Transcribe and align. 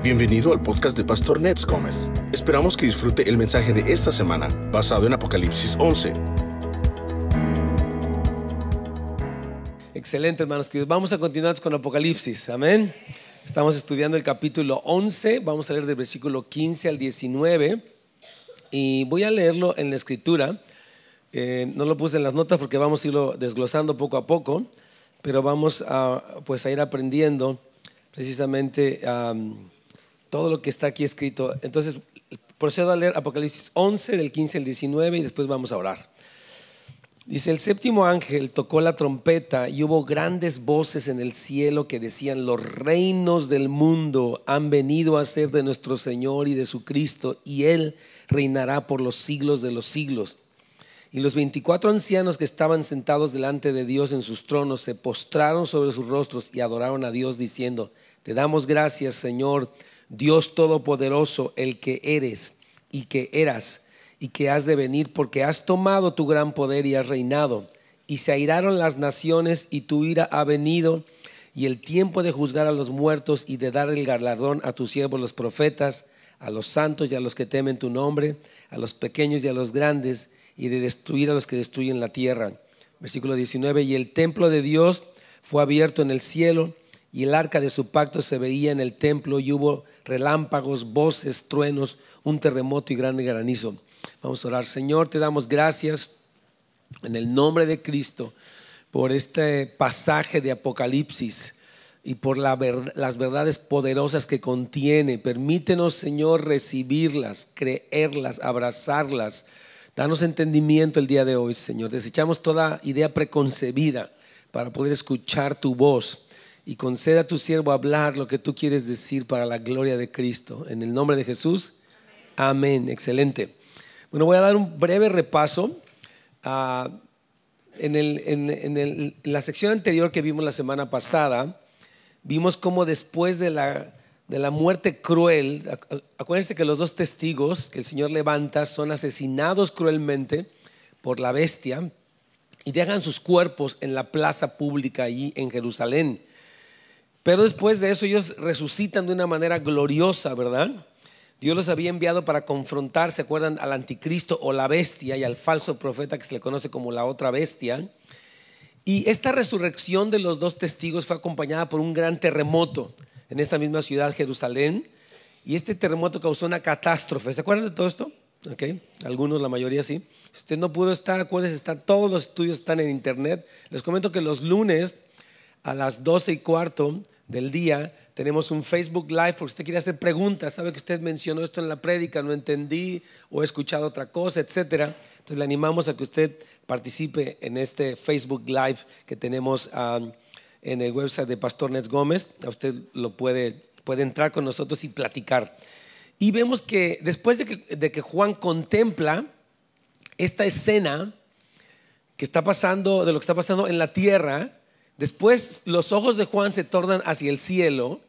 Bienvenido 0.00 0.52
al 0.52 0.62
podcast 0.62 0.96
de 0.96 1.02
Pastor 1.02 1.40
Nets 1.40 1.66
Gómez. 1.66 2.08
Esperamos 2.32 2.76
que 2.76 2.86
disfrute 2.86 3.28
el 3.28 3.36
mensaje 3.36 3.72
de 3.72 3.92
esta 3.92 4.12
semana 4.12 4.46
basado 4.70 5.08
en 5.08 5.12
Apocalipsis 5.12 5.76
11. 5.76 6.12
Excelente, 9.94 10.44
hermanos 10.44 10.68
queridos. 10.68 10.86
Vamos 10.86 11.12
a 11.12 11.18
continuar 11.18 11.60
con 11.60 11.74
Apocalipsis. 11.74 12.48
Amén. 12.48 12.94
Estamos 13.44 13.76
estudiando 13.76 14.16
el 14.16 14.22
capítulo 14.22 14.82
11. 14.84 15.40
Vamos 15.40 15.68
a 15.68 15.72
leer 15.72 15.84
del 15.84 15.96
versículo 15.96 16.48
15 16.48 16.90
al 16.90 16.96
19. 16.96 17.82
Y 18.70 19.02
voy 19.06 19.24
a 19.24 19.32
leerlo 19.32 19.74
en 19.76 19.90
la 19.90 19.96
escritura. 19.96 20.62
Eh, 21.32 21.72
no 21.74 21.84
lo 21.84 21.96
puse 21.96 22.18
en 22.18 22.22
las 22.22 22.34
notas 22.34 22.60
porque 22.60 22.78
vamos 22.78 23.04
a 23.04 23.08
irlo 23.08 23.34
desglosando 23.36 23.96
poco 23.96 24.16
a 24.16 24.28
poco, 24.28 24.64
pero 25.22 25.42
vamos 25.42 25.84
a, 25.88 26.22
pues, 26.44 26.64
a 26.66 26.70
ir 26.70 26.80
aprendiendo 26.80 27.58
precisamente 28.12 29.00
todo 30.30 30.50
lo 30.50 30.62
que 30.62 30.70
está 30.70 30.88
aquí 30.88 31.04
escrito. 31.04 31.54
Entonces, 31.62 32.00
procedo 32.58 32.90
a 32.90 32.96
leer 32.96 33.16
Apocalipsis 33.16 33.70
11 33.74 34.16
del 34.16 34.32
15 34.32 34.58
al 34.58 34.64
19 34.64 35.18
y 35.18 35.22
después 35.22 35.48
vamos 35.48 35.72
a 35.72 35.76
orar. 35.76 36.10
Dice, 37.28 37.50
el 37.50 37.58
séptimo 37.58 38.06
ángel 38.06 38.50
tocó 38.50 38.80
la 38.80 38.96
trompeta 38.96 39.68
y 39.68 39.82
hubo 39.82 40.02
grandes 40.04 40.64
voces 40.64 41.08
en 41.08 41.20
el 41.20 41.34
cielo 41.34 41.86
que 41.86 42.00
decían, 42.00 42.46
los 42.46 42.64
reinos 42.64 43.50
del 43.50 43.68
mundo 43.68 44.42
han 44.46 44.70
venido 44.70 45.18
a 45.18 45.26
ser 45.26 45.50
de 45.50 45.62
nuestro 45.62 45.98
Señor 45.98 46.48
y 46.48 46.54
de 46.54 46.64
su 46.64 46.84
Cristo, 46.84 47.38
y 47.44 47.64
Él 47.64 47.96
reinará 48.28 48.86
por 48.86 49.02
los 49.02 49.16
siglos 49.16 49.60
de 49.60 49.72
los 49.72 49.84
siglos. 49.84 50.38
Y 51.12 51.20
los 51.20 51.34
veinticuatro 51.34 51.90
ancianos 51.90 52.38
que 52.38 52.44
estaban 52.44 52.82
sentados 52.82 53.34
delante 53.34 53.74
de 53.74 53.84
Dios 53.84 54.12
en 54.12 54.22
sus 54.22 54.46
tronos 54.46 54.80
se 54.80 54.94
postraron 54.94 55.66
sobre 55.66 55.92
sus 55.92 56.06
rostros 56.06 56.54
y 56.54 56.60
adoraron 56.60 57.04
a 57.04 57.10
Dios 57.10 57.36
diciendo, 57.36 57.92
te 58.22 58.32
damos 58.32 58.66
gracias 58.66 59.14
Señor, 59.14 59.70
Dios 60.08 60.54
Todopoderoso, 60.54 61.52
el 61.56 61.80
que 61.80 62.00
eres 62.02 62.60
y 62.90 63.06
que 63.06 63.30
eras 63.32 63.86
y 64.20 64.28
que 64.28 64.50
has 64.50 64.66
de 64.66 64.74
venir, 64.74 65.12
porque 65.12 65.44
has 65.44 65.64
tomado 65.64 66.14
tu 66.14 66.26
gran 66.26 66.52
poder 66.52 66.86
y 66.86 66.96
has 66.96 67.08
reinado. 67.08 67.70
Y 68.06 68.18
se 68.18 68.32
airaron 68.32 68.78
las 68.78 68.98
naciones 68.98 69.68
y 69.70 69.82
tu 69.82 70.04
ira 70.04 70.28
ha 70.32 70.44
venido 70.44 71.04
y 71.54 71.66
el 71.66 71.80
tiempo 71.80 72.22
de 72.22 72.32
juzgar 72.32 72.66
a 72.66 72.72
los 72.72 72.90
muertos 72.90 73.44
y 73.48 73.56
de 73.56 73.70
dar 73.70 73.90
el 73.90 74.04
galardón 74.04 74.60
a 74.64 74.72
tus 74.72 74.92
siervos 74.92 75.20
los 75.20 75.32
profetas, 75.32 76.06
a 76.38 76.50
los 76.50 76.66
santos 76.66 77.10
y 77.10 77.14
a 77.14 77.20
los 77.20 77.34
que 77.34 77.46
temen 77.46 77.78
tu 77.78 77.90
nombre, 77.90 78.36
a 78.70 78.78
los 78.78 78.94
pequeños 78.94 79.44
y 79.44 79.48
a 79.48 79.52
los 79.52 79.72
grandes 79.72 80.32
y 80.56 80.68
de 80.68 80.80
destruir 80.80 81.30
a 81.30 81.34
los 81.34 81.46
que 81.46 81.56
destruyen 81.56 82.00
la 82.00 82.08
tierra. 82.10 82.52
Versículo 83.00 83.34
19, 83.34 83.82
y 83.82 83.94
el 83.94 84.10
templo 84.12 84.48
de 84.48 84.62
Dios 84.62 85.04
fue 85.42 85.62
abierto 85.62 86.02
en 86.02 86.10
el 86.10 86.20
cielo 86.20 86.74
y 87.12 87.22
el 87.22 87.34
arca 87.34 87.60
de 87.60 87.70
su 87.70 87.90
pacto 87.90 88.22
se 88.22 88.38
veía 88.38 88.72
en 88.72 88.80
el 88.80 88.94
templo 88.94 89.40
y 89.40 89.52
hubo 89.52 89.84
relámpagos, 90.04 90.92
voces, 90.92 91.48
truenos, 91.48 91.98
un 92.22 92.38
terremoto 92.38 92.92
y 92.92 92.96
grande 92.96 93.24
granizo. 93.24 93.76
Vamos 94.22 94.44
a 94.44 94.48
orar. 94.48 94.64
Señor, 94.64 95.08
te 95.08 95.18
damos 95.18 95.48
gracias 95.48 96.20
en 97.02 97.16
el 97.16 97.32
nombre 97.32 97.66
de 97.66 97.82
Cristo 97.82 98.32
por 98.90 99.12
este 99.12 99.66
pasaje 99.66 100.40
de 100.40 100.50
Apocalipsis 100.50 101.56
y 102.04 102.14
por 102.14 102.38
las 102.38 103.18
verdades 103.18 103.58
poderosas 103.58 104.26
que 104.26 104.40
contiene. 104.40 105.18
Permítenos, 105.18 105.94
Señor, 105.94 106.46
recibirlas, 106.46 107.48
creerlas, 107.54 108.40
abrazarlas 108.40 109.46
Danos 109.98 110.22
entendimiento 110.22 111.00
el 111.00 111.08
día 111.08 111.24
de 111.24 111.34
hoy, 111.34 111.54
Señor. 111.54 111.90
Desechamos 111.90 112.40
toda 112.40 112.78
idea 112.84 113.12
preconcebida 113.12 114.12
para 114.52 114.72
poder 114.72 114.92
escuchar 114.92 115.56
tu 115.56 115.74
voz 115.74 116.27
y 116.68 116.76
conceda 116.76 117.22
a 117.22 117.26
tu 117.26 117.38
siervo 117.38 117.72
hablar 117.72 118.18
lo 118.18 118.26
que 118.26 118.38
tú 118.38 118.54
quieres 118.54 118.86
decir 118.86 119.26
para 119.26 119.46
la 119.46 119.56
gloria 119.56 119.96
de 119.96 120.10
Cristo. 120.10 120.66
En 120.68 120.82
el 120.82 120.92
nombre 120.92 121.16
de 121.16 121.24
Jesús. 121.24 121.76
Amén. 122.36 122.90
Excelente. 122.90 123.54
Bueno, 124.10 124.26
voy 124.26 124.36
a 124.36 124.42
dar 124.42 124.54
un 124.54 124.78
breve 124.78 125.08
repaso. 125.08 125.80
Ah, 126.44 126.90
en, 127.78 129.14
la 129.22 129.40
sección 129.40 129.72
anterior 129.72 130.12
que 130.12 130.20
vimos 130.20 130.44
la 130.44 130.52
semana 130.52 130.90
pasada, 130.90 131.58
vimos 132.22 132.58
cómo 132.58 132.84
después 132.84 133.38
de 133.38 133.48
la 133.48 133.94
de 134.28 134.38
la 134.38 134.50
muerte 134.50 135.00
cruel. 135.00 135.66
Acuérdense 136.18 136.54
que 136.54 136.66
los 136.66 136.76
dos 136.76 136.96
testigos 136.96 137.70
que 137.70 137.78
el 137.78 137.86
Señor 137.86 138.10
levanta 138.10 138.66
son 138.66 138.92
asesinados 138.92 139.70
cruelmente 139.70 140.44
por 141.00 141.18
la 141.18 141.32
bestia 141.32 141.90
y 142.66 142.72
dejan 142.72 143.00
sus 143.00 143.20
cuerpos 143.20 143.78
en 143.80 143.94
la 143.94 144.12
plaza 144.12 144.58
pública 144.58 145.04
allí 145.04 145.32
en 145.34 145.50
Jerusalén. 145.50 146.27
Pero 147.28 147.42
después 147.42 147.78
de 147.78 147.90
eso 147.90 148.06
ellos 148.06 148.36
resucitan 148.38 149.06
de 149.06 149.12
una 149.12 149.26
manera 149.26 149.58
gloriosa, 149.58 150.32
¿verdad? 150.32 150.70
Dios 151.42 151.54
los 151.54 151.68
había 151.68 151.90
enviado 151.90 152.24
para 152.24 152.46
confrontar, 152.46 153.12
¿se 153.12 153.20
acuerdan? 153.20 153.58
Al 153.60 153.74
anticristo 153.74 154.38
o 154.40 154.54
la 154.54 154.66
bestia 154.66 155.14
y 155.14 155.24
al 155.24 155.36
falso 155.36 155.78
profeta 155.78 156.16
que 156.16 156.24
se 156.24 156.32
le 156.32 156.40
conoce 156.40 156.70
como 156.70 156.90
la 156.90 157.04
otra 157.04 157.30
bestia. 157.30 157.86
Y 158.86 159.10
esta 159.10 159.32
resurrección 159.32 160.10
de 160.10 160.20
los 160.20 160.40
dos 160.40 160.56
testigos 160.56 161.04
fue 161.04 161.16
acompañada 161.16 161.68
por 161.68 161.80
un 161.80 161.92
gran 161.92 162.18
terremoto 162.18 162.94
en 163.28 163.40
esta 163.40 163.58
misma 163.58 163.82
ciudad, 163.82 164.14
Jerusalén, 164.14 164.88
y 165.44 165.54
este 165.54 165.74
terremoto 165.74 166.22
causó 166.22 166.46
una 166.46 166.60
catástrofe. 166.60 167.34
¿Se 167.34 167.42
acuerdan 167.42 167.68
de 167.68 167.74
todo 167.74 167.88
esto? 167.88 168.10
Okay. 168.52 168.80
Algunos, 169.04 169.42
la 169.42 169.50
mayoría 169.50 169.82
sí. 169.82 170.00
Si 170.32 170.38
usted 170.38 170.56
no 170.56 170.72
pudo 170.72 170.92
estar, 170.92 171.20
acuérdense, 171.20 171.56
están, 171.56 171.82
todos 171.84 172.10
los 172.10 172.22
estudios 172.22 172.60
están 172.60 172.80
en 172.80 172.88
internet. 172.88 173.46
Les 173.68 173.82
comento 173.82 174.10
que 174.10 174.22
los 174.22 174.40
lunes 174.40 175.00
a 175.62 175.74
las 175.74 176.04
12 176.04 176.32
y 176.32 176.38
cuarto 176.38 177.02
del 177.26 177.50
día 177.50 177.94
tenemos 178.14 178.50
un 178.50 178.62
Facebook 178.62 179.10
Live 179.10 179.34
porque 179.34 179.44
usted 179.44 179.64
quiere 179.64 179.78
hacer 179.78 179.98
preguntas. 179.98 180.54
Sabe 180.54 180.72
que 180.72 180.78
usted 180.78 181.00
mencionó 181.00 181.44
esto 181.44 181.60
en 181.60 181.68
la 181.68 181.80
prédica, 181.80 182.22
no 182.22 182.32
entendí 182.32 183.02
o 183.30 183.42
he 183.42 183.44
escuchado 183.44 183.86
otra 183.86 184.10
cosa, 184.10 184.40
etcétera. 184.40 184.96
Entonces 185.12 185.38
le 185.38 185.44
animamos 185.44 185.88
a 185.88 185.96
que 185.96 186.02
usted 186.02 186.36
participe 186.66 187.38
en 187.40 187.56
este 187.56 187.96
Facebook 187.96 188.42
Live 188.48 188.78
que 189.06 189.14
tenemos. 189.14 189.70
Um, 189.72 190.12
en 190.62 190.82
el 190.82 190.92
website 190.92 191.28
de 191.28 191.36
Pastor 191.36 191.70
Nets 191.70 191.88
Gómez. 191.88 192.30
A 192.44 192.48
usted 192.48 192.74
lo 192.92 193.16
puede, 193.16 193.52
puede 193.84 194.02
entrar 194.02 194.32
con 194.32 194.44
nosotros 194.44 194.82
y 194.84 194.88
platicar. 194.88 195.56
Y 196.18 196.30
vemos 196.32 196.62
que 196.62 196.98
después 197.02 197.38
de 197.38 197.44
que, 197.44 197.76
de 197.76 197.92
que 197.92 198.00
Juan 198.00 198.34
contempla 198.34 199.26
esta 200.16 200.44
escena 200.44 201.14
que 202.16 202.24
está 202.24 202.42
pasando, 202.42 203.04
de 203.04 203.12
lo 203.12 203.20
que 203.20 203.24
está 203.24 203.34
pasando 203.34 203.68
en 203.68 203.78
la 203.78 203.92
tierra, 203.92 204.57
después 204.98 205.62
los 205.64 205.92
ojos 205.92 206.18
de 206.18 206.26
Juan 206.26 206.52
se 206.52 206.64
tornan 206.64 207.02
hacia 207.06 207.30
el 207.30 207.38
cielo 207.38 208.00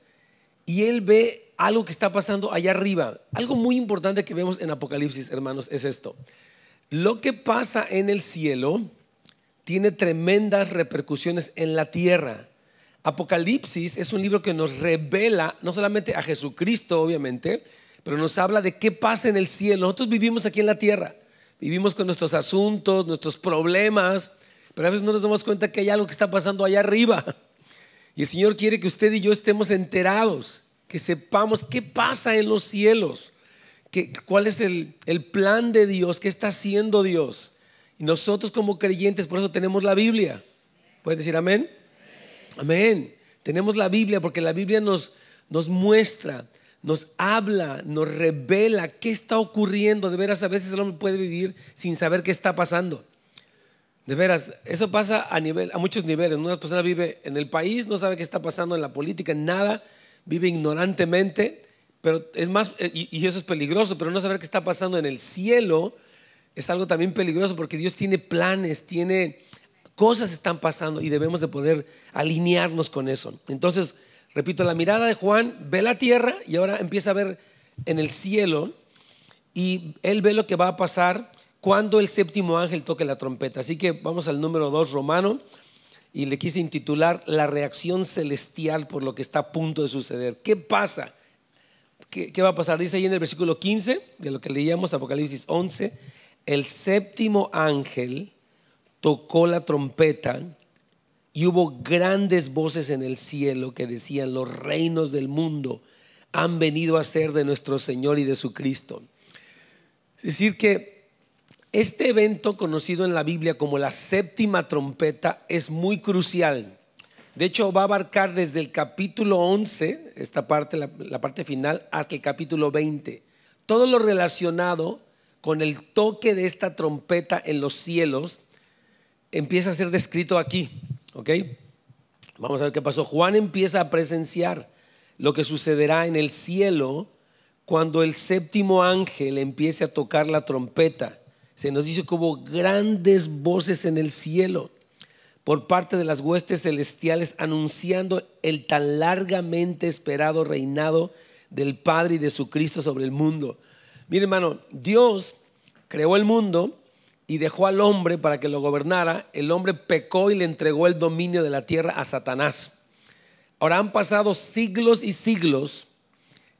y 0.65 0.83
él 0.83 1.01
ve 1.01 1.49
algo 1.57 1.85
que 1.85 1.91
está 1.91 2.11
pasando 2.11 2.53
allá 2.53 2.71
arriba. 2.71 3.17
Algo 3.33 3.55
muy 3.55 3.77
importante 3.77 4.25
que 4.25 4.33
vemos 4.33 4.61
en 4.61 4.71
Apocalipsis, 4.71 5.31
hermanos, 5.31 5.67
es 5.71 5.83
esto. 5.85 6.15
Lo 6.89 7.21
que 7.21 7.33
pasa 7.33 7.85
en 7.89 8.09
el 8.09 8.21
cielo 8.21 8.81
tiene 9.63 9.91
tremendas 9.91 10.71
repercusiones 10.71 11.53
en 11.55 11.75
la 11.75 11.91
tierra. 11.91 12.47
Apocalipsis 13.03 13.97
es 13.97 14.13
un 14.13 14.21
libro 14.21 14.41
que 14.41 14.53
nos 14.53 14.79
revela 14.79 15.55
no 15.61 15.73
solamente 15.73 16.15
a 16.15 16.23
Jesucristo, 16.23 17.01
obviamente, 17.01 17.63
pero 18.03 18.17
nos 18.17 18.37
habla 18.37 18.61
de 18.61 18.77
qué 18.77 18.91
pasa 18.91 19.29
en 19.29 19.37
el 19.37 19.47
cielo. 19.47 19.81
Nosotros 19.81 20.09
vivimos 20.09 20.45
aquí 20.45 20.61
en 20.61 20.65
la 20.65 20.77
tierra, 20.77 21.15
vivimos 21.59 21.93
con 21.93 22.07
nuestros 22.07 22.33
asuntos, 22.33 23.05
nuestros 23.05 23.37
problemas, 23.37 24.38
pero 24.79 24.87
a 24.87 24.91
veces 24.91 25.05
no 25.05 25.11
nos 25.11 25.21
damos 25.21 25.43
cuenta 25.43 25.69
que 25.73 25.81
hay 25.81 25.89
algo 25.89 26.07
que 26.07 26.13
está 26.13 26.31
pasando 26.31 26.63
allá 26.63 26.79
arriba. 26.79 27.35
Y 28.15 28.21
el 28.21 28.27
Señor 28.27 28.55
quiere 28.55 28.79
que 28.79 28.87
usted 28.87 29.11
y 29.11 29.19
yo 29.19 29.33
estemos 29.33 29.71
enterados, 29.71 30.63
que 30.87 30.99
sepamos 30.99 31.65
qué 31.65 31.81
pasa 31.81 32.37
en 32.37 32.47
los 32.47 32.63
cielos, 32.63 33.33
que, 33.91 34.13
cuál 34.23 34.47
es 34.47 34.61
el, 34.61 34.93
el 35.05 35.25
plan 35.25 35.73
de 35.73 35.85
Dios, 35.85 36.21
qué 36.21 36.29
está 36.29 36.47
haciendo 36.47 37.03
Dios. 37.03 37.57
Y 37.97 38.05
nosotros 38.05 38.53
como 38.53 38.79
creyentes, 38.79 39.27
por 39.27 39.39
eso 39.39 39.51
tenemos 39.51 39.83
la 39.83 39.95
Biblia. 39.95 40.45
¿Pueden 41.01 41.17
decir 41.17 41.35
amén? 41.35 41.69
Amén. 42.57 43.13
Tenemos 43.43 43.75
la 43.75 43.89
Biblia 43.89 44.21
porque 44.21 44.39
la 44.39 44.53
Biblia 44.53 44.79
nos, 44.79 45.11
nos 45.49 45.67
muestra, 45.67 46.45
nos 46.81 47.11
habla, 47.17 47.81
nos 47.85 48.09
revela 48.15 48.87
qué 48.87 49.11
está 49.11 49.39
ocurriendo. 49.39 50.09
De 50.09 50.15
veras, 50.15 50.41
a 50.43 50.47
veces 50.47 50.71
el 50.71 50.79
hombre 50.79 50.99
puede 50.99 51.17
vivir 51.17 51.53
sin 51.75 51.97
saber 51.97 52.23
qué 52.23 52.31
está 52.31 52.55
pasando. 52.55 53.03
De 54.09 54.15
veras, 54.15 54.55
eso 54.65 54.89
pasa 54.89 55.27
a, 55.29 55.39
nivel, 55.39 55.69
a 55.71 55.77
muchos 55.77 56.03
niveles. 56.03 56.35
Una 56.35 56.59
persona 56.59 56.81
vive 56.81 57.19
en 57.25 57.37
el 57.37 57.47
país, 57.47 57.85
no 57.85 57.95
sabe 57.95 58.17
qué 58.17 58.23
está 58.23 58.41
pasando 58.41 58.73
en 58.73 58.81
la 58.81 58.91
política, 58.91 59.33
en 59.33 59.45
nada, 59.45 59.83
vive 60.25 60.47
ignorantemente, 60.47 61.61
pero 62.01 62.25
es 62.33 62.49
más, 62.49 62.71
y, 62.79 63.07
y 63.15 63.27
eso 63.27 63.37
es 63.37 63.43
peligroso, 63.43 63.99
pero 63.99 64.09
no 64.09 64.19
saber 64.19 64.39
qué 64.39 64.45
está 64.45 64.63
pasando 64.63 64.97
en 64.97 65.05
el 65.05 65.19
cielo 65.19 65.95
es 66.55 66.71
algo 66.71 66.87
también 66.87 67.13
peligroso 67.13 67.55
porque 67.55 67.77
Dios 67.77 67.93
tiene 67.93 68.17
planes, 68.17 68.87
tiene 68.87 69.37
cosas 69.93 70.31
están 70.31 70.57
pasando 70.57 71.01
y 71.01 71.09
debemos 71.09 71.39
de 71.39 71.47
poder 71.47 71.85
alinearnos 72.11 72.89
con 72.89 73.09
eso. 73.09 73.39
Entonces, 73.47 73.93
repito, 74.33 74.63
la 74.63 74.73
mirada 74.73 75.05
de 75.05 75.13
Juan 75.13 75.55
ve 75.69 75.83
la 75.83 75.99
tierra 75.99 76.33
y 76.47 76.55
ahora 76.55 76.77
empieza 76.77 77.11
a 77.11 77.13
ver 77.13 77.37
en 77.85 77.99
el 77.99 78.09
cielo 78.09 78.73
y 79.53 79.93
él 80.01 80.23
ve 80.23 80.33
lo 80.33 80.47
que 80.47 80.55
va 80.55 80.69
a 80.69 80.77
pasar 80.77 81.31
cuando 81.61 81.99
el 81.99 82.07
séptimo 82.07 82.57
ángel 82.57 82.85
toque 82.85 83.05
la 83.05 83.17
trompeta. 83.17 83.59
Así 83.59 83.77
que 83.77 83.91
vamos 83.91 84.27
al 84.27 84.39
número 84.39 84.69
2 84.69 84.91
romano 84.91 85.41
y 86.13 86.25
le 86.25 86.39
quise 86.39 86.59
intitular 86.59 87.23
La 87.27 87.47
reacción 87.47 88.05
celestial 88.05 88.87
por 88.87 89.03
lo 89.03 89.15
que 89.15 89.21
está 89.21 89.39
a 89.39 89.51
punto 89.51 89.83
de 89.83 89.89
suceder. 89.89 90.41
¿Qué 90.41 90.55
pasa 90.55 91.13
¿qué, 92.09 92.31
¿qué 92.31 92.41
va 92.41 92.49
a 92.49 92.55
pasar? 92.55 92.79
Dice 92.79 92.97
ahí 92.97 93.05
en 93.05 93.13
el 93.13 93.19
versículo 93.19 93.59
15, 93.59 94.01
de 94.17 94.31
lo 94.31 94.41
que 94.41 94.49
leíamos, 94.49 94.93
Apocalipsis 94.93 95.43
11, 95.47 95.93
el 96.45 96.65
séptimo 96.65 97.49
ángel 97.53 98.31
tocó 99.01 99.47
la 99.47 99.65
trompeta 99.65 100.41
y 101.33 101.45
hubo 101.45 101.79
grandes 101.81 102.53
voces 102.53 102.89
en 102.89 103.03
el 103.03 103.17
cielo 103.17 103.73
que 103.73 103.87
decían, 103.87 104.33
los 104.33 104.49
reinos 104.49 105.11
del 105.11 105.27
mundo 105.27 105.81
han 106.31 106.59
venido 106.59 106.97
a 106.97 107.03
ser 107.03 107.33
de 107.33 107.45
nuestro 107.45 107.79
Señor 107.79 108.19
y 108.19 108.23
de 108.23 108.35
su 108.35 108.53
Cristo. 108.53 109.01
Es 110.17 110.23
decir, 110.23 110.57
que 110.57 110.98
este 111.71 112.09
evento 112.09 112.57
conocido 112.57 113.05
en 113.05 113.13
la 113.13 113.23
Biblia 113.23 113.57
como 113.57 113.77
la 113.77 113.91
séptima 113.91 114.67
trompeta 114.67 115.43
es 115.49 115.69
muy 115.69 115.99
crucial. 115.99 116.79
De 117.35 117.45
hecho, 117.45 117.71
va 117.71 117.81
a 117.81 117.83
abarcar 117.83 118.33
desde 118.33 118.59
el 118.59 118.71
capítulo 118.71 119.37
11, 119.37 120.13
esta 120.15 120.47
parte, 120.47 120.77
la, 120.77 121.21
parte 121.21 121.45
final, 121.45 121.87
hasta 121.91 122.15
el 122.15 122.21
capítulo 122.21 122.71
20. 122.71 123.21
Todo 123.67 123.85
lo 123.85 123.99
relacionado 123.99 124.99
con 125.41 125.61
el 125.61 125.83
toque 125.83 126.33
de 126.33 126.45
esta 126.45 126.75
trompeta 126.75 127.41
en 127.43 127.61
los 127.61 127.75
cielos 127.75 128.39
empieza 129.31 129.69
a 129.69 129.75
ser 129.75 129.91
descrito 129.91 130.39
aquí. 130.39 130.69
¿Ok? 131.13 131.29
Vamos 132.39 132.61
a 132.61 132.65
ver 132.65 132.73
qué 132.73 132.81
pasó. 132.81 133.05
Juan 133.05 133.35
empieza 133.35 133.79
a 133.79 133.89
presenciar 133.91 134.69
lo 135.17 135.33
que 135.33 135.43
sucederá 135.43 136.07
en 136.07 136.15
el 136.15 136.31
cielo 136.31 137.11
cuando 137.65 138.01
el 138.01 138.15
séptimo 138.15 138.81
ángel 138.81 139.37
empiece 139.37 139.83
a 139.83 139.93
tocar 139.93 140.27
la 140.27 140.45
trompeta. 140.45 141.18
Se 141.59 141.71
nos 141.71 141.83
dice 141.83 142.05
que 142.05 142.15
hubo 142.15 142.37
grandes 142.37 143.43
voces 143.43 143.83
en 143.83 143.97
el 143.97 144.11
cielo 144.11 144.69
por 145.43 145.67
parte 145.67 145.97
de 145.97 146.05
las 146.05 146.21
huestes 146.21 146.61
celestiales 146.61 147.35
anunciando 147.37 148.25
el 148.43 148.65
tan 148.65 148.97
largamente 148.97 149.89
esperado 149.89 150.45
reinado 150.45 151.11
del 151.49 151.77
Padre 151.77 152.15
y 152.15 152.17
de 152.17 152.29
su 152.29 152.49
Cristo 152.49 152.81
sobre 152.81 153.03
el 153.03 153.11
mundo. 153.11 153.57
Mire 154.07 154.23
hermano, 154.23 154.61
Dios 154.71 155.35
creó 155.89 156.15
el 156.15 156.23
mundo 156.23 156.79
y 157.27 157.39
dejó 157.39 157.67
al 157.67 157.81
hombre 157.81 158.17
para 158.17 158.39
que 158.39 158.47
lo 158.47 158.61
gobernara, 158.61 159.29
el 159.33 159.51
hombre 159.51 159.73
pecó 159.73 160.31
y 160.31 160.35
le 160.35 160.45
entregó 160.45 160.87
el 160.87 160.97
dominio 160.97 161.43
de 161.43 161.49
la 161.49 161.65
tierra 161.65 161.91
a 161.91 162.05
Satanás. 162.05 162.83
Ahora 163.59 163.79
han 163.79 163.91
pasado 163.91 164.33
siglos 164.33 165.03
y 165.03 165.11
siglos 165.11 165.89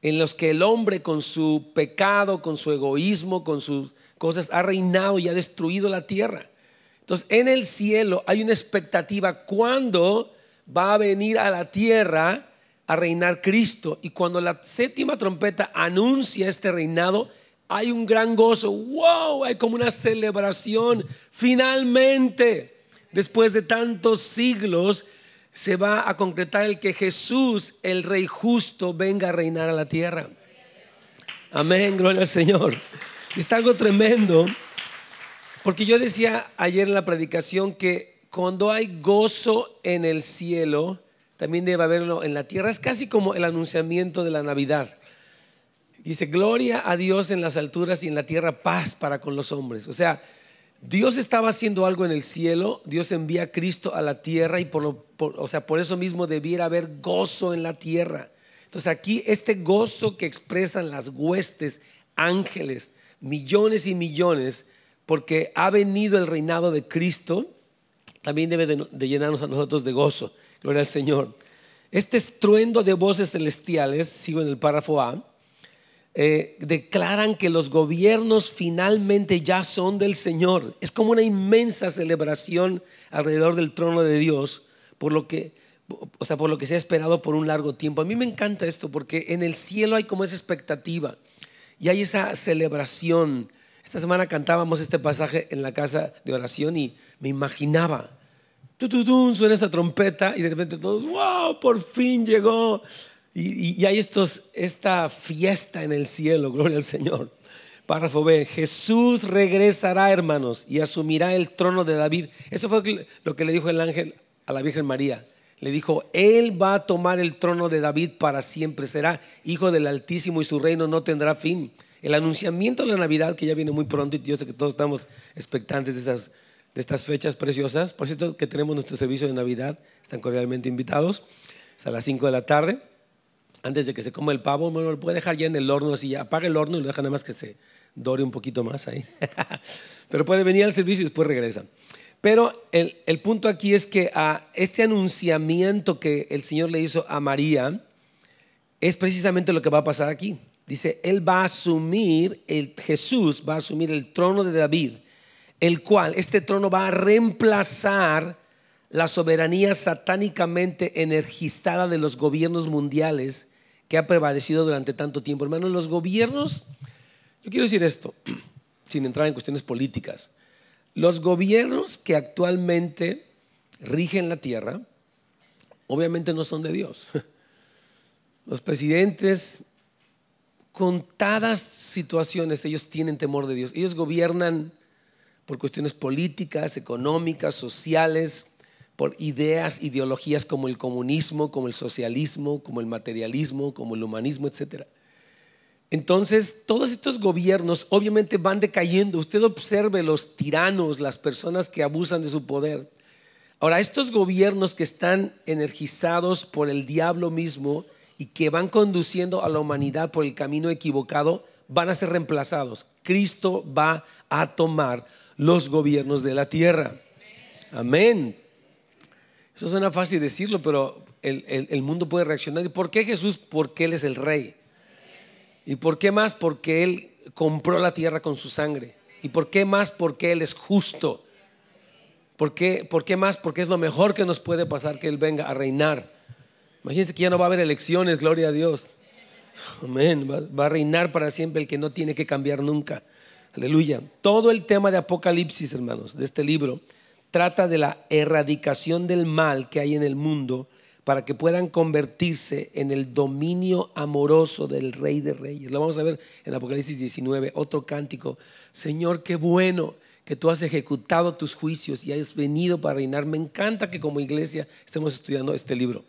en 0.02 0.18
los 0.18 0.34
que 0.34 0.50
el 0.50 0.62
hombre 0.62 1.00
con 1.00 1.22
su 1.22 1.70
pecado, 1.74 2.42
con 2.42 2.58
su 2.58 2.70
egoísmo, 2.70 3.44
con 3.44 3.62
sus 3.62 3.94
cosas, 4.20 4.50
ha 4.52 4.60
reinado 4.60 5.18
y 5.18 5.28
ha 5.28 5.32
destruido 5.32 5.88
la 5.88 6.06
tierra. 6.06 6.46
Entonces, 7.00 7.26
en 7.30 7.48
el 7.48 7.64
cielo 7.64 8.22
hay 8.26 8.42
una 8.42 8.52
expectativa 8.52 9.46
cuando 9.46 10.34
va 10.76 10.92
a 10.92 10.98
venir 10.98 11.38
a 11.38 11.48
la 11.48 11.70
tierra 11.70 12.50
a 12.86 12.96
reinar 12.96 13.40
Cristo. 13.40 13.98
Y 14.02 14.10
cuando 14.10 14.42
la 14.42 14.60
séptima 14.62 15.16
trompeta 15.16 15.70
anuncia 15.72 16.50
este 16.50 16.70
reinado, 16.70 17.30
hay 17.66 17.90
un 17.90 18.04
gran 18.04 18.36
gozo, 18.36 18.70
wow, 18.70 19.44
hay 19.44 19.54
como 19.56 19.76
una 19.76 19.90
celebración. 19.90 21.06
Finalmente, 21.30 22.82
después 23.12 23.54
de 23.54 23.62
tantos 23.62 24.20
siglos, 24.20 25.06
se 25.54 25.76
va 25.76 26.10
a 26.10 26.18
concretar 26.18 26.66
el 26.66 26.78
que 26.78 26.92
Jesús, 26.92 27.76
el 27.82 28.02
Rey 28.02 28.26
justo, 28.26 28.92
venga 28.92 29.30
a 29.30 29.32
reinar 29.32 29.70
a 29.70 29.72
la 29.72 29.86
tierra. 29.86 30.28
Amén, 31.52 31.96
gloria 31.96 32.20
al 32.20 32.26
Señor. 32.26 32.76
Está 33.36 33.54
algo 33.54 33.74
tremendo, 33.74 34.44
porque 35.62 35.86
yo 35.86 36.00
decía 36.00 36.44
ayer 36.56 36.88
en 36.88 36.94
la 36.94 37.04
predicación 37.04 37.72
que 37.72 38.18
cuando 38.28 38.72
hay 38.72 39.00
gozo 39.00 39.78
en 39.84 40.04
el 40.04 40.24
cielo, 40.24 41.00
también 41.36 41.64
debe 41.64 41.84
haberlo 41.84 42.24
en 42.24 42.34
la 42.34 42.44
tierra. 42.44 42.70
Es 42.70 42.80
casi 42.80 43.08
como 43.08 43.34
el 43.34 43.44
anunciamiento 43.44 44.24
de 44.24 44.30
la 44.32 44.42
Navidad. 44.42 44.98
Dice, 45.98 46.26
gloria 46.26 46.82
a 46.84 46.96
Dios 46.96 47.30
en 47.30 47.40
las 47.40 47.56
alturas 47.56 48.02
y 48.02 48.08
en 48.08 48.16
la 48.16 48.26
tierra 48.26 48.62
paz 48.62 48.96
para 48.96 49.20
con 49.20 49.36
los 49.36 49.52
hombres. 49.52 49.86
O 49.86 49.92
sea, 49.92 50.20
Dios 50.80 51.16
estaba 51.16 51.50
haciendo 51.50 51.86
algo 51.86 52.04
en 52.04 52.10
el 52.10 52.24
cielo, 52.24 52.82
Dios 52.84 53.12
envía 53.12 53.44
a 53.44 53.52
Cristo 53.52 53.94
a 53.94 54.02
la 54.02 54.22
tierra 54.22 54.58
y 54.58 54.64
por, 54.64 55.06
o 55.18 55.46
sea, 55.46 55.66
por 55.68 55.78
eso 55.78 55.96
mismo 55.96 56.26
debiera 56.26 56.64
haber 56.64 57.00
gozo 57.00 57.54
en 57.54 57.62
la 57.62 57.74
tierra. 57.74 58.28
Entonces 58.64 58.88
aquí 58.88 59.22
este 59.24 59.54
gozo 59.54 60.16
que 60.16 60.26
expresan 60.26 60.90
las 60.90 61.10
huestes, 61.10 61.82
ángeles, 62.16 62.94
millones 63.20 63.86
y 63.86 63.94
millones, 63.94 64.70
porque 65.06 65.52
ha 65.54 65.70
venido 65.70 66.18
el 66.18 66.26
reinado 66.26 66.70
de 66.70 66.86
Cristo, 66.86 67.46
también 68.22 68.50
debe 68.50 68.66
de, 68.66 69.08
llenarnos 69.08 69.42
a 69.42 69.46
nosotros 69.46 69.84
de 69.84 69.92
gozo. 69.92 70.32
Gloria 70.62 70.80
al 70.80 70.86
Señor. 70.86 71.34
Este 71.90 72.16
estruendo 72.16 72.82
de 72.82 72.92
voces 72.92 73.32
celestiales, 73.32 74.08
sigo 74.08 74.40
en 74.40 74.48
el 74.48 74.58
párrafo 74.58 75.00
A, 75.00 75.24
eh, 76.14 76.56
declaran 76.60 77.36
que 77.36 77.50
los 77.50 77.70
gobiernos 77.70 78.50
finalmente 78.50 79.40
ya 79.40 79.64
son 79.64 79.98
del 79.98 80.14
Señor. 80.14 80.76
Es 80.80 80.90
como 80.90 81.12
una 81.12 81.22
inmensa 81.22 81.90
celebración 81.90 82.82
alrededor 83.10 83.54
del 83.54 83.72
trono 83.72 84.02
de 84.02 84.18
Dios, 84.18 84.64
por 84.98 85.12
lo 85.12 85.26
que, 85.26 85.52
o 86.18 86.24
sea, 86.24 86.36
por 86.36 86.50
lo 86.50 86.58
que 86.58 86.66
se 86.66 86.74
ha 86.74 86.78
esperado 86.78 87.22
por 87.22 87.34
un 87.34 87.46
largo 87.46 87.74
tiempo. 87.74 88.02
A 88.02 88.04
mí 88.04 88.16
me 88.16 88.24
encanta 88.24 88.66
esto 88.66 88.90
porque 88.90 89.26
en 89.28 89.42
el 89.42 89.54
cielo 89.54 89.96
hay 89.96 90.04
como 90.04 90.24
esa 90.24 90.36
expectativa 90.36 91.16
y 91.80 91.88
hay 91.88 92.02
esa 92.02 92.36
celebración. 92.36 93.50
Esta 93.82 93.98
semana 93.98 94.26
cantábamos 94.26 94.80
este 94.80 94.98
pasaje 94.98 95.48
en 95.50 95.62
la 95.62 95.72
casa 95.72 96.12
de 96.24 96.34
oración 96.34 96.76
y 96.76 96.94
me 97.18 97.30
imaginaba, 97.30 98.10
tu, 98.76 99.34
suena 99.34 99.54
esta 99.54 99.70
trompeta 99.70 100.34
y 100.36 100.42
de 100.42 100.50
repente 100.50 100.78
todos, 100.78 101.04
wow, 101.04 101.58
por 101.58 101.82
fin 101.82 102.24
llegó 102.24 102.82
y, 103.34 103.84
hay 103.84 103.98
esta 103.98 105.08
fiesta 105.08 105.82
en 105.82 105.92
el 105.92 106.06
cielo, 106.06 106.52
gloria 106.52 106.76
al 106.76 106.84
Señor. 106.84 107.30
Párrafo 107.86 108.22
B, 108.22 108.44
Jesús 108.44 109.24
regresará, 109.24 110.12
hermanos, 110.12 110.66
y 110.68 110.78
asumirá 110.78 111.34
el 111.34 111.50
trono 111.50 111.82
de 111.84 111.96
David. 111.96 112.26
Eso 112.50 112.68
fue 112.68 113.08
lo 113.24 113.34
que 113.34 113.44
le 113.44 113.52
dijo 113.52 113.68
el 113.68 113.80
ángel 113.80 114.14
a 114.46 114.52
la 114.52 114.62
Virgen 114.62 114.86
María. 114.86 115.26
Le 115.60 115.70
dijo, 115.70 116.10
Él 116.12 116.60
va 116.60 116.74
a 116.74 116.86
tomar 116.86 117.20
el 117.20 117.36
trono 117.36 117.68
de 117.68 117.80
David 117.80 118.12
para 118.18 118.42
siempre, 118.42 118.86
será 118.86 119.20
hijo 119.44 119.70
del 119.70 119.86
Altísimo 119.86 120.40
y 120.40 120.44
su 120.44 120.58
reino 120.58 120.88
no 120.88 121.02
tendrá 121.02 121.34
fin. 121.34 121.70
El 122.02 122.14
anunciamiento 122.14 122.84
de 122.84 122.92
la 122.92 122.98
Navidad, 122.98 123.36
que 123.36 123.46
ya 123.46 123.54
viene 123.54 123.70
muy 123.70 123.84
pronto, 123.84 124.16
y 124.16 124.22
yo 124.22 124.36
sé 124.36 124.46
que 124.46 124.54
todos 124.54 124.72
estamos 124.72 125.06
expectantes 125.36 125.94
de, 125.94 126.00
esas, 126.00 126.32
de 126.74 126.80
estas 126.80 127.04
fechas 127.04 127.36
preciosas. 127.36 127.92
Por 127.92 128.06
cierto, 128.06 128.36
que 128.36 128.46
tenemos 128.46 128.74
nuestro 128.74 128.96
servicio 128.96 129.28
de 129.28 129.34
Navidad, 129.34 129.78
están 130.02 130.20
cordialmente 130.20 130.68
invitados, 130.68 131.24
es 131.78 131.86
a 131.86 131.90
las 131.90 132.04
5 132.04 132.26
de 132.26 132.32
la 132.32 132.46
tarde 132.46 132.80
antes 133.62 133.86
de 133.86 133.94
que 133.94 134.02
se 134.02 134.12
coma 134.12 134.32
el 134.32 134.40
pavo, 134.40 134.70
bueno, 134.70 134.90
lo 134.90 135.00
puede 135.00 135.16
dejar 135.16 135.36
ya 135.36 135.46
en 135.46 135.56
el 135.56 135.70
horno, 135.70 135.92
así 135.92 136.14
apaga 136.14 136.46
el 136.46 136.56
horno 136.56 136.78
y 136.78 136.80
lo 136.80 136.86
deja 136.86 137.02
nada 137.02 137.10
más 137.10 137.24
que 137.24 137.32
se 137.32 137.56
dore 137.94 138.22
un 138.22 138.30
poquito 138.30 138.64
más 138.64 138.88
ahí. 138.88 139.04
Pero 140.08 140.24
puede 140.24 140.42
venir 140.44 140.64
al 140.64 140.72
servicio 140.72 141.02
y 141.02 141.04
después 141.04 141.28
regresa. 141.28 141.64
Pero 142.20 142.68
el, 142.72 142.96
el 143.06 143.20
punto 143.20 143.48
aquí 143.48 143.74
es 143.74 143.86
que 143.86 144.10
a 144.14 144.48
este 144.54 144.82
anunciamiento 144.82 145.98
que 145.98 146.26
el 146.30 146.42
Señor 146.42 146.70
le 146.70 146.80
hizo 146.80 147.06
a 147.08 147.20
María 147.20 147.82
es 148.80 148.96
precisamente 148.96 149.52
lo 149.52 149.62
que 149.62 149.70
va 149.70 149.78
a 149.78 149.84
pasar 149.84 150.08
aquí. 150.08 150.38
Dice, 150.66 151.00
Él 151.02 151.26
va 151.28 151.42
a 151.42 151.44
asumir, 151.46 152.44
el, 152.46 152.74
Jesús 152.80 153.42
va 153.46 153.54
a 153.54 153.58
asumir 153.58 153.90
el 153.90 154.12
trono 154.12 154.44
de 154.44 154.52
David, 154.52 154.92
el 155.58 155.82
cual, 155.82 156.14
este 156.16 156.40
trono 156.40 156.70
va 156.70 156.86
a 156.86 156.90
reemplazar 156.90 158.38
la 158.88 159.08
soberanía 159.08 159.74
satánicamente 159.74 161.02
energizada 161.02 161.88
de 161.88 161.98
los 161.98 162.16
gobiernos 162.16 162.68
mundiales 162.68 163.50
que 163.88 163.98
ha 163.98 164.06
prevalecido 164.06 164.64
durante 164.64 164.94
tanto 164.94 165.22
tiempo. 165.22 165.44
Hermanos, 165.44 165.70
los 165.70 165.88
gobiernos, 165.88 166.68
yo 167.42 167.50
quiero 167.50 167.64
decir 167.64 167.82
esto, 167.82 168.14
sin 168.88 169.04
entrar 169.06 169.26
en 169.26 169.32
cuestiones 169.32 169.62
políticas, 169.62 170.30
los 170.94 171.20
gobiernos 171.20 171.98
que 171.98 172.16
actualmente 172.16 173.26
rigen 173.80 174.28
la 174.28 174.36
tierra, 174.36 174.80
obviamente 175.86 176.32
no 176.32 176.44
son 176.44 176.62
de 176.62 176.72
Dios. 176.72 177.08
Los 178.46 178.60
presidentes, 178.60 179.66
contadas 180.72 181.60
situaciones, 181.60 182.64
ellos 182.64 182.88
tienen 182.88 183.18
temor 183.18 183.46
de 183.46 183.54
Dios. 183.54 183.72
Ellos 183.74 183.94
gobiernan 183.94 184.72
por 185.46 185.58
cuestiones 185.58 185.92
políticas, 185.92 186.76
económicas, 186.76 187.54
sociales, 187.54 188.52
por 188.96 189.16
ideas, 189.18 189.82
ideologías 189.82 190.44
como 190.44 190.68
el 190.68 190.78
comunismo, 190.78 191.50
como 191.50 191.68
el 191.68 191.74
socialismo, 191.74 192.62
como 192.62 192.80
el 192.80 192.86
materialismo, 192.86 193.72
como 193.72 193.94
el 193.94 194.02
humanismo, 194.02 194.48
etc. 194.48 194.86
Entonces, 195.90 196.64
todos 196.66 196.92
estos 196.92 197.18
gobiernos 197.18 197.88
obviamente 197.90 198.36
van 198.36 198.60
decayendo. 198.60 199.18
Usted 199.18 199.42
observe 199.42 200.02
los 200.02 200.36
tiranos, 200.36 201.00
las 201.00 201.18
personas 201.18 201.68
que 201.68 201.82
abusan 201.82 202.22
de 202.22 202.28
su 202.28 202.46
poder. 202.46 202.88
Ahora, 203.58 203.80
estos 203.80 204.12
gobiernos 204.12 204.74
que 204.74 204.84
están 204.84 205.34
energizados 205.46 206.46
por 206.46 206.70
el 206.70 206.86
diablo 206.86 207.30
mismo 207.30 207.84
y 208.16 208.26
que 208.26 208.50
van 208.50 208.68
conduciendo 208.68 209.44
a 209.44 209.48
la 209.48 209.58
humanidad 209.58 210.12
por 210.12 210.24
el 210.24 210.34
camino 210.34 210.70
equivocado, 210.70 211.44
van 211.68 211.88
a 211.88 211.94
ser 211.94 212.10
reemplazados. 212.10 212.86
Cristo 213.02 213.64
va 213.76 214.04
a 214.28 214.54
tomar 214.54 215.06
los 215.36 215.68
gobiernos 215.68 216.22
de 216.22 216.34
la 216.34 216.48
tierra. 216.48 217.00
Amén. 217.72 218.36
Eso 219.56 219.68
suena 219.68 219.90
fácil 219.90 220.20
decirlo, 220.20 220.62
pero 220.62 221.02
el, 221.22 221.82
mundo 221.82 222.08
puede 222.08 222.24
reaccionar. 222.24 222.64
¿Y 222.64 222.68
por 222.68 222.90
qué 222.90 223.04
Jesús? 223.04 223.38
Porque 223.38 223.84
Él 223.84 223.92
es 223.92 224.04
el 224.04 224.14
rey. 224.14 224.54
¿Y 225.70 225.76
por 225.76 225.98
qué 225.98 226.10
más? 226.10 226.34
Porque 226.34 226.82
Él 226.82 227.10
compró 227.32 227.78
la 227.78 227.94
tierra 227.94 228.20
con 228.20 228.36
su 228.36 228.48
sangre. 228.48 228.96
¿Y 229.22 229.28
por 229.28 229.50
qué 229.50 229.64
más? 229.64 229.92
Porque 229.92 230.32
Él 230.32 230.42
es 230.42 230.52
justo. 230.52 231.22
¿Por 232.36 232.54
qué, 232.54 232.84
¿Por 232.84 233.04
qué 233.04 233.16
más? 233.16 233.36
Porque 233.36 233.62
es 233.62 233.68
lo 233.68 233.78
mejor 233.78 234.12
que 234.12 234.24
nos 234.26 234.40
puede 234.40 234.66
pasar 234.66 234.98
que 234.98 235.06
Él 235.06 235.16
venga 235.16 235.48
a 235.48 235.54
reinar. 235.54 236.12
Imagínense 236.82 237.14
que 237.14 237.22
ya 237.22 237.30
no 237.30 237.38
va 237.38 237.44
a 237.44 237.46
haber 237.46 237.60
elecciones, 237.60 238.18
gloria 238.18 238.48
a 238.48 238.52
Dios. 238.52 238.96
Amén. 239.80 240.28
Va, 240.28 240.40
va, 240.40 240.66
a 240.66 240.70
reinar 240.70 241.12
para 241.12 241.30
siempre 241.30 241.62
el 241.62 241.68
que 241.68 241.78
no 241.78 241.92
tiene 241.92 242.16
que 242.16 242.26
cambiar 242.26 242.64
nunca. 242.64 243.04
Aleluya. 243.54 244.00
Todo 244.22 244.50
el 244.50 244.64
tema 244.64 244.90
de 244.90 244.96
Apocalipsis, 244.96 245.72
hermanos, 245.72 246.16
de 246.16 246.24
este 246.24 246.42
libro, 246.42 246.80
trata 247.30 247.68
de 247.68 247.78
la 247.78 247.96
erradicación 248.10 249.06
del 249.06 249.24
mal 249.24 249.68
que 249.68 249.78
hay 249.78 249.94
en 249.94 250.02
el 250.02 250.16
mundo 250.16 250.66
para 251.10 251.24
que 251.24 251.34
puedan 251.34 251.66
convertirse 251.66 252.70
en 252.72 252.92
el 252.92 253.12
dominio 253.12 253.90
amoroso 253.96 254.68
del 254.68 254.92
Rey 254.92 255.20
de 255.20 255.34
Reyes. 255.34 255.72
Lo 255.72 255.80
vamos 255.80 255.98
a 255.98 256.04
ver 256.04 256.20
en 256.44 256.54
Apocalipsis 256.54 257.00
19, 257.00 257.50
otro 257.56 257.84
cántico. 257.84 258.38
Señor, 258.70 259.24
qué 259.24 259.34
bueno 259.34 259.96
que 260.24 260.36
tú 260.36 260.50
has 260.50 260.62
ejecutado 260.62 261.34
tus 261.34 261.56
juicios 261.56 262.04
y 262.04 262.12
has 262.12 262.36
venido 262.36 262.80
para 262.80 262.94
reinar. 262.94 263.26
Me 263.26 263.38
encanta 263.38 263.90
que 263.90 263.98
como 263.98 264.20
iglesia 264.20 264.68
estemos 264.86 265.14
estudiando 265.14 265.52
este 265.52 265.74
libro. 265.74 266.04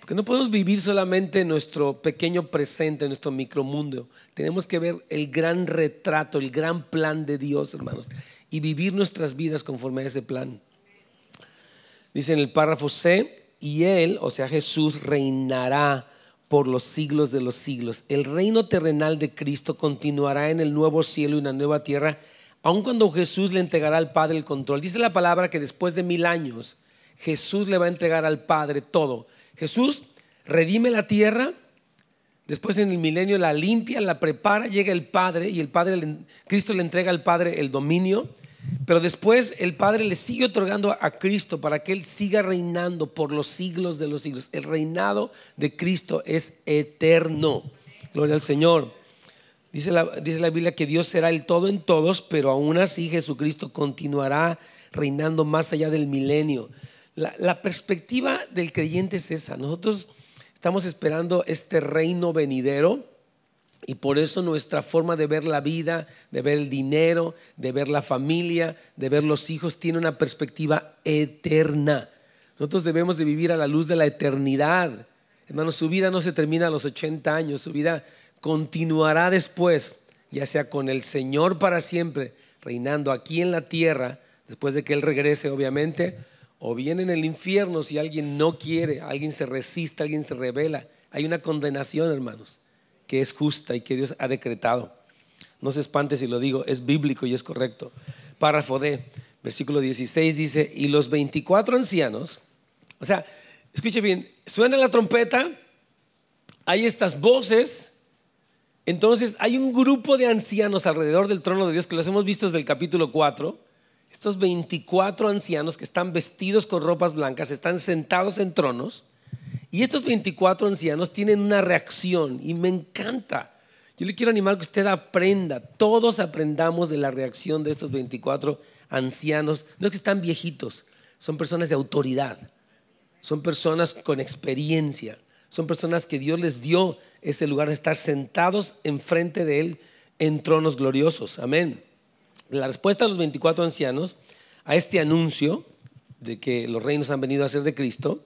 Porque 0.00 0.16
no 0.16 0.24
podemos 0.24 0.50
vivir 0.50 0.80
solamente 0.80 1.44
nuestro 1.44 2.02
pequeño 2.02 2.48
presente, 2.48 3.06
nuestro 3.06 3.30
micromundo. 3.30 4.08
Tenemos 4.34 4.66
que 4.66 4.80
ver 4.80 4.96
el 5.08 5.30
gran 5.30 5.68
retrato, 5.68 6.38
el 6.38 6.50
gran 6.50 6.82
plan 6.82 7.26
de 7.26 7.38
Dios, 7.38 7.74
hermanos, 7.74 8.08
y 8.50 8.58
vivir 8.58 8.92
nuestras 8.92 9.36
vidas 9.36 9.62
conforme 9.62 10.02
a 10.02 10.06
ese 10.06 10.22
plan. 10.22 10.60
Dice 12.12 12.32
en 12.32 12.40
el 12.40 12.50
párrafo 12.50 12.88
C, 12.88 13.45
y 13.60 13.84
Él, 13.84 14.18
o 14.20 14.30
sea 14.30 14.48
Jesús, 14.48 15.02
reinará 15.02 16.06
por 16.48 16.68
los 16.68 16.84
siglos 16.84 17.30
de 17.30 17.40
los 17.40 17.56
siglos. 17.56 18.04
El 18.08 18.24
reino 18.24 18.66
terrenal 18.66 19.18
de 19.18 19.34
Cristo 19.34 19.76
continuará 19.76 20.50
en 20.50 20.60
el 20.60 20.72
nuevo 20.72 21.02
cielo 21.02 21.36
y 21.36 21.40
una 21.40 21.52
nueva 21.52 21.82
tierra, 21.82 22.18
aun 22.62 22.82
cuando 22.82 23.10
Jesús 23.10 23.52
le 23.52 23.60
entregará 23.60 23.96
al 23.96 24.12
Padre 24.12 24.36
el 24.36 24.44
control. 24.44 24.80
Dice 24.80 24.98
la 24.98 25.12
palabra 25.12 25.50
que 25.50 25.60
después 25.60 25.94
de 25.94 26.02
mil 26.02 26.26
años 26.26 26.78
Jesús 27.18 27.68
le 27.68 27.78
va 27.78 27.86
a 27.86 27.88
entregar 27.88 28.24
al 28.24 28.44
Padre 28.44 28.80
todo. 28.80 29.26
Jesús 29.56 30.04
redime 30.44 30.90
la 30.90 31.06
tierra, 31.06 31.52
después 32.46 32.78
en 32.78 32.90
el 32.90 32.98
milenio 32.98 33.38
la 33.38 33.52
limpia, 33.52 34.00
la 34.00 34.20
prepara, 34.20 34.66
llega 34.66 34.92
el 34.92 35.08
Padre 35.08 35.48
y 35.48 35.60
el 35.60 35.68
Padre, 35.68 36.18
Cristo 36.46 36.74
le 36.74 36.82
entrega 36.82 37.10
al 37.10 37.22
Padre 37.22 37.60
el 37.60 37.70
dominio 37.70 38.28
pero 38.86 39.00
después 39.00 39.56
el 39.58 39.74
Padre 39.74 40.04
le 40.04 40.14
sigue 40.14 40.46
otorgando 40.46 40.96
a 41.00 41.10
Cristo 41.12 41.60
para 41.60 41.80
que 41.80 41.92
Él 41.92 42.04
siga 42.04 42.42
reinando 42.42 43.12
por 43.12 43.32
los 43.32 43.48
siglos 43.48 43.98
de 43.98 44.06
los 44.06 44.22
siglos. 44.22 44.48
El 44.52 44.62
reinado 44.62 45.32
de 45.56 45.74
Cristo 45.74 46.22
es 46.24 46.60
eterno. 46.66 47.64
Gloria 48.14 48.34
al 48.34 48.40
Señor. 48.40 48.92
Dice 49.72 49.90
la, 49.90 50.04
dice 50.20 50.38
la 50.38 50.50
Biblia 50.50 50.74
que 50.74 50.86
Dios 50.86 51.06
será 51.08 51.30
el 51.30 51.44
todo 51.44 51.68
en 51.68 51.80
todos, 51.80 52.22
pero 52.22 52.50
aún 52.50 52.78
así 52.78 53.08
Jesucristo 53.08 53.72
continuará 53.72 54.58
reinando 54.92 55.44
más 55.44 55.72
allá 55.72 55.90
del 55.90 56.06
milenio. 56.06 56.70
La, 57.14 57.34
la 57.38 57.60
perspectiva 57.62 58.40
del 58.52 58.72
creyente 58.72 59.16
es 59.16 59.30
esa. 59.30 59.56
Nosotros 59.56 60.08
estamos 60.54 60.84
esperando 60.84 61.44
este 61.46 61.80
reino 61.80 62.32
venidero 62.32 63.15
y 63.84 63.96
por 63.96 64.18
eso 64.18 64.42
nuestra 64.42 64.82
forma 64.82 65.16
de 65.16 65.26
ver 65.26 65.44
la 65.44 65.60
vida, 65.60 66.06
de 66.30 66.42
ver 66.42 66.58
el 66.58 66.70
dinero, 66.70 67.34
de 67.56 67.72
ver 67.72 67.88
la 67.88 68.02
familia, 68.02 68.76
de 68.96 69.08
ver 69.08 69.22
los 69.22 69.50
hijos, 69.50 69.78
tiene 69.78 69.98
una 69.98 70.18
perspectiva 70.18 70.96
eterna. 71.04 72.08
Nosotros 72.58 72.84
debemos 72.84 73.18
de 73.18 73.24
vivir 73.24 73.52
a 73.52 73.56
la 73.56 73.66
luz 73.66 73.86
de 73.86 73.96
la 73.96 74.06
eternidad. 74.06 75.06
Hermano, 75.48 75.72
su 75.72 75.88
vida 75.88 76.10
no 76.10 76.20
se 76.20 76.32
termina 76.32 76.68
a 76.68 76.70
los 76.70 76.84
80 76.84 77.34
años, 77.34 77.60
su 77.60 77.72
vida 77.72 78.04
continuará 78.40 79.30
después, 79.30 80.00
ya 80.30 80.46
sea 80.46 80.70
con 80.70 80.88
el 80.88 81.02
Señor 81.02 81.58
para 81.58 81.80
siempre, 81.80 82.32
reinando 82.62 83.12
aquí 83.12 83.42
en 83.42 83.52
la 83.52 83.62
tierra, 83.62 84.18
después 84.48 84.74
de 84.74 84.84
que 84.84 84.94
Él 84.94 85.02
regrese, 85.02 85.50
obviamente, 85.50 86.16
o 86.58 86.74
bien 86.74 86.98
en 86.98 87.10
el 87.10 87.24
infierno 87.24 87.82
si 87.82 87.98
alguien 87.98 88.38
no 88.38 88.58
quiere, 88.58 89.02
alguien 89.02 89.32
se 89.32 89.44
resiste, 89.44 90.02
alguien 90.02 90.24
se 90.24 90.34
revela. 90.34 90.86
Hay 91.10 91.24
una 91.24 91.40
condenación, 91.40 92.10
hermanos 92.10 92.60
que 93.06 93.20
es 93.20 93.32
justa 93.32 93.74
y 93.74 93.80
que 93.80 93.96
Dios 93.96 94.14
ha 94.18 94.28
decretado. 94.28 94.92
No 95.60 95.72
se 95.72 95.80
espante 95.80 96.16
si 96.16 96.26
lo 96.26 96.38
digo, 96.38 96.64
es 96.66 96.84
bíblico 96.84 97.26
y 97.26 97.34
es 97.34 97.42
correcto. 97.42 97.92
Párrafo 98.38 98.78
D, 98.78 99.04
versículo 99.42 99.80
16 99.80 100.36
dice, 100.36 100.72
y 100.74 100.88
los 100.88 101.08
24 101.08 101.76
ancianos, 101.76 102.40
o 103.00 103.04
sea, 103.04 103.24
escuche 103.72 104.00
bien, 104.00 104.28
suena 104.44 104.76
la 104.76 104.90
trompeta, 104.90 105.50
hay 106.66 106.84
estas 106.84 107.20
voces, 107.20 107.94
entonces 108.84 109.36
hay 109.38 109.56
un 109.56 109.72
grupo 109.72 110.18
de 110.18 110.26
ancianos 110.26 110.86
alrededor 110.86 111.28
del 111.28 111.42
trono 111.42 111.66
de 111.66 111.72
Dios 111.72 111.86
que 111.86 111.96
los 111.96 112.06
hemos 112.06 112.24
visto 112.24 112.46
desde 112.46 112.58
el 112.58 112.64
capítulo 112.64 113.12
4, 113.12 113.58
estos 114.10 114.38
24 114.38 115.28
ancianos 115.28 115.76
que 115.76 115.84
están 115.84 116.12
vestidos 116.12 116.66
con 116.66 116.82
ropas 116.82 117.14
blancas, 117.14 117.50
están 117.50 117.80
sentados 117.80 118.38
en 118.38 118.52
tronos, 118.54 119.04
y 119.76 119.82
estos 119.82 120.04
24 120.04 120.68
ancianos 120.68 121.12
tienen 121.12 121.38
una 121.38 121.60
reacción 121.60 122.40
y 122.42 122.54
me 122.54 122.68
encanta. 122.68 123.60
Yo 123.98 124.06
le 124.06 124.14
quiero 124.14 124.30
animar 124.30 124.56
que 124.56 124.62
usted 124.62 124.86
aprenda, 124.86 125.60
todos 125.60 126.18
aprendamos 126.18 126.88
de 126.88 126.96
la 126.96 127.10
reacción 127.10 127.62
de 127.62 127.72
estos 127.72 127.90
24 127.90 128.58
ancianos. 128.88 129.66
No 129.78 129.86
es 129.86 129.90
que 129.90 129.98
están 129.98 130.22
viejitos, 130.22 130.86
son 131.18 131.36
personas 131.36 131.68
de 131.68 131.74
autoridad, 131.74 132.38
son 133.20 133.42
personas 133.42 133.92
con 133.92 134.18
experiencia, 134.18 135.18
son 135.50 135.66
personas 135.66 136.06
que 136.06 136.18
Dios 136.18 136.40
les 136.40 136.62
dio 136.62 136.96
ese 137.20 137.46
lugar 137.46 137.68
de 137.68 137.74
estar 137.74 137.96
sentados 137.96 138.76
enfrente 138.82 139.44
de 139.44 139.60
Él 139.60 139.78
en 140.18 140.42
tronos 140.42 140.78
gloriosos. 140.78 141.38
Amén. 141.38 141.84
La 142.48 142.66
respuesta 142.66 143.04
de 143.04 143.10
los 143.10 143.18
24 143.18 143.62
ancianos 143.62 144.16
a 144.64 144.74
este 144.74 145.00
anuncio 145.00 145.66
de 146.20 146.40
que 146.40 146.66
los 146.66 146.82
reinos 146.82 147.10
han 147.10 147.20
venido 147.20 147.44
a 147.44 147.50
ser 147.50 147.62
de 147.62 147.74
Cristo 147.74 148.24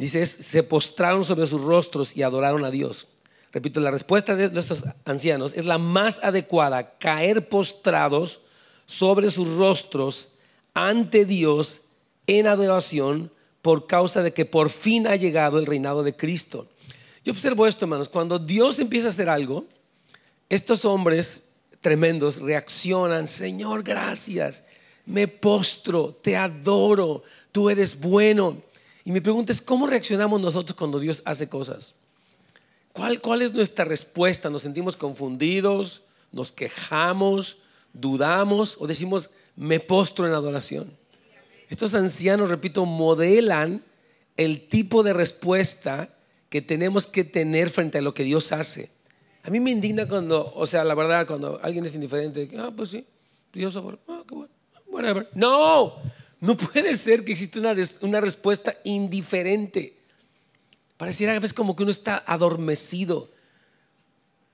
Dice, 0.00 0.24
se 0.24 0.62
postraron 0.62 1.24
sobre 1.24 1.46
sus 1.46 1.60
rostros 1.60 2.16
y 2.16 2.22
adoraron 2.22 2.64
a 2.64 2.70
Dios. 2.70 3.08
Repito, 3.52 3.80
la 3.80 3.90
respuesta 3.90 4.34
de 4.34 4.46
estos 4.46 4.82
ancianos 5.04 5.52
es 5.54 5.66
la 5.66 5.76
más 5.76 6.20
adecuada, 6.24 6.96
caer 6.96 7.50
postrados 7.50 8.40
sobre 8.86 9.30
sus 9.30 9.46
rostros 9.56 10.38
ante 10.72 11.26
Dios 11.26 11.82
en 12.26 12.46
adoración 12.46 13.30
por 13.60 13.86
causa 13.86 14.22
de 14.22 14.32
que 14.32 14.46
por 14.46 14.70
fin 14.70 15.06
ha 15.06 15.16
llegado 15.16 15.58
el 15.58 15.66
reinado 15.66 16.02
de 16.02 16.16
Cristo. 16.16 16.66
Yo 17.22 17.34
observo 17.34 17.66
esto, 17.66 17.84
hermanos, 17.84 18.08
cuando 18.08 18.38
Dios 18.38 18.78
empieza 18.78 19.08
a 19.08 19.10
hacer 19.10 19.28
algo, 19.28 19.66
estos 20.48 20.86
hombres 20.86 21.50
tremendos 21.82 22.40
reaccionan, 22.40 23.28
Señor, 23.28 23.82
gracias, 23.82 24.64
me 25.04 25.28
postro, 25.28 26.18
te 26.22 26.38
adoro, 26.38 27.22
tú 27.52 27.68
eres 27.68 28.00
bueno. 28.00 28.69
Y 29.04 29.12
mi 29.12 29.20
pregunta 29.20 29.52
es, 29.52 29.62
¿cómo 29.62 29.86
reaccionamos 29.86 30.40
nosotros 30.40 30.76
cuando 30.76 30.98
Dios 30.98 31.22
hace 31.24 31.48
cosas? 31.48 31.94
¿Cuál, 32.92 33.20
¿Cuál 33.20 33.42
es 33.42 33.54
nuestra 33.54 33.84
respuesta? 33.84 34.50
¿Nos 34.50 34.62
sentimos 34.62 34.96
confundidos? 34.96 36.02
¿Nos 36.32 36.52
quejamos? 36.52 37.58
¿Dudamos? 37.92 38.76
¿O 38.78 38.86
decimos, 38.86 39.30
me 39.56 39.80
postro 39.80 40.26
en 40.26 40.34
adoración? 40.34 40.90
Estos 41.68 41.94
ancianos, 41.94 42.50
repito, 42.50 42.84
modelan 42.84 43.82
el 44.36 44.68
tipo 44.68 45.02
de 45.02 45.12
respuesta 45.12 46.10
que 46.48 46.60
tenemos 46.60 47.06
que 47.06 47.24
tener 47.24 47.70
frente 47.70 47.98
a 47.98 48.02
lo 48.02 48.12
que 48.12 48.24
Dios 48.24 48.52
hace. 48.52 48.90
A 49.42 49.50
mí 49.50 49.60
me 49.60 49.70
indigna 49.70 50.06
cuando, 50.06 50.52
o 50.54 50.66
sea, 50.66 50.84
la 50.84 50.94
verdad, 50.94 51.26
cuando 51.26 51.60
alguien 51.62 51.86
es 51.86 51.94
indiferente, 51.94 52.50
ah, 52.58 52.72
pues 52.76 52.90
sí, 52.90 53.06
Dios, 53.52 53.76
ah, 53.76 54.22
qué 54.26 54.34
bueno, 54.34 54.52
whatever. 54.88 55.28
No, 55.34 55.96
no 56.40 56.56
puede 56.56 56.96
ser 56.96 57.24
que 57.24 57.32
exista 57.32 57.58
una, 57.58 57.74
una 58.00 58.20
respuesta 58.20 58.76
indiferente. 58.84 59.94
Pareciera 60.96 61.32
a 61.32 61.36
veces 61.36 61.54
como 61.54 61.76
que 61.76 61.82
uno 61.82 61.92
está 61.92 62.22
adormecido 62.26 63.30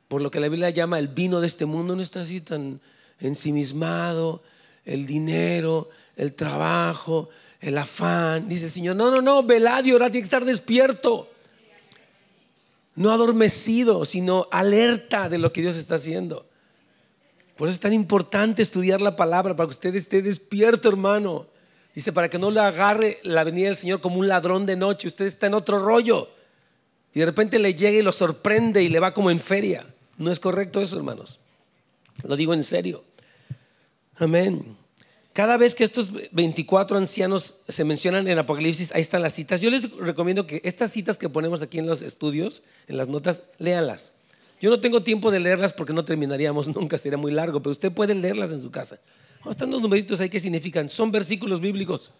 por 0.08 0.20
lo 0.20 0.30
que 0.30 0.40
la 0.40 0.48
Biblia 0.48 0.70
llama 0.70 0.98
el 0.98 1.08
vino 1.08 1.40
de 1.40 1.46
este 1.46 1.66
mundo. 1.66 1.96
No 1.96 2.02
está 2.02 2.22
así 2.22 2.40
tan 2.40 2.80
ensimismado, 3.20 4.42
el 4.84 5.06
dinero, 5.06 5.88
el 6.16 6.34
trabajo, 6.34 7.28
el 7.60 7.78
afán. 7.78 8.48
Dice 8.48 8.66
el 8.66 8.70
Señor, 8.70 8.96
no, 8.96 9.10
no, 9.10 9.20
no, 9.20 9.42
velad 9.42 9.84
y 9.84 9.90
tiene 9.90 10.10
que 10.10 10.18
estar 10.18 10.44
despierto. 10.44 11.30
No 12.94 13.10
adormecido, 13.10 14.04
sino 14.04 14.48
alerta 14.50 15.28
de 15.28 15.38
lo 15.38 15.52
que 15.52 15.60
Dios 15.60 15.76
está 15.76 15.96
haciendo. 15.96 16.46
Por 17.56 17.68
eso 17.68 17.74
es 17.74 17.80
tan 17.80 17.92
importante 17.92 18.62
estudiar 18.62 19.00
la 19.00 19.16
palabra, 19.16 19.56
para 19.56 19.66
que 19.66 19.72
usted 19.72 19.94
esté 19.94 20.22
despierto, 20.22 20.88
hermano. 20.88 21.46
Dice, 21.96 22.12
para 22.12 22.28
que 22.28 22.38
no 22.38 22.50
le 22.50 22.60
agarre 22.60 23.20
la 23.22 23.42
venida 23.42 23.68
del 23.68 23.74
Señor 23.74 24.02
como 24.02 24.18
un 24.20 24.28
ladrón 24.28 24.66
de 24.66 24.76
noche. 24.76 25.08
Usted 25.08 25.24
está 25.24 25.46
en 25.46 25.54
otro 25.54 25.78
rollo. 25.78 26.28
Y 27.14 27.20
de 27.20 27.24
repente 27.24 27.58
le 27.58 27.72
llega 27.72 27.98
y 27.98 28.02
lo 28.02 28.12
sorprende 28.12 28.82
y 28.82 28.90
le 28.90 29.00
va 29.00 29.14
como 29.14 29.30
en 29.30 29.40
feria. 29.40 29.86
No 30.18 30.30
es 30.30 30.38
correcto 30.38 30.82
eso, 30.82 30.98
hermanos. 30.98 31.40
Lo 32.22 32.36
digo 32.36 32.52
en 32.52 32.62
serio. 32.64 33.02
Amén. 34.18 34.76
Cada 35.32 35.56
vez 35.56 35.74
que 35.74 35.84
estos 35.84 36.12
24 36.32 36.98
ancianos 36.98 37.62
se 37.66 37.84
mencionan 37.84 38.28
en 38.28 38.38
Apocalipsis, 38.38 38.92
ahí 38.92 39.00
están 39.00 39.22
las 39.22 39.32
citas. 39.32 39.62
Yo 39.62 39.70
les 39.70 39.90
recomiendo 39.92 40.46
que 40.46 40.60
estas 40.64 40.92
citas 40.92 41.16
que 41.16 41.30
ponemos 41.30 41.62
aquí 41.62 41.78
en 41.78 41.86
los 41.86 42.02
estudios, 42.02 42.62
en 42.88 42.98
las 42.98 43.08
notas, 43.08 43.44
léanlas. 43.58 44.12
Yo 44.60 44.68
no 44.68 44.80
tengo 44.80 45.02
tiempo 45.02 45.30
de 45.30 45.40
leerlas 45.40 45.72
porque 45.72 45.94
no 45.94 46.04
terminaríamos 46.04 46.68
nunca, 46.76 46.98
sería 46.98 47.16
muy 47.16 47.32
largo, 47.32 47.62
pero 47.62 47.70
usted 47.70 47.90
puede 47.90 48.14
leerlas 48.14 48.50
en 48.50 48.60
su 48.60 48.70
casa. 48.70 48.98
Están 49.50 49.70
los 49.70 49.80
numeritos 49.80 50.20
ahí 50.20 50.28
que 50.28 50.40
significan. 50.40 50.88
Son 50.90 51.10
versículos 51.12 51.60
bíblicos. 51.60 52.12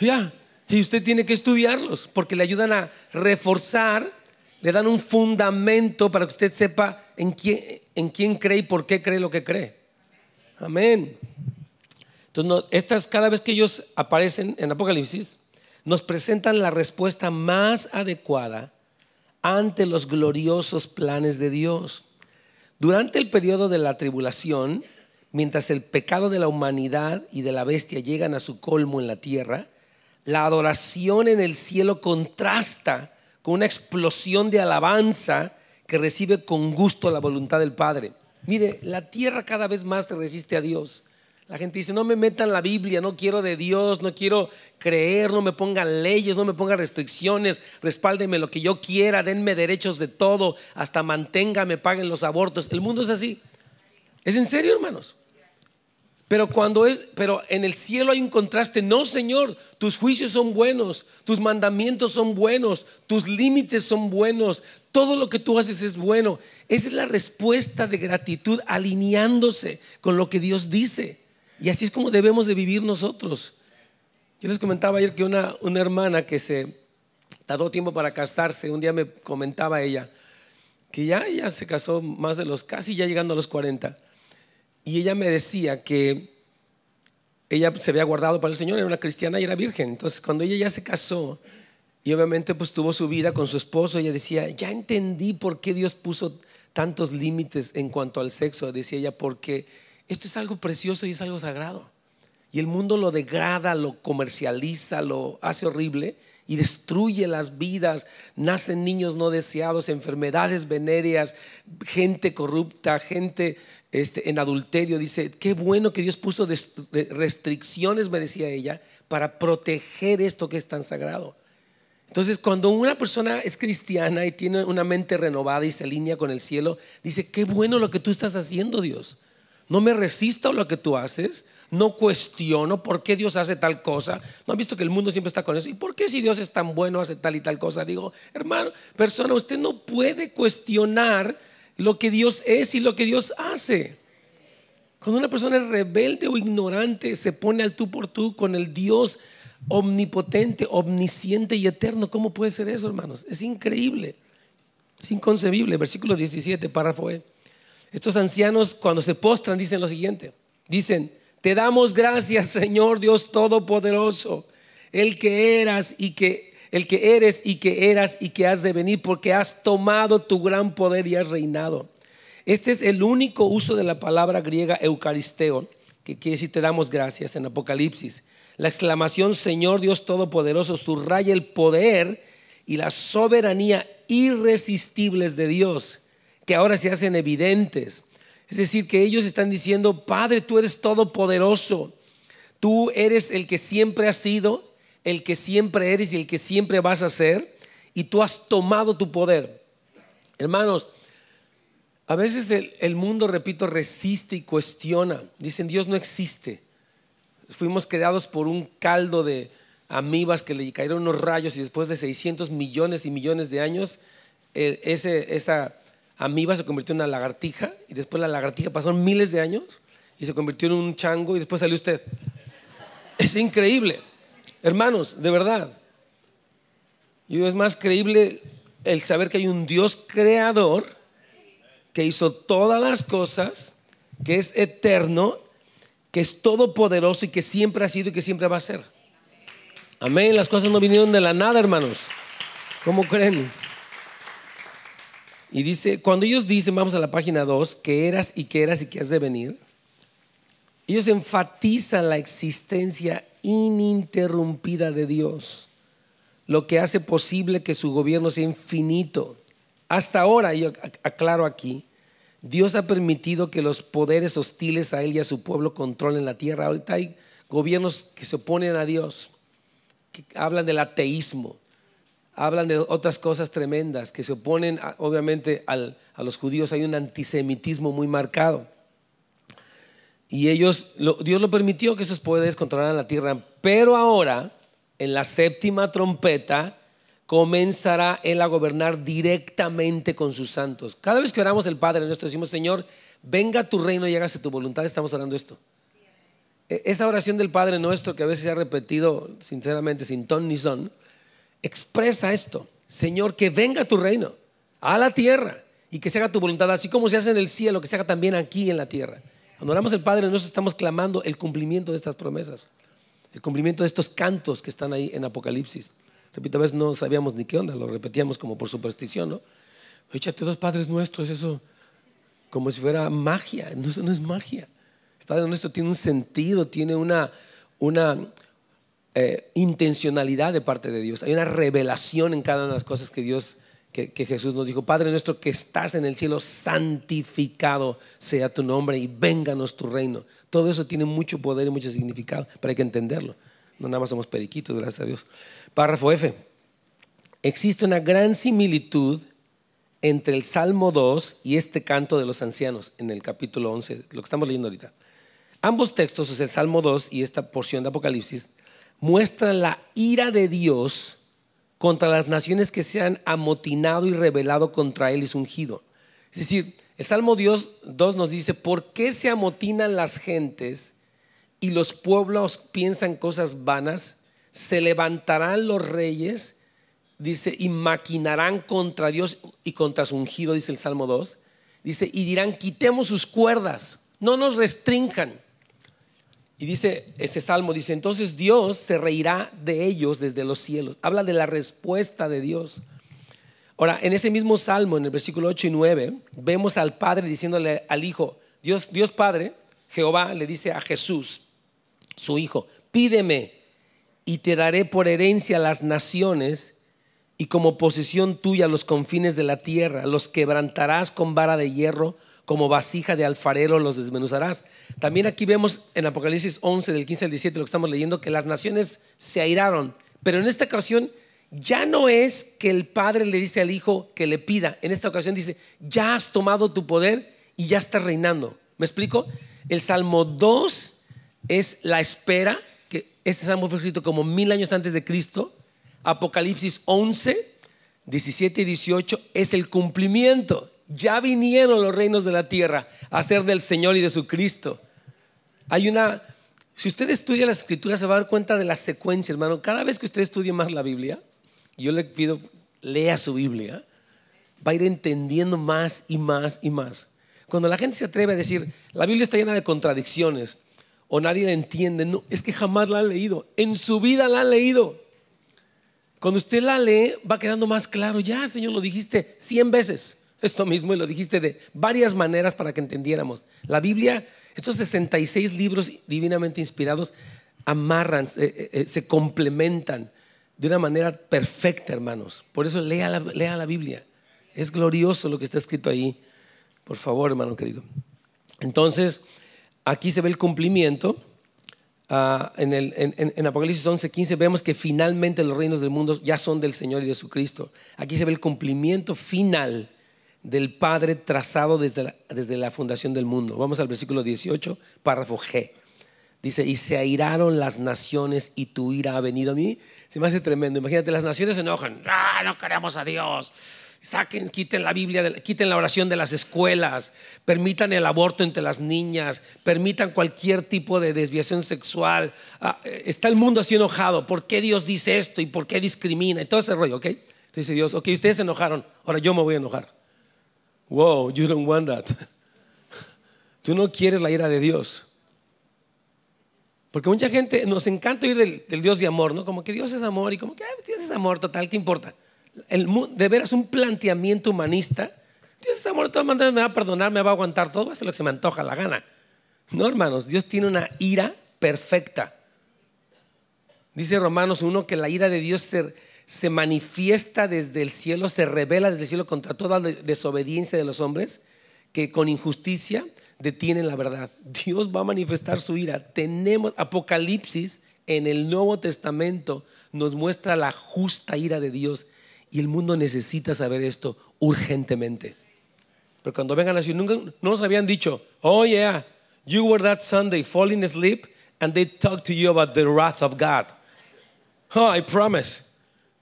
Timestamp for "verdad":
225.30-225.72, 563.96-564.30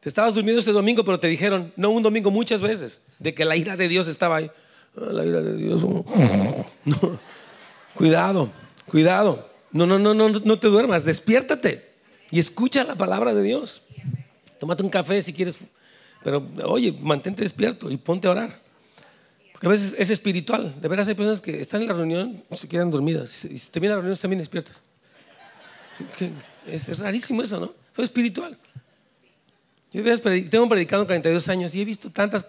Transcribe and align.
Te 0.01 0.09
estabas 0.09 0.35
durmiendo 0.35 0.61
ese 0.61 0.73
domingo, 0.73 1.05
pero 1.05 1.21
te 1.21 1.29
dijeron, 1.29 1.73
no 1.77 1.91
un 1.91 2.03
domingo, 2.03 2.31
muchas 2.31 2.63
veces, 2.63 3.03
de 3.19 3.35
que 3.35 3.45
la 3.45 3.57
ira 3.57 3.77
de 3.77 3.89
Dios 3.89 4.09
estaba 4.09 4.37
ahí. 4.37 4.51
Ah, 4.97 5.09
la 5.13 5.25
ira 5.25 5.41
de 5.43 5.57
Dios. 5.57 5.83
No. 5.83 7.21
Cuidado, 7.95 8.51
cuidado. 8.87 9.51
No, 9.73 9.87
no, 9.87 9.99
no, 9.99 10.15
no, 10.15 10.29
no 10.29 10.59
te 10.59 10.69
duermas. 10.69 11.05
Despiértate 11.05 11.91
y 12.31 12.39
escucha 12.39 12.85
la 12.85 12.95
palabra 12.95 13.35
de 13.35 13.43
Dios. 13.43 13.83
Tómate 14.59 14.83
un 14.83 14.91
café 14.91 15.21
si 15.23 15.33
quieres, 15.33 15.59
pero 16.23 16.47
oye, 16.65 16.93
mantente 16.93 17.43
despierto 17.43 17.91
y 17.91 17.97
ponte 17.97 18.29
a 18.29 18.31
orar. 18.31 18.61
Porque 19.53 19.67
a 19.67 19.71
veces 19.71 19.95
es 19.99 20.11
espiritual. 20.11 20.75
De 20.81 20.89
veras 20.89 21.09
hay 21.09 21.15
personas 21.15 21.41
que 21.41 21.61
están 21.61 21.83
en 21.83 21.89
la 21.89 21.95
reunión 21.95 22.43
y 22.51 22.57
se 22.57 22.67
quedan 22.67 22.91
dormidas. 22.91 23.45
Y 23.45 23.59
si 23.59 23.71
termina 23.71 23.95
la 23.95 24.01
reunión, 24.01 24.19
también 24.19 24.39
despiertas. 24.39 24.81
Es, 26.67 26.99
rarísimo 26.99 27.43
eso, 27.43 27.61
¿no? 27.61 27.73
Soy 27.95 28.05
espiritual. 28.05 28.57
Yo 29.93 30.03
tengo 30.49 30.69
predicado 30.69 31.05
42 31.05 31.49
años 31.49 31.75
y 31.75 31.83
he 31.83 31.85
visto 31.85 32.11
tantas 32.11 32.47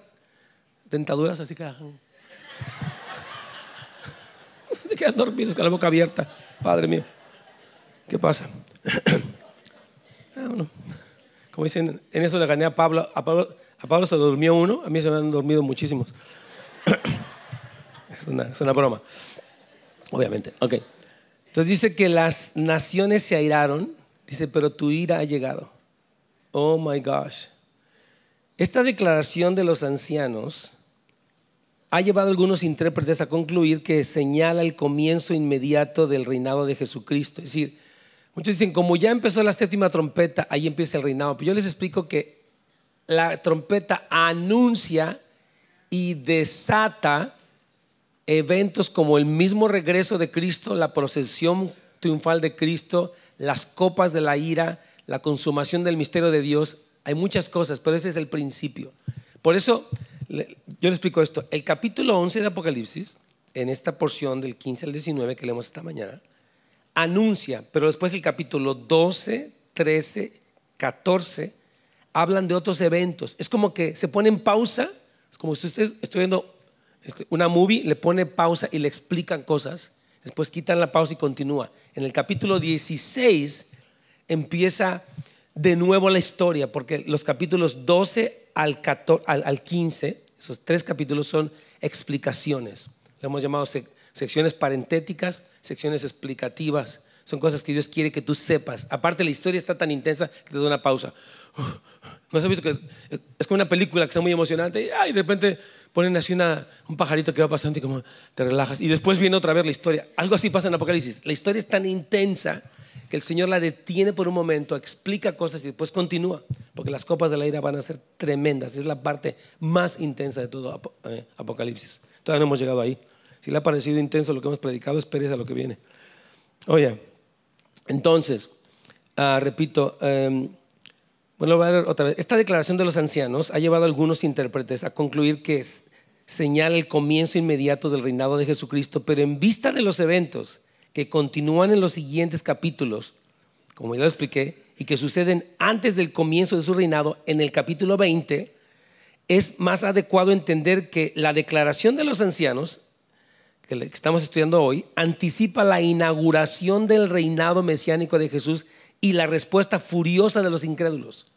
dentaduras 0.89 1.39
así 1.39 1.56
que 1.56 1.63
se 4.88 4.95
quedan 4.95 5.15
dormidos 5.15 5.56
con 5.56 5.63
la 5.63 5.69
boca 5.71 5.88
abierta. 5.88 6.30
Padre 6.62 6.88
mío, 6.88 7.04
¿qué 8.08 8.19
pasa? 8.19 8.49
Ah, 10.34 10.47
como 11.51 11.65
dicen, 11.65 12.01
en 12.12 12.23
eso 12.23 12.39
le 12.39 12.47
gané 12.47 12.63
a 12.63 12.73
Pablo. 12.73 13.12
A 13.13 13.23
Pablo, 13.23 13.54
a 13.80 13.86
Pablo 13.86 14.06
se 14.06 14.15
durmió 14.15 14.56
uno, 14.56 14.82
a 14.86 14.89
mí 14.89 15.01
se 15.01 15.12
me 15.12 15.17
han 15.17 15.30
dormido 15.30 15.62
muchísimos. 15.62 16.15
es, 18.17 18.27
una, 18.27 18.43
es 18.43 18.62
una 18.62 18.71
broma, 18.71 19.01
obviamente. 20.10 20.54
Ok. 20.60 20.75
Entonces 21.47 21.69
dice 21.69 21.95
que 21.95 22.08
las 22.08 22.56
naciones 22.56 23.23
se 23.23 23.36
airaron, 23.36 23.91
dice, 24.25 24.47
pero 24.47 24.71
tu 24.71 24.89
ira 24.89 25.19
ha 25.19 25.25
llegado. 25.25 25.69
Oh 26.51 26.77
my 26.77 26.99
gosh. 26.99 27.47
Esta 28.57 28.83
declaración 28.83 29.55
de 29.55 29.63
los 29.63 29.83
ancianos 29.83 30.73
ha 31.89 32.01
llevado 32.01 32.27
a 32.27 32.31
algunos 32.31 32.63
intérpretes 32.63 33.19
a 33.21 33.27
concluir 33.27 33.83
que 33.83 34.03
señala 34.03 34.61
el 34.61 34.75
comienzo 34.75 35.33
inmediato 35.33 36.07
del 36.07 36.25
reinado 36.25 36.65
de 36.65 36.75
Jesucristo. 36.75 37.41
Es 37.41 37.47
decir, 37.47 37.77
muchos 38.33 38.53
dicen, 38.53 38.71
como 38.71 38.95
ya 38.95 39.11
empezó 39.11 39.43
la 39.43 39.51
séptima 39.51 39.89
trompeta, 39.89 40.47
ahí 40.49 40.67
empieza 40.67 40.97
el 40.97 41.03
reinado. 41.03 41.35
Pero 41.35 41.47
yo 41.47 41.53
les 41.53 41.65
explico 41.65 42.07
que 42.07 42.41
la 43.07 43.41
trompeta 43.41 44.07
anuncia 44.09 45.19
y 45.89 46.13
desata 46.13 47.35
eventos 48.25 48.89
como 48.89 49.17
el 49.17 49.25
mismo 49.25 49.67
regreso 49.67 50.17
de 50.17 50.31
Cristo, 50.31 50.75
la 50.75 50.93
procesión 50.93 51.71
triunfal 51.99 52.39
de 52.39 52.55
Cristo, 52.55 53.13
las 53.37 53.65
copas 53.65 54.13
de 54.13 54.21
la 54.21 54.37
ira, 54.37 54.81
la 55.05 55.19
consumación 55.19 55.83
del 55.83 55.97
misterio 55.97 56.31
de 56.31 56.41
Dios. 56.41 56.85
Hay 57.03 57.15
muchas 57.15 57.49
cosas, 57.49 57.79
pero 57.79 57.95
ese 57.95 58.09
es 58.09 58.15
el 58.15 58.27
principio. 58.27 58.91
Por 59.41 59.55
eso 59.55 59.87
yo 60.29 60.89
le 60.89 60.89
explico 60.89 61.21
esto. 61.21 61.45
El 61.51 61.63
capítulo 61.63 62.17
11 62.19 62.41
de 62.41 62.47
Apocalipsis, 62.47 63.17
en 63.53 63.69
esta 63.69 63.97
porción 63.97 64.39
del 64.39 64.55
15 64.55 64.85
al 64.85 64.93
19 64.93 65.35
que 65.35 65.45
leemos 65.45 65.65
esta 65.65 65.83
mañana, 65.83 66.21
anuncia, 66.93 67.63
pero 67.71 67.87
después 67.87 68.13
el 68.13 68.21
capítulo 68.21 68.73
12, 68.73 69.51
13, 69.73 70.33
14 70.77 71.53
hablan 72.13 72.47
de 72.47 72.55
otros 72.55 72.79
eventos. 72.81 73.35
Es 73.37 73.49
como 73.49 73.73
que 73.73 73.95
se 73.95 74.07
pone 74.07 74.29
en 74.29 74.39
pausa, 74.39 74.89
es 75.29 75.37
como 75.37 75.55
si 75.55 75.67
usted 75.67 75.93
estoy 76.01 76.19
viendo 76.19 76.55
este, 77.03 77.25
una 77.29 77.47
movie, 77.47 77.83
le 77.83 77.95
pone 77.95 78.25
pausa 78.25 78.69
y 78.71 78.79
le 78.79 78.87
explican 78.87 79.43
cosas, 79.43 79.93
después 80.23 80.49
quitan 80.49 80.79
la 80.79 80.91
pausa 80.91 81.13
y 81.13 81.17
continúa. 81.17 81.71
En 81.93 82.03
el 82.03 82.13
capítulo 82.13 82.59
16 82.59 83.70
empieza 84.31 85.03
de 85.53 85.75
nuevo 85.75 86.09
la 86.09 86.19
historia, 86.19 86.71
porque 86.71 87.03
los 87.05 87.23
capítulos 87.23 87.85
12 87.85 88.47
al, 88.53 89.63
15, 89.63 90.21
esos 90.39 90.59
tres 90.63 90.83
capítulos 90.83 91.27
son 91.27 91.51
explicaciones. 91.81 92.87
Lo 93.21 93.27
hemos 93.27 93.43
llamado 93.43 93.65
secciones 93.65 94.53
parentéticas, 94.53 95.43
secciones 95.59 96.03
explicativas. 96.03 97.01
Son 97.25 97.39
cosas 97.39 97.61
que 97.61 97.73
Dios 97.73 97.87
quiere 97.87 98.11
que 98.11 98.21
tú 98.21 98.33
sepas. 98.33 98.87
Aparte, 98.89 99.23
la 99.23 99.29
historia 99.29 99.57
está 99.57 99.77
tan 99.77 99.91
intensa 99.91 100.29
que 100.29 100.51
te 100.51 100.57
da 100.57 100.65
una 100.65 100.81
pausa. 100.81 101.13
¿No 102.31 102.39
has 102.39 102.47
visto 102.47 102.63
que 102.63 102.79
es 103.37 103.47
como 103.47 103.55
una 103.55 103.67
película 103.67 104.05
que 104.05 104.09
está 104.09 104.21
muy 104.21 104.31
emocionante 104.31 104.81
y, 104.81 105.11
de 105.11 105.21
repente 105.21 105.59
ponen 105.91 106.15
así 106.15 106.31
una, 106.31 106.65
un 106.87 106.95
pajarito 106.95 107.33
que 107.33 107.41
va 107.41 107.49
pasando 107.49 107.77
y 107.77 107.81
como 107.81 108.01
te 108.33 108.45
relajas 108.45 108.79
y 108.79 108.87
después 108.87 109.19
viene 109.19 109.35
otra 109.35 109.51
vez 109.51 109.65
la 109.65 109.71
historia. 109.71 110.07
Algo 110.15 110.35
así 110.35 110.49
pasa 110.49 110.69
en 110.69 110.75
Apocalipsis. 110.75 111.25
La 111.25 111.33
historia 111.33 111.59
es 111.59 111.67
tan 111.67 111.85
intensa 111.85 112.63
que 113.10 113.17
el 113.17 113.21
Señor 113.21 113.49
la 113.49 113.60
detiene 113.60 114.13
por 114.13 114.27
un 114.27 114.34
momento, 114.34 114.75
explica 114.75 115.36
cosas 115.36 115.63
y 115.63 115.67
después 115.67 115.91
continúa, 115.91 116.43
porque 116.73 116.91
las 116.91 117.06
copas 117.06 117.30
de 117.30 117.38
la 117.38 117.45
ira 117.45 117.60
van 117.60 117.75
a 117.75 117.82
ser 117.82 117.99
tremendas. 118.17 118.75
Es 118.75 118.86
la 118.86 119.01
parte 119.01 119.36
más 119.60 119.99
intensa 119.99 120.41
de 120.41 120.47
todo 120.47 120.82
eh, 121.06 121.25
Apocalipsis. 121.38 122.01
Todavía 122.23 122.39
no 122.39 122.45
hemos 122.45 122.60
llegado 122.60 122.82
ahí. 122.82 122.97
Si 123.41 123.51
le 123.51 123.58
ha 123.58 123.63
parecido 123.63 123.99
intenso 123.99 124.34
lo 124.34 124.41
que 124.41 124.47
hemos 124.47 124.60
predicado, 124.60 124.97
espérese 124.97 125.34
a 125.34 125.38
lo 125.38 125.45
que 125.45 125.54
viene. 125.54 125.77
Oye, 126.67 127.01
entonces, 127.88 128.51
ah, 129.17 129.39
repito, 129.41 129.97
em, 129.99 130.49
bueno, 131.38 131.58
voy 131.58 131.67
a 131.67 131.71
ver 131.71 131.86
otra 131.88 132.06
vez. 132.06 132.15
Esta 132.19 132.38
declaración 132.38 132.77
de 132.77 132.86
los 132.86 132.97
ancianos 132.97 133.51
ha 133.51 133.60
llevado 133.60 133.84
a 133.84 133.88
algunos 133.88 134.23
intérpretes 134.23 134.84
a 134.84 134.91
concluir 134.91 135.41
que 135.41 135.65
señala 136.25 136.77
el 136.77 136.88
comienzo 136.88 137.39
inmediato 137.39 137.89
del 137.89 138.04
reinado 138.04 138.38
de 138.38 138.45
Jesucristo, 138.45 139.04
pero 139.04 139.21
en 139.21 139.39
vista 139.39 139.71
de 139.71 139.82
los 139.82 139.99
eventos 139.99 140.62
que 140.93 141.10
continúan 141.10 141.71
en 141.71 141.82
los 141.82 141.93
siguientes 141.93 142.43
capítulos, 142.43 143.13
como 143.75 143.95
ya 143.95 144.01
lo 144.01 144.08
expliqué, 144.08 144.63
y 144.77 144.86
que 144.86 144.97
suceden 144.97 145.45
antes 145.60 145.95
del 145.95 146.12
comienzo 146.12 146.56
de 146.56 146.62
su 146.62 146.73
reinado, 146.73 147.17
en 147.25 147.39
el 147.39 147.51
capítulo 147.51 147.97
20, 147.97 148.54
es 149.27 149.60
más 149.60 149.84
adecuado 149.84 150.32
entender 150.32 150.89
que 150.89 151.13
la 151.15 151.34
declaración 151.34 151.95
de 151.95 152.04
los 152.04 152.19
ancianos, 152.19 152.82
que 153.67 153.75
estamos 153.86 154.23
estudiando 154.23 154.62
hoy, 154.62 154.86
anticipa 154.95 155.63
la 155.63 155.82
inauguración 155.82 156.88
del 156.88 157.10
reinado 157.10 157.63
mesiánico 157.63 158.19
de 158.19 158.27
Jesús 158.27 158.65
y 158.99 159.13
la 159.13 159.27
respuesta 159.27 159.80
furiosa 159.80 160.41
de 160.41 160.49
los 160.49 160.63
incrédulos. 160.63 161.32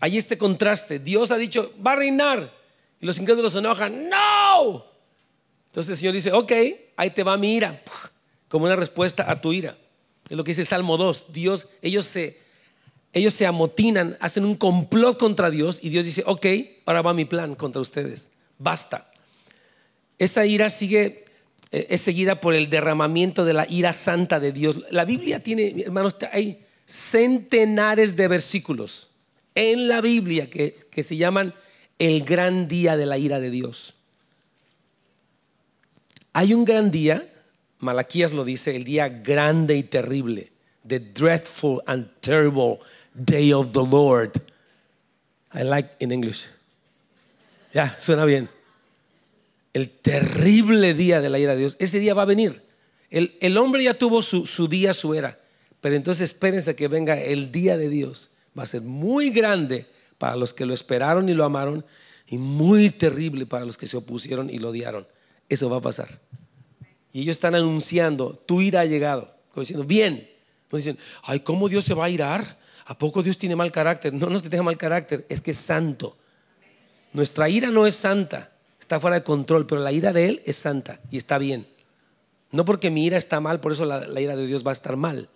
Hay 0.00 0.18
este 0.18 0.36
contraste. 0.36 0.98
Dios 0.98 1.30
ha 1.30 1.36
dicho, 1.36 1.72
va 1.84 1.92
a 1.92 1.96
reinar. 1.96 2.52
Y 3.00 3.06
los 3.06 3.18
incrédulos 3.18 3.52
se 3.52 3.60
enojan, 3.60 4.10
no. 4.10 4.84
Entonces 5.68 5.92
el 5.92 5.96
Señor 5.96 6.14
dice, 6.14 6.32
ok, 6.32 6.52
ahí 6.96 7.10
te 7.10 7.22
va 7.22 7.38
mi 7.38 7.56
ira 7.56 7.80
como 8.48 8.66
una 8.66 8.76
respuesta 8.76 9.30
a 9.30 9.40
tu 9.40 9.52
ira. 9.52 9.76
Es 10.28 10.36
lo 10.36 10.44
que 10.44 10.50
dice 10.50 10.62
el 10.62 10.66
Salmo 10.66 10.96
2. 10.96 11.26
Dios, 11.32 11.68
ellos 11.82 12.06
se, 12.06 12.38
ellos 13.12 13.32
se 13.32 13.46
amotinan, 13.46 14.16
hacen 14.20 14.44
un 14.44 14.56
complot 14.56 15.18
contra 15.18 15.50
Dios 15.50 15.78
y 15.82 15.88
Dios 15.88 16.04
dice, 16.04 16.22
ok, 16.26 16.46
ahora 16.84 17.02
va 17.02 17.14
mi 17.14 17.24
plan 17.24 17.54
contra 17.54 17.80
ustedes. 17.80 18.32
Basta. 18.58 19.10
Esa 20.18 20.46
ira 20.46 20.70
sigue, 20.70 21.24
eh, 21.70 21.86
es 21.90 22.00
seguida 22.00 22.40
por 22.40 22.54
el 22.54 22.70
derramamiento 22.70 23.44
de 23.44 23.54
la 23.54 23.66
ira 23.68 23.92
santa 23.92 24.40
de 24.40 24.52
Dios. 24.52 24.82
La 24.90 25.04
Biblia 25.04 25.42
tiene, 25.42 25.82
hermanos, 25.82 26.16
hay 26.32 26.64
centenares 26.86 28.16
de 28.16 28.28
versículos 28.28 29.08
en 29.54 29.88
la 29.88 30.00
Biblia 30.00 30.48
que, 30.48 30.78
que 30.90 31.02
se 31.02 31.16
llaman 31.16 31.54
el 31.98 32.24
gran 32.24 32.68
día 32.68 32.96
de 32.96 33.06
la 33.06 33.18
ira 33.18 33.40
de 33.40 33.50
Dios. 33.50 33.94
Hay 36.32 36.52
un 36.52 36.64
gran 36.64 36.90
día 36.90 37.32
Malaquías 37.78 38.32
lo 38.32 38.44
dice, 38.44 38.74
el 38.74 38.84
día 38.84 39.08
grande 39.08 39.76
y 39.76 39.82
terrible, 39.82 40.50
the 40.86 40.98
dreadful 40.98 41.82
and 41.86 42.08
terrible 42.20 42.78
day 43.14 43.52
of 43.52 43.72
the 43.72 43.84
Lord. 43.84 44.32
I 45.52 45.62
like 45.62 45.90
in 46.00 46.12
English. 46.12 46.48
Ya, 47.72 47.94
suena 47.98 48.24
bien. 48.24 48.48
El 49.72 49.90
terrible 49.90 50.94
día 50.94 51.20
de 51.20 51.28
la 51.28 51.38
ira 51.38 51.52
de 51.52 51.60
Dios. 51.60 51.76
Ese 51.78 51.98
día 51.98 52.14
va 52.14 52.22
a 52.22 52.26
venir. 52.26 52.62
El, 53.10 53.36
el 53.40 53.56
hombre 53.58 53.84
ya 53.84 53.94
tuvo 53.94 54.22
su, 54.22 54.46
su, 54.46 54.68
día, 54.68 54.94
su 54.94 55.14
era. 55.14 55.38
Pero 55.80 55.94
entonces 55.94 56.30
espérense 56.32 56.74
que 56.74 56.88
venga 56.88 57.20
el 57.20 57.52
día 57.52 57.76
de 57.76 57.88
Dios. 57.88 58.30
Va 58.58 58.62
a 58.62 58.66
ser 58.66 58.80
muy 58.82 59.30
grande 59.30 59.86
para 60.18 60.36
los 60.36 60.54
que 60.54 60.64
lo 60.64 60.72
esperaron 60.72 61.28
y 61.28 61.34
lo 61.34 61.44
amaron 61.44 61.84
y 62.28 62.38
muy 62.38 62.90
terrible 62.90 63.46
para 63.46 63.64
los 63.64 63.76
que 63.76 63.86
se 63.86 63.96
opusieron 63.96 64.50
y 64.50 64.58
lo 64.58 64.70
odiaron. 64.70 65.06
Eso 65.48 65.70
va 65.70 65.76
a 65.76 65.82
pasar. 65.82 66.08
Y 67.16 67.22
ellos 67.22 67.36
están 67.36 67.54
anunciando, 67.54 68.38
tu 68.44 68.60
ira 68.60 68.80
ha 68.80 68.84
llegado. 68.84 69.32
Como 69.50 69.62
diciendo, 69.62 69.86
bien. 69.86 70.28
No 70.70 70.76
dicen, 70.76 70.98
ay, 71.22 71.40
¿cómo 71.40 71.66
Dios 71.66 71.82
se 71.82 71.94
va 71.94 72.04
a 72.04 72.10
irar? 72.10 72.58
¿A 72.84 72.98
poco 72.98 73.22
Dios 73.22 73.38
tiene 73.38 73.56
mal 73.56 73.72
carácter? 73.72 74.12
No, 74.12 74.28
no 74.28 74.36
es 74.36 74.42
que 74.42 74.50
tenga 74.50 74.62
mal 74.62 74.76
carácter, 74.76 75.24
es 75.30 75.40
que 75.40 75.52
es 75.52 75.56
santo. 75.56 76.14
Nuestra 77.14 77.48
ira 77.48 77.70
no 77.70 77.86
es 77.86 77.94
santa, 77.94 78.52
está 78.78 79.00
fuera 79.00 79.16
de 79.16 79.22
control, 79.22 79.66
pero 79.66 79.80
la 79.80 79.92
ira 79.92 80.12
de 80.12 80.28
Él 80.28 80.42
es 80.44 80.56
santa 80.56 81.00
y 81.10 81.16
está 81.16 81.38
bien. 81.38 81.66
No 82.52 82.66
porque 82.66 82.90
mi 82.90 83.06
ira 83.06 83.16
está 83.16 83.40
mal, 83.40 83.60
por 83.60 83.72
eso 83.72 83.86
la, 83.86 84.20
ira 84.20 84.36
de 84.36 84.46
Dios 84.46 84.62
va 84.62 84.72
a 84.72 84.74
estar 84.74 84.96
mal. 84.96 85.30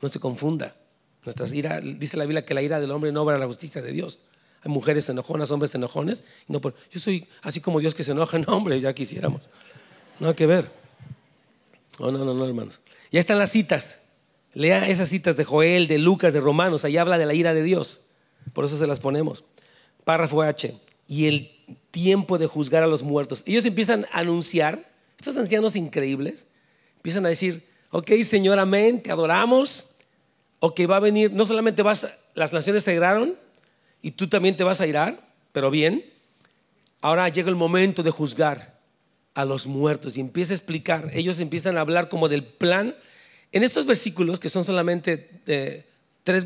No 0.00 0.08
se 0.10 0.20
confunda. 0.20 0.76
Nuestra 1.24 1.48
ira, 1.48 1.80
dice 1.80 2.16
la 2.16 2.26
Biblia 2.26 2.44
que 2.44 2.54
la 2.54 2.62
ira 2.62 2.78
del 2.78 2.92
hombre 2.92 3.10
no 3.10 3.22
obra 3.22 3.38
la 3.38 3.46
justicia 3.46 3.82
de 3.82 3.90
Dios. 3.90 4.20
Hay 4.62 4.70
mujeres 4.70 5.08
enojonas, 5.08 5.50
hombres 5.50 5.74
enojones. 5.74 6.22
No, 6.46 6.60
yo 6.92 7.00
soy 7.00 7.26
así 7.42 7.60
como 7.60 7.80
Dios 7.80 7.96
que 7.96 8.04
se 8.04 8.12
enoja. 8.12 8.38
No, 8.46 8.56
hombre, 8.56 8.80
ya 8.80 8.92
quisiéramos. 8.92 9.50
No 10.20 10.28
hay 10.28 10.34
que 10.34 10.46
ver. 10.46 10.83
Oh, 11.98 12.10
no, 12.10 12.24
no, 12.24 12.34
no, 12.34 12.46
hermanos. 12.46 12.80
Ya 13.10 13.20
están 13.20 13.38
las 13.38 13.50
citas. 13.50 14.02
Lea 14.52 14.88
esas 14.88 15.08
citas 15.08 15.36
de 15.36 15.44
Joel, 15.44 15.88
de 15.88 15.98
Lucas, 15.98 16.32
de 16.32 16.40
Romanos. 16.40 16.84
Ahí 16.84 16.96
habla 16.96 17.18
de 17.18 17.26
la 17.26 17.34
ira 17.34 17.54
de 17.54 17.62
Dios. 17.62 18.02
Por 18.52 18.64
eso 18.64 18.76
se 18.76 18.86
las 18.86 19.00
ponemos. 19.00 19.44
Párrafo 20.04 20.42
H. 20.42 20.74
Y 21.06 21.26
el 21.26 21.54
tiempo 21.90 22.38
de 22.38 22.46
juzgar 22.46 22.82
a 22.82 22.86
los 22.86 23.02
muertos. 23.02 23.42
Ellos 23.46 23.64
empiezan 23.64 24.06
a 24.12 24.20
anunciar, 24.20 24.90
estos 25.18 25.36
ancianos 25.36 25.76
increíbles, 25.76 26.48
empiezan 26.96 27.24
a 27.26 27.28
decir, 27.28 27.66
ok, 27.90 28.10
Señor, 28.22 28.58
amén, 28.58 29.02
te 29.02 29.10
adoramos. 29.10 29.96
Ok, 30.58 30.80
va 30.90 30.96
a 30.96 31.00
venir, 31.00 31.32
no 31.32 31.46
solamente 31.46 31.82
vas, 31.82 32.08
las 32.34 32.52
naciones 32.52 32.84
se 32.84 32.94
iraron 32.94 33.36
y 34.02 34.12
tú 34.12 34.28
también 34.28 34.56
te 34.56 34.64
vas 34.64 34.80
a 34.80 34.86
irar, 34.86 35.28
pero 35.52 35.70
bien. 35.70 36.04
Ahora 37.00 37.28
llega 37.28 37.48
el 37.48 37.54
momento 37.54 38.02
de 38.02 38.10
juzgar 38.10 38.73
a 39.34 39.44
los 39.44 39.66
muertos 39.66 40.16
y 40.16 40.20
empieza 40.20 40.52
a 40.52 40.56
explicar. 40.56 41.10
Ellos 41.12 41.40
empiezan 41.40 41.76
a 41.76 41.80
hablar 41.80 42.08
como 42.08 42.28
del 42.28 42.44
plan. 42.44 42.94
En 43.52 43.62
estos 43.62 43.86
versículos, 43.86 44.40
que 44.40 44.48
son 44.48 44.64
solamente 44.64 45.30
eh, 45.46 45.84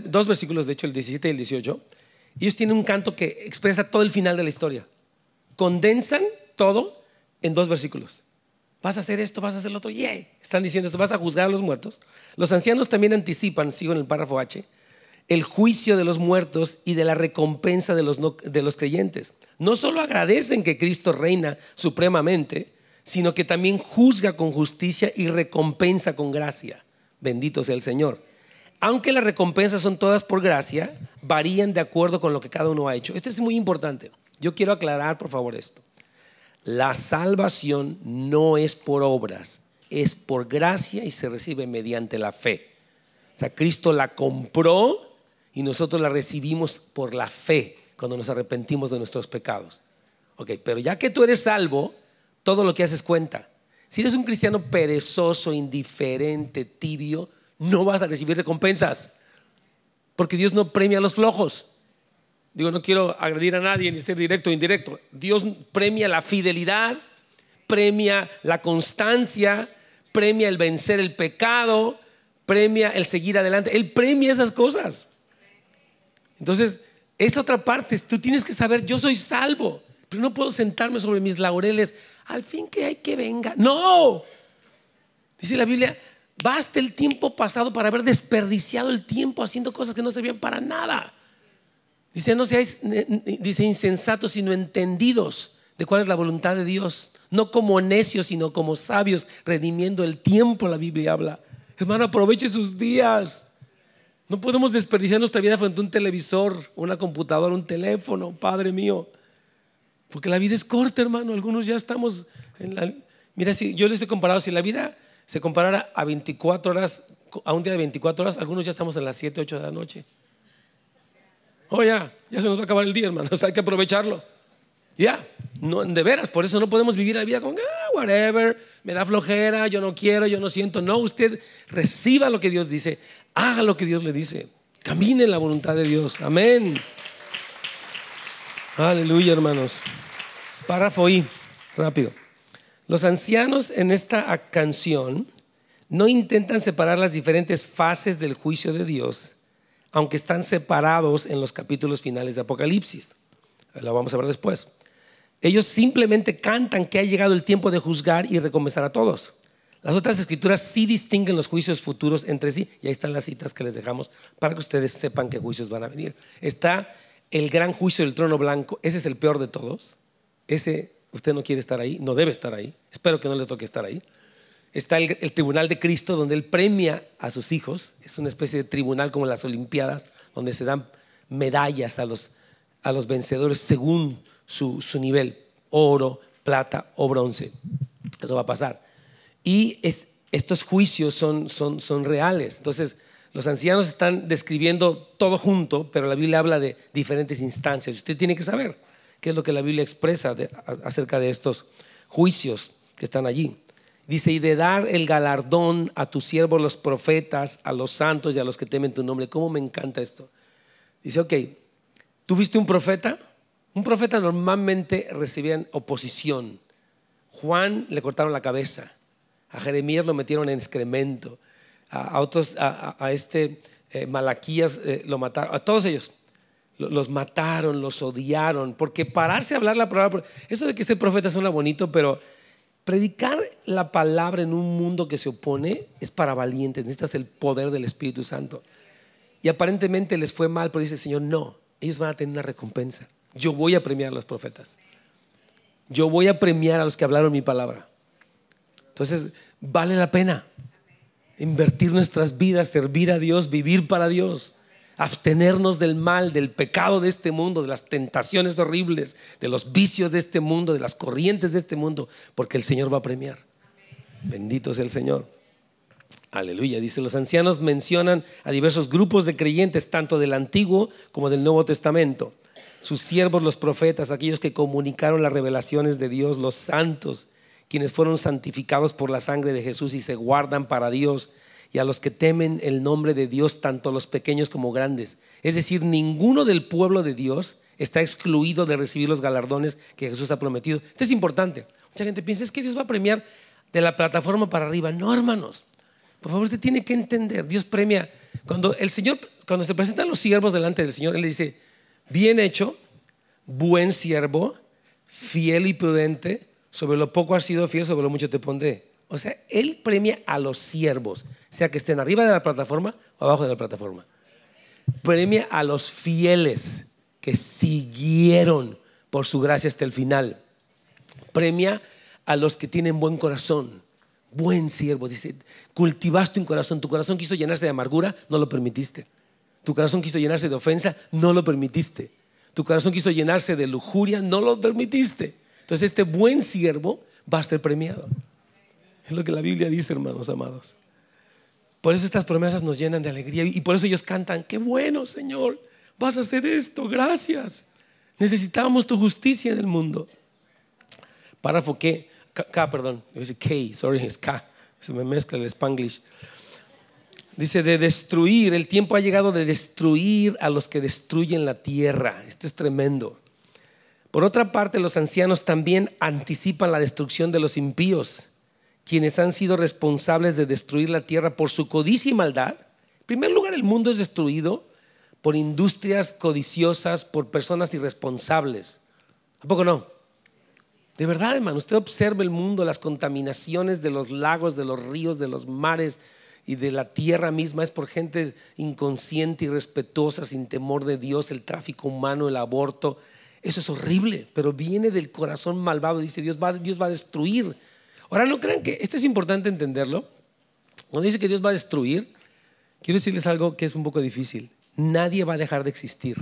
dos 0.04 0.26
versículos, 0.26 0.66
de 0.66 0.72
hecho 0.72 0.86
el 0.86 0.92
17 0.92 1.28
y 1.28 1.30
el 1.30 1.36
18, 1.36 1.80
ellos 2.40 2.56
tienen 2.56 2.76
un 2.76 2.84
canto 2.84 3.14
que 3.14 3.44
expresa 3.46 3.90
todo 3.90 4.02
el 4.02 4.10
final 4.10 4.36
de 4.36 4.42
la 4.42 4.48
historia. 4.48 4.86
Condensan 5.56 6.22
todo 6.56 7.02
en 7.42 7.54
dos 7.54 7.68
versículos. 7.68 8.24
Vas 8.82 8.96
a 8.96 9.00
hacer 9.00 9.18
esto, 9.18 9.40
vas 9.40 9.54
a 9.54 9.58
hacer 9.58 9.70
lo 9.70 9.78
otro. 9.78 9.90
Yeah. 9.90 10.26
Están 10.40 10.62
diciendo 10.62 10.86
esto, 10.86 10.98
vas 10.98 11.12
a 11.12 11.18
juzgar 11.18 11.46
a 11.46 11.48
los 11.48 11.62
muertos. 11.62 12.00
Los 12.36 12.52
ancianos 12.52 12.88
también 12.88 13.12
anticipan, 13.12 13.72
sigo 13.72 13.92
en 13.92 13.98
el 13.98 14.06
párrafo 14.06 14.38
H, 14.38 14.64
el 15.26 15.42
juicio 15.42 15.96
de 15.96 16.04
los 16.04 16.18
muertos 16.18 16.78
y 16.84 16.94
de 16.94 17.04
la 17.04 17.14
recompensa 17.14 17.94
de 17.94 18.02
los, 18.02 18.20
de 18.42 18.62
los 18.62 18.76
creyentes. 18.76 19.34
No 19.58 19.74
solo 19.74 20.00
agradecen 20.00 20.62
que 20.62 20.78
Cristo 20.78 21.12
reina 21.12 21.58
supremamente, 21.74 22.68
sino 23.08 23.32
que 23.32 23.42
también 23.44 23.78
juzga 23.78 24.34
con 24.34 24.52
justicia 24.52 25.10
y 25.16 25.28
recompensa 25.28 26.14
con 26.14 26.30
gracia. 26.30 26.84
Bendito 27.20 27.64
sea 27.64 27.74
el 27.74 27.80
Señor. 27.80 28.22
Aunque 28.80 29.12
las 29.12 29.24
recompensas 29.24 29.80
son 29.80 29.96
todas 29.96 30.24
por 30.24 30.42
gracia, 30.42 30.94
varían 31.22 31.72
de 31.72 31.80
acuerdo 31.80 32.20
con 32.20 32.34
lo 32.34 32.40
que 32.40 32.50
cada 32.50 32.68
uno 32.68 32.86
ha 32.86 32.94
hecho. 32.94 33.14
Esto 33.14 33.30
es 33.30 33.40
muy 33.40 33.56
importante. 33.56 34.10
Yo 34.40 34.54
quiero 34.54 34.72
aclarar, 34.72 35.16
por 35.16 35.30
favor, 35.30 35.56
esto. 35.56 35.80
La 36.64 36.92
salvación 36.92 37.98
no 38.04 38.58
es 38.58 38.76
por 38.76 39.02
obras, 39.02 39.62
es 39.88 40.14
por 40.14 40.46
gracia 40.46 41.02
y 41.02 41.10
se 41.10 41.30
recibe 41.30 41.66
mediante 41.66 42.18
la 42.18 42.30
fe. 42.30 42.72
O 43.34 43.38
sea, 43.38 43.54
Cristo 43.54 43.94
la 43.94 44.14
compró 44.14 45.16
y 45.54 45.62
nosotros 45.62 46.02
la 46.02 46.10
recibimos 46.10 46.78
por 46.78 47.14
la 47.14 47.26
fe 47.26 47.78
cuando 47.96 48.18
nos 48.18 48.28
arrepentimos 48.28 48.90
de 48.90 48.98
nuestros 48.98 49.26
pecados. 49.26 49.80
Ok, 50.36 50.52
pero 50.62 50.78
ya 50.78 50.98
que 50.98 51.08
tú 51.08 51.24
eres 51.24 51.42
salvo, 51.44 51.94
todo 52.48 52.64
lo 52.64 52.72
que 52.72 52.82
haces 52.82 53.02
cuenta. 53.02 53.46
Si 53.90 54.00
eres 54.00 54.14
un 54.14 54.24
cristiano 54.24 54.62
perezoso, 54.62 55.52
indiferente, 55.52 56.64
tibio, 56.64 57.28
no 57.58 57.84
vas 57.84 58.00
a 58.00 58.06
recibir 58.06 58.38
recompensas. 58.38 59.18
Porque 60.16 60.38
Dios 60.38 60.54
no 60.54 60.72
premia 60.72 60.96
a 60.96 61.02
los 61.02 61.16
flojos. 61.16 61.72
Digo, 62.54 62.70
no 62.70 62.80
quiero 62.80 63.14
agredir 63.20 63.54
a 63.54 63.60
nadie 63.60 63.92
ni 63.92 64.00
ser 64.00 64.16
directo 64.16 64.48
o 64.48 64.52
indirecto. 64.54 64.98
Dios 65.12 65.44
premia 65.72 66.08
la 66.08 66.22
fidelidad, 66.22 66.96
premia 67.66 68.30
la 68.42 68.62
constancia, 68.62 69.68
premia 70.10 70.48
el 70.48 70.56
vencer 70.56 71.00
el 71.00 71.14
pecado, 71.14 72.00
premia 72.46 72.88
el 72.88 73.04
seguir 73.04 73.36
adelante. 73.36 73.76
Él 73.76 73.92
premia 73.92 74.32
esas 74.32 74.52
cosas. 74.52 75.10
Entonces, 76.38 76.80
esa 77.18 77.42
otra 77.42 77.62
parte, 77.62 77.98
tú 77.98 78.18
tienes 78.18 78.42
que 78.42 78.54
saber, 78.54 78.86
yo 78.86 78.98
soy 78.98 79.16
salvo, 79.16 79.82
pero 80.08 80.22
no 80.22 80.32
puedo 80.32 80.50
sentarme 80.50 80.98
sobre 80.98 81.20
mis 81.20 81.38
laureles 81.38 81.94
al 82.28 82.42
fin 82.42 82.68
que 82.68 82.84
hay 82.84 82.96
que 82.96 83.16
venga. 83.16 83.54
No. 83.56 84.22
Dice 85.38 85.56
la 85.56 85.64
Biblia, 85.64 85.96
Basta 86.42 86.78
el 86.78 86.94
tiempo 86.94 87.34
pasado 87.34 87.72
para 87.72 87.88
haber 87.88 88.04
desperdiciado 88.04 88.90
el 88.90 89.04
tiempo 89.04 89.42
haciendo 89.42 89.72
cosas 89.72 89.94
que 89.94 90.02
no 90.02 90.10
servían 90.10 90.38
para 90.38 90.60
nada. 90.60 91.12
Dice, 92.14 92.34
no 92.34 92.46
seáis, 92.46 92.80
dice, 93.40 93.64
insensatos, 93.64 94.32
sino 94.32 94.52
entendidos 94.52 95.56
de 95.76 95.84
cuál 95.84 96.02
es 96.02 96.08
la 96.08 96.14
voluntad 96.14 96.54
de 96.54 96.64
Dios. 96.64 97.10
No 97.30 97.50
como 97.50 97.80
necios, 97.80 98.28
sino 98.28 98.52
como 98.52 98.76
sabios, 98.76 99.26
redimiendo 99.44 100.04
el 100.04 100.18
tiempo, 100.18 100.68
la 100.68 100.76
Biblia 100.76 101.12
habla. 101.12 101.40
Hermano, 101.76 102.04
aproveche 102.04 102.48
sus 102.48 102.78
días. 102.78 103.48
No 104.28 104.40
podemos 104.40 104.72
desperdiciar 104.72 105.18
nuestra 105.18 105.40
vida 105.40 105.58
frente 105.58 105.80
a 105.80 105.84
un 105.84 105.90
televisor, 105.90 106.70
una 106.76 106.96
computadora, 106.96 107.54
un 107.54 107.66
teléfono, 107.66 108.30
Padre 108.30 108.70
mío. 108.70 109.08
Porque 110.10 110.28
la 110.28 110.38
vida 110.38 110.54
es 110.54 110.64
corta, 110.64 111.02
hermano. 111.02 111.32
Algunos 111.32 111.66
ya 111.66 111.76
estamos 111.76 112.26
en 112.58 112.74
la... 112.74 112.92
Mira, 113.34 113.54
si 113.54 113.74
yo 113.74 113.88
les 113.88 114.00
he 114.02 114.06
comparado, 114.06 114.40
si 114.40 114.50
la 114.50 114.62
vida 114.62 114.96
se 115.26 115.40
comparara 115.40 115.90
a 115.94 116.04
24 116.04 116.72
horas, 116.72 117.06
a 117.44 117.52
un 117.52 117.62
día 117.62 117.72
de 117.72 117.78
24 117.78 118.22
horas, 118.22 118.38
algunos 118.38 118.64
ya 118.64 118.70
estamos 118.70 118.96
en 118.96 119.04
las 119.04 119.16
7, 119.16 119.42
8 119.42 119.56
de 119.56 119.62
la 119.62 119.70
noche. 119.70 120.04
Oh, 121.68 121.82
ya, 121.82 122.12
ya 122.30 122.40
se 122.40 122.46
nos 122.46 122.56
va 122.56 122.62
a 122.62 122.64
acabar 122.64 122.84
el 122.84 122.92
día, 122.92 123.06
hermanos, 123.08 123.42
hay 123.42 123.52
que 123.52 123.60
aprovecharlo. 123.60 124.22
Ya, 124.96 125.24
no, 125.60 125.84
de 125.84 126.02
veras, 126.02 126.28
por 126.28 126.44
eso 126.44 126.58
no 126.58 126.68
podemos 126.68 126.96
vivir 126.96 127.14
la 127.14 127.24
vida 127.24 127.40
con, 127.40 127.54
ah, 127.56 127.90
whatever, 127.94 128.58
me 128.82 128.94
da 128.94 129.04
flojera, 129.04 129.68
yo 129.68 129.80
no 129.80 129.94
quiero, 129.94 130.26
yo 130.26 130.40
no 130.40 130.48
siento. 130.48 130.82
No, 130.82 130.98
usted 130.98 131.40
reciba 131.68 132.30
lo 132.30 132.40
que 132.40 132.50
Dios 132.50 132.68
dice, 132.68 132.98
haga 133.34 133.62
lo 133.62 133.76
que 133.76 133.86
Dios 133.86 134.02
le 134.02 134.12
dice, 134.12 134.48
camine 134.82 135.24
en 135.24 135.30
la 135.30 135.38
voluntad 135.38 135.76
de 135.76 135.84
Dios. 135.84 136.20
Amén. 136.20 136.80
Aleluya, 138.78 139.32
hermanos. 139.32 139.80
Párrafo 140.68 141.08
rápido. 141.76 142.12
Los 142.86 143.02
ancianos 143.02 143.72
en 143.72 143.90
esta 143.90 144.38
canción 144.50 145.26
no 145.88 146.06
intentan 146.06 146.60
separar 146.60 146.96
las 146.96 147.12
diferentes 147.12 147.66
fases 147.66 148.20
del 148.20 148.34
juicio 148.34 148.72
de 148.72 148.84
Dios, 148.84 149.34
aunque 149.90 150.16
están 150.16 150.44
separados 150.44 151.26
en 151.26 151.40
los 151.40 151.52
capítulos 151.52 152.02
finales 152.02 152.36
de 152.36 152.42
Apocalipsis. 152.42 153.16
Lo 153.74 153.92
vamos 153.92 154.14
a 154.14 154.16
ver 154.16 154.26
después. 154.26 154.68
Ellos 155.40 155.66
simplemente 155.66 156.38
cantan 156.38 156.86
que 156.86 157.00
ha 157.00 157.02
llegado 157.02 157.32
el 157.32 157.42
tiempo 157.42 157.72
de 157.72 157.80
juzgar 157.80 158.30
y 158.30 158.38
recompensar 158.38 158.84
a 158.84 158.92
todos. 158.92 159.34
Las 159.82 159.96
otras 159.96 160.20
escrituras 160.20 160.62
sí 160.62 160.86
distinguen 160.86 161.34
los 161.34 161.48
juicios 161.48 161.82
futuros 161.82 162.28
entre 162.28 162.52
sí, 162.52 162.70
y 162.80 162.86
ahí 162.86 162.92
están 162.92 163.12
las 163.12 163.24
citas 163.24 163.52
que 163.52 163.64
les 163.64 163.74
dejamos 163.74 164.12
para 164.38 164.54
que 164.54 164.60
ustedes 164.60 164.92
sepan 164.92 165.30
qué 165.30 165.40
juicios 165.40 165.68
van 165.68 165.82
a 165.82 165.88
venir. 165.88 166.14
Está 166.40 166.88
el 167.30 167.50
gran 167.50 167.72
juicio 167.72 168.04
del 168.04 168.14
trono 168.14 168.38
blanco, 168.38 168.80
ese 168.82 168.98
es 168.98 169.06
el 169.06 169.16
peor 169.16 169.38
de 169.38 169.48
todos. 169.48 169.96
Ese 170.46 170.92
usted 171.12 171.34
no 171.34 171.42
quiere 171.42 171.60
estar 171.60 171.80
ahí, 171.80 171.98
no 172.00 172.14
debe 172.14 172.30
estar 172.30 172.54
ahí, 172.54 172.74
espero 172.92 173.20
que 173.20 173.28
no 173.28 173.34
le 173.34 173.46
toque 173.46 173.64
estar 173.64 173.84
ahí. 173.84 174.02
Está 174.72 174.98
el, 174.98 175.32
tribunal 175.32 175.68
de 175.68 175.78
Cristo 175.78 176.16
donde 176.16 176.34
Él 176.34 176.44
premia 176.44 177.06
a 177.18 177.30
sus 177.30 177.52
hijos, 177.52 177.94
es 178.02 178.18
una 178.18 178.28
especie 178.28 178.62
de 178.62 178.68
tribunal 178.68 179.10
como 179.10 179.26
las 179.26 179.44
Olimpiadas, 179.44 180.08
donde 180.34 180.52
se 180.52 180.64
dan 180.64 180.86
medallas 181.28 181.98
a 181.98 182.04
los, 182.04 182.32
a 182.82 182.92
los 182.92 183.06
vencedores 183.06 183.58
según 183.58 184.22
su, 184.46 184.80
nivel, 185.00 185.38
oro, 185.70 186.20
plata 186.42 186.92
o 186.96 187.08
bronce. 187.08 187.50
Eso 188.22 188.34
va 188.34 188.42
a 188.42 188.46
pasar. 188.46 188.82
Y 189.42 189.80
estos 190.30 190.62
juicios 190.62 191.14
son, 191.14 191.48
son, 191.48 191.80
son 191.80 192.04
reales. 192.04 192.58
Entonces, 192.58 192.98
los 193.32 193.46
ancianos 193.46 193.86
están 193.86 194.28
describiendo 194.28 194.96
todo 195.16 195.38
junto, 195.38 195.90
pero 195.90 196.06
la 196.06 196.14
Biblia 196.14 196.38
habla 196.38 196.58
de 196.58 196.76
diferentes 196.92 197.40
instancias. 197.40 197.96
Usted 197.96 198.16
tiene 198.16 198.34
que 198.34 198.42
saber 198.42 198.78
qué 199.20 199.30
es 199.30 199.36
lo 199.36 199.42
que 199.42 199.52
la 199.52 199.62
Biblia 199.62 199.82
expresa 199.82 200.34
acerca 200.84 201.20
de 201.20 201.30
estos 201.30 201.66
juicios 202.08 202.72
que 202.96 203.04
están 203.04 203.26
allí. 203.26 203.56
Dice, 204.06 204.32
y 204.32 204.38
de 204.38 204.56
dar 204.56 204.88
el 204.88 205.06
galardón 205.06 205.92
a 205.94 206.06
tus 206.06 206.24
siervos 206.24 206.60
los 206.60 206.78
profetas, 206.78 207.60
a 207.64 207.72
los 207.72 207.92
santos 207.92 208.34
y 208.34 208.38
a 208.38 208.44
los 208.44 208.56
que 208.56 208.64
temen 208.64 208.94
tu 208.94 209.02
nombre. 209.02 209.28
¿Cómo 209.28 209.50
me 209.50 209.58
encanta 209.58 210.00
esto? 210.00 210.30
Dice, 211.02 211.20
ok, 211.20 211.34
¿tú 212.24 212.34
fuiste 212.34 212.56
un 212.56 212.64
profeta? 212.64 213.18
Un 213.74 213.84
profeta 213.84 214.18
normalmente 214.18 215.08
recibía 215.12 215.64
oposición. 215.72 216.58
Juan 217.30 217.86
le 217.90 218.00
cortaron 218.02 218.32
la 218.32 218.40
cabeza, 218.40 218.92
a 219.50 219.60
Jeremías 219.60 220.06
lo 220.06 220.14
metieron 220.14 220.48
en 220.48 220.58
excremento, 220.58 221.38
a, 221.90 222.20
otros, 222.20 222.56
a, 222.58 223.12
este 223.12 223.58
eh, 223.90 224.06
Malaquías 224.06 224.80
eh, 224.84 225.02
lo 225.06 225.18
mataron, 225.18 225.54
a 225.54 225.58
todos 225.58 225.84
ellos 225.84 226.12
los 226.78 227.08
mataron, 227.10 227.80
los 227.80 228.02
odiaron, 228.02 228.74
porque 228.74 229.04
pararse 229.04 229.54
a 229.54 229.56
hablar 229.56 229.76
la 229.76 229.88
palabra, 229.88 230.22
eso 230.48 230.66
de 230.66 230.74
que 230.74 230.82
este 230.82 230.96
profeta 230.96 231.28
suena 231.28 231.48
bonito, 231.48 231.90
pero 231.90 232.20
predicar 232.84 233.38
la 233.64 233.90
palabra 233.90 234.42
en 234.42 234.54
un 234.54 234.78
mundo 234.78 235.08
que 235.08 235.18
se 235.18 235.28
opone 235.28 235.86
es 236.00 236.10
para 236.10 236.34
valientes, 236.34 236.84
necesitas 236.84 237.14
el 237.14 237.26
poder 237.26 237.70
del 237.70 237.84
Espíritu 237.84 238.22
Santo. 238.22 238.62
Y 239.42 239.48
aparentemente 239.48 240.16
les 240.16 240.32
fue 240.32 240.48
mal, 240.48 240.70
pero 240.70 240.80
dice 240.80 240.94
el 240.94 241.00
Señor, 241.00 241.22
no, 241.22 241.56
ellos 241.80 241.98
van 241.98 242.10
a 242.10 242.16
tener 242.16 242.32
una 242.32 242.42
recompensa. 242.42 243.08
Yo 243.34 243.52
voy 243.52 243.74
a 243.74 243.82
premiar 243.82 244.12
a 244.12 244.14
los 244.14 244.24
profetas. 244.24 244.78
Yo 245.88 246.08
voy 246.08 246.28
a 246.28 246.38
premiar 246.38 246.80
a 246.80 246.84
los 246.84 246.96
que 246.96 247.04
hablaron 247.04 247.32
mi 247.32 247.42
palabra. 247.42 247.88
Entonces, 248.88 249.32
vale 249.60 249.96
la 249.96 250.10
pena 250.10 250.44
invertir 251.38 251.92
nuestras 251.92 252.38
vidas, 252.38 252.68
servir 252.68 253.10
a 253.10 253.18
Dios, 253.18 253.50
vivir 253.50 253.86
para 253.88 254.08
Dios 254.08 254.54
abstenernos 254.98 255.78
del 255.78 255.94
mal, 255.94 256.32
del 256.32 256.50
pecado 256.50 257.00
de 257.00 257.08
este 257.08 257.30
mundo, 257.30 257.62
de 257.62 257.68
las 257.68 257.86
tentaciones 257.86 258.58
horribles, 258.58 259.16
de 259.40 259.48
los 259.48 259.72
vicios 259.72 260.10
de 260.10 260.18
este 260.18 260.40
mundo, 260.40 260.74
de 260.74 260.80
las 260.80 260.96
corrientes 260.96 261.52
de 261.52 261.60
este 261.60 261.76
mundo, 261.76 262.08
porque 262.34 262.56
el 262.56 262.64
Señor 262.64 262.92
va 262.92 262.98
a 262.98 263.02
premiar. 263.02 263.38
Bendito 264.24 264.74
sea 264.74 264.82
el 264.82 264.90
Señor. 264.90 265.26
Aleluya. 266.32 266.80
Dice, 266.80 267.00
los 267.00 267.14
ancianos 267.14 267.60
mencionan 267.60 268.24
a 268.42 268.50
diversos 268.50 268.90
grupos 268.90 269.24
de 269.24 269.36
creyentes, 269.36 269.88
tanto 269.88 270.18
del 270.18 270.32
Antiguo 270.32 270.90
como 271.12 271.30
del 271.30 271.44
Nuevo 271.44 271.64
Testamento. 271.64 272.32
Sus 272.80 273.00
siervos, 273.00 273.42
los 273.42 273.56
profetas, 273.56 274.10
aquellos 274.10 274.40
que 274.40 274.52
comunicaron 274.52 275.22
las 275.22 275.32
revelaciones 275.32 276.00
de 276.00 276.08
Dios, 276.08 276.38
los 276.38 276.56
santos, 276.56 277.28
quienes 277.68 277.92
fueron 277.92 278.18
santificados 278.18 278.92
por 278.92 279.10
la 279.10 279.20
sangre 279.20 279.52
de 279.52 279.62
Jesús 279.62 279.94
y 279.94 280.00
se 280.00 280.14
guardan 280.14 280.66
para 280.66 280.90
Dios, 280.90 281.32
y 281.72 281.78
a 281.78 281.84
los 281.84 282.00
que 282.00 282.10
temen 282.10 282.60
el 282.62 282.82
nombre 282.82 283.12
de 283.12 283.26
Dios, 283.26 283.60
tanto 283.60 283.92
los 283.92 284.06
pequeños 284.06 284.48
como 284.48 284.72
grandes. 284.72 285.18
Es 285.42 285.54
decir, 285.54 285.82
ninguno 285.82 286.44
del 286.44 286.64
pueblo 286.64 287.02
de 287.02 287.14
Dios 287.14 287.58
está 287.76 288.00
excluido 288.00 288.64
de 288.64 288.76
recibir 288.76 289.08
los 289.08 289.20
galardones 289.20 289.78
que 289.94 290.08
Jesús 290.08 290.30
ha 290.30 290.38
prometido. 290.38 290.78
Esto 290.78 291.04
es 291.04 291.10
importante. 291.10 291.66
Mucha 291.92 292.04
gente 292.04 292.22
piensa, 292.22 292.44
es 292.44 292.52
que 292.52 292.62
Dios 292.62 292.76
va 292.76 292.82
a 292.82 292.86
premiar 292.86 293.24
de 293.72 293.80
la 293.80 293.96
plataforma 293.96 294.48
para 294.48 294.66
arriba. 294.66 294.90
No, 294.92 295.12
hermanos. 295.12 295.64
Por 296.20 296.32
favor, 296.32 296.44
usted 296.44 296.58
tiene 296.58 296.84
que 296.84 296.94
entender, 296.94 297.46
Dios 297.46 297.64
premia. 297.64 298.10
Cuando 298.46 298.74
el 298.74 298.90
Señor, 298.90 299.18
cuando 299.46 299.64
se 299.64 299.74
presentan 299.74 300.08
los 300.08 300.18
siervos 300.18 300.52
delante 300.52 300.82
del 300.82 300.92
Señor, 300.92 301.14
Él 301.14 301.22
le 301.22 301.28
dice, 301.28 301.56
bien 302.08 302.40
hecho, 302.40 302.76
buen 303.46 303.92
siervo, 303.92 304.54
fiel 305.06 305.66
y 305.66 305.74
prudente, 305.74 306.48
sobre 306.78 306.96
lo 306.96 307.12
poco 307.12 307.34
has 307.34 307.44
sido 307.44 307.66
fiel, 307.66 307.84
sobre 307.84 308.04
lo 308.04 308.10
mucho 308.10 308.30
te 308.30 308.38
pondré. 308.38 308.86
O 309.08 309.18
sea, 309.18 309.36
Él 309.48 309.80
premia 309.82 310.20
a 310.26 310.38
los 310.38 310.60
siervos, 310.60 311.24
sea 311.48 311.72
que 311.72 311.78
estén 311.78 311.98
arriba 311.98 312.24
de 312.24 312.30
la 312.30 312.42
plataforma 312.44 312.94
o 313.18 313.24
abajo 313.24 313.42
de 313.42 313.48
la 313.48 313.56
plataforma. 313.56 314.06
Premia 315.02 315.48
a 315.50 315.64
los 315.64 315.90
fieles 315.90 316.86
que 317.20 317.34
siguieron 317.34 318.78
por 319.10 319.26
su 319.26 319.40
gracia 319.40 319.66
hasta 319.66 319.84
el 319.84 319.90
final. 319.90 320.40
Premia 321.32 321.82
a 322.26 322.36
los 322.36 322.56
que 322.56 322.68
tienen 322.68 323.00
buen 323.00 323.16
corazón 323.16 323.82
buen 324.30 324.70
siervo. 324.70 325.08
Dice, 325.08 325.34
cultivaste 325.74 326.38
un 326.38 326.46
corazón, 326.46 326.80
tu 326.80 326.88
corazón 326.88 327.18
quiso 327.18 327.34
llenarse 327.34 327.64
de 327.64 327.70
amargura, 327.70 328.14
no 328.28 328.38
lo 328.38 328.48
permitiste. 328.48 329.04
Tu 329.64 329.74
corazón 329.74 330.00
quiso 330.00 330.20
llenarse 330.20 330.48
de 330.48 330.54
ofensa, 330.54 330.96
no 331.10 331.32
lo 331.32 331.42
permitiste. 331.42 332.12
Tu 332.54 332.62
corazón 332.62 332.92
quiso 332.92 333.10
llenarse 333.10 333.56
de 333.56 333.66
lujuria, 333.66 334.20
no 334.20 334.40
lo 334.40 334.60
permitiste. 334.60 335.34
Entonces 335.68 335.90
este 335.90 336.02
buen 336.02 336.42
siervo 336.42 336.98
va 337.32 337.40
a 337.40 337.42
ser 337.42 337.60
premiado. 337.60 338.08
Es 339.06 339.12
lo 339.12 339.22
que 339.22 339.32
la 339.32 339.42
Biblia 339.42 339.68
dice, 339.68 339.92
hermanos 339.92 340.30
amados. 340.30 340.76
Por 341.82 341.94
eso 341.94 342.06
estas 342.06 342.24
promesas 342.24 342.62
nos 342.62 342.78
llenan 342.78 343.02
de 343.02 343.10
alegría 343.10 343.44
y 343.44 343.60
por 343.60 343.76
eso 343.76 343.84
ellos 343.84 344.02
cantan, 344.02 344.44
qué 344.44 344.56
bueno, 344.56 345.04
Señor, 345.04 345.60
vas 345.98 346.16
a 346.16 346.20
hacer 346.20 346.46
esto, 346.46 346.88
gracias. 346.88 347.66
Necesitamos 348.18 348.86
tu 348.86 348.98
justicia 348.98 349.52
en 349.52 349.58
el 349.58 349.66
mundo. 349.66 350.08
Párrafo 351.42 351.78
que 351.78 352.08
K, 352.32 352.70
perdón, 352.70 353.02
K, 353.38 353.48
sorry, 353.74 354.06
es 354.06 354.16
K, 354.16 354.48
se 354.80 354.94
me 354.94 355.04
mezcla 355.04 355.36
el 355.36 355.44
spanglish. 355.44 356.00
Dice, 357.36 357.62
de 357.62 357.76
destruir, 357.76 358.54
el 358.54 358.66
tiempo 358.68 358.96
ha 358.96 359.00
llegado 359.00 359.32
de 359.32 359.44
destruir 359.44 360.34
a 360.40 360.48
los 360.48 360.66
que 360.66 360.80
destruyen 360.80 361.44
la 361.44 361.62
tierra. 361.62 362.24
Esto 362.26 362.46
es 362.46 362.54
tremendo. 362.54 363.20
Por 364.10 364.24
otra 364.24 364.52
parte, 364.52 364.78
los 364.78 364.96
ancianos 364.96 365.44
también 365.44 365.94
anticipan 366.00 366.72
la 366.72 366.78
destrucción 366.78 367.30
de 367.30 367.40
los 367.40 367.56
impíos, 367.56 368.30
quienes 368.84 369.18
han 369.18 369.32
sido 369.32 369.56
responsables 369.56 370.36
de 370.36 370.46
destruir 370.46 370.88
la 370.88 371.06
tierra 371.06 371.36
por 371.36 371.50
su 371.50 371.68
codicia 371.68 372.10
y 372.10 372.14
maldad. 372.14 372.54
En 373.00 373.06
primer 373.06 373.32
lugar, 373.32 373.52
el 373.52 373.62
mundo 373.62 373.90
es 373.90 373.98
destruido 373.98 374.64
por 375.20 375.36
industrias 375.36 376.14
codiciosas, 376.14 377.04
por 377.04 377.30
personas 377.30 377.74
irresponsables. 377.74 378.80
¿A 379.40 379.46
poco 379.46 379.64
no? 379.64 379.86
De 380.96 381.06
verdad, 381.06 381.36
hermano, 381.36 381.58
usted 381.58 381.76
observa 381.76 382.22
el 382.22 382.30
mundo, 382.30 382.64
las 382.64 382.78
contaminaciones 382.78 383.82
de 383.82 383.90
los 383.90 384.10
lagos, 384.10 384.56
de 384.56 384.64
los 384.64 384.84
ríos, 384.84 385.18
de 385.18 385.28
los 385.28 385.46
mares 385.46 386.00
y 386.44 386.56
de 386.56 386.72
la 386.72 386.92
tierra 386.92 387.30
misma 387.30 387.62
es 387.62 387.70
por 387.70 387.86
gente 387.86 388.34
inconsciente, 388.56 389.44
irrespetuosa, 389.44 390.24
sin 390.24 390.48
temor 390.48 390.84
de 390.86 390.96
Dios, 390.96 391.30
el 391.30 391.42
tráfico 391.42 391.88
humano, 391.88 392.26
el 392.26 392.36
aborto. 392.36 392.98
Eso 393.42 393.60
es 393.60 393.70
horrible, 393.70 394.26
pero 394.34 394.52
viene 394.52 394.90
del 394.90 395.10
corazón 395.10 395.58
malvado. 395.58 396.00
Dice 396.00 396.22
Dios 396.22 396.42
va, 396.42 396.52
Dios 396.52 396.80
va 396.80 396.86
a 396.86 396.90
destruir. 396.90 397.56
Ahora 398.10 398.26
no 398.26 398.40
crean 398.40 398.62
que 398.62 398.78
esto 398.80 398.96
es 398.96 399.04
importante 399.04 399.48
entenderlo. 399.48 400.08
Cuando 400.90 401.06
dice 401.06 401.18
que 401.18 401.28
Dios 401.28 401.44
va 401.44 401.50
a 401.50 401.52
destruir, 401.52 402.12
quiero 402.82 402.96
decirles 402.96 403.26
algo 403.26 403.56
que 403.56 403.66
es 403.66 403.74
un 403.74 403.82
poco 403.82 404.00
difícil. 404.00 404.50
Nadie 404.76 405.24
va 405.24 405.34
a 405.34 405.38
dejar 405.38 405.64
de 405.64 405.70
existir. 405.70 406.16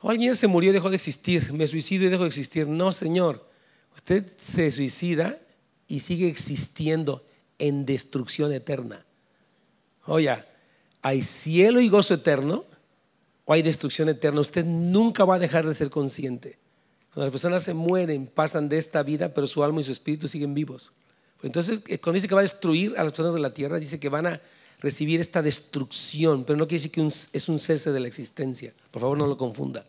O 0.00 0.10
alguien 0.10 0.36
se 0.36 0.46
murió 0.46 0.70
y 0.70 0.74
dejó 0.74 0.90
de 0.90 0.96
existir, 0.96 1.52
me 1.52 1.66
suicido 1.66 2.04
y 2.04 2.08
dejo 2.08 2.22
de 2.24 2.28
existir. 2.28 2.68
No, 2.68 2.92
Señor, 2.92 3.48
usted 3.94 4.30
se 4.36 4.70
suicida 4.70 5.38
y 5.88 6.00
sigue 6.00 6.28
existiendo 6.28 7.24
en 7.58 7.86
destrucción 7.86 8.52
eterna. 8.52 9.04
Oye, 10.04 10.36
¿hay 11.02 11.22
cielo 11.22 11.80
y 11.80 11.88
gozo 11.88 12.14
eterno 12.14 12.64
o 13.46 13.54
hay 13.54 13.62
destrucción 13.62 14.10
eterna? 14.10 14.40
Usted 14.40 14.66
nunca 14.66 15.24
va 15.24 15.36
a 15.36 15.38
dejar 15.38 15.66
de 15.66 15.74
ser 15.74 15.88
consciente. 15.88 16.58
Cuando 17.14 17.28
las 17.28 17.32
personas 17.32 17.62
se 17.62 17.72
mueren, 17.72 18.26
pasan 18.26 18.68
de 18.68 18.76
esta 18.76 19.02
vida, 19.02 19.32
pero 19.32 19.46
su 19.46 19.64
alma 19.64 19.80
y 19.80 19.84
su 19.84 19.92
espíritu 19.92 20.28
siguen 20.28 20.52
vivos. 20.52 20.92
Entonces, 21.42 21.80
eh, 21.88 21.98
cuando 21.98 22.16
dice 22.16 22.28
que 22.28 22.34
va 22.34 22.42
a 22.42 22.42
destruir 22.42 22.92
a 22.98 23.04
las 23.04 23.12
personas 23.12 23.32
de 23.32 23.40
la 23.40 23.54
tierra, 23.54 23.78
dice 23.78 23.98
que 23.98 24.10
van 24.10 24.26
a 24.26 24.40
recibir 24.80 25.20
esta 25.20 25.40
destrucción, 25.40 26.44
pero 26.44 26.58
no 26.58 26.66
quiere 26.66 26.82
decir 26.82 26.92
que 26.92 27.06
es 27.06 27.48
un 27.48 27.58
cese 27.58 27.92
de 27.92 28.00
la 28.00 28.08
existencia. 28.08 28.74
Por 28.90 29.00
favor, 29.00 29.16
no 29.16 29.26
lo 29.26 29.38
confunda. 29.38 29.86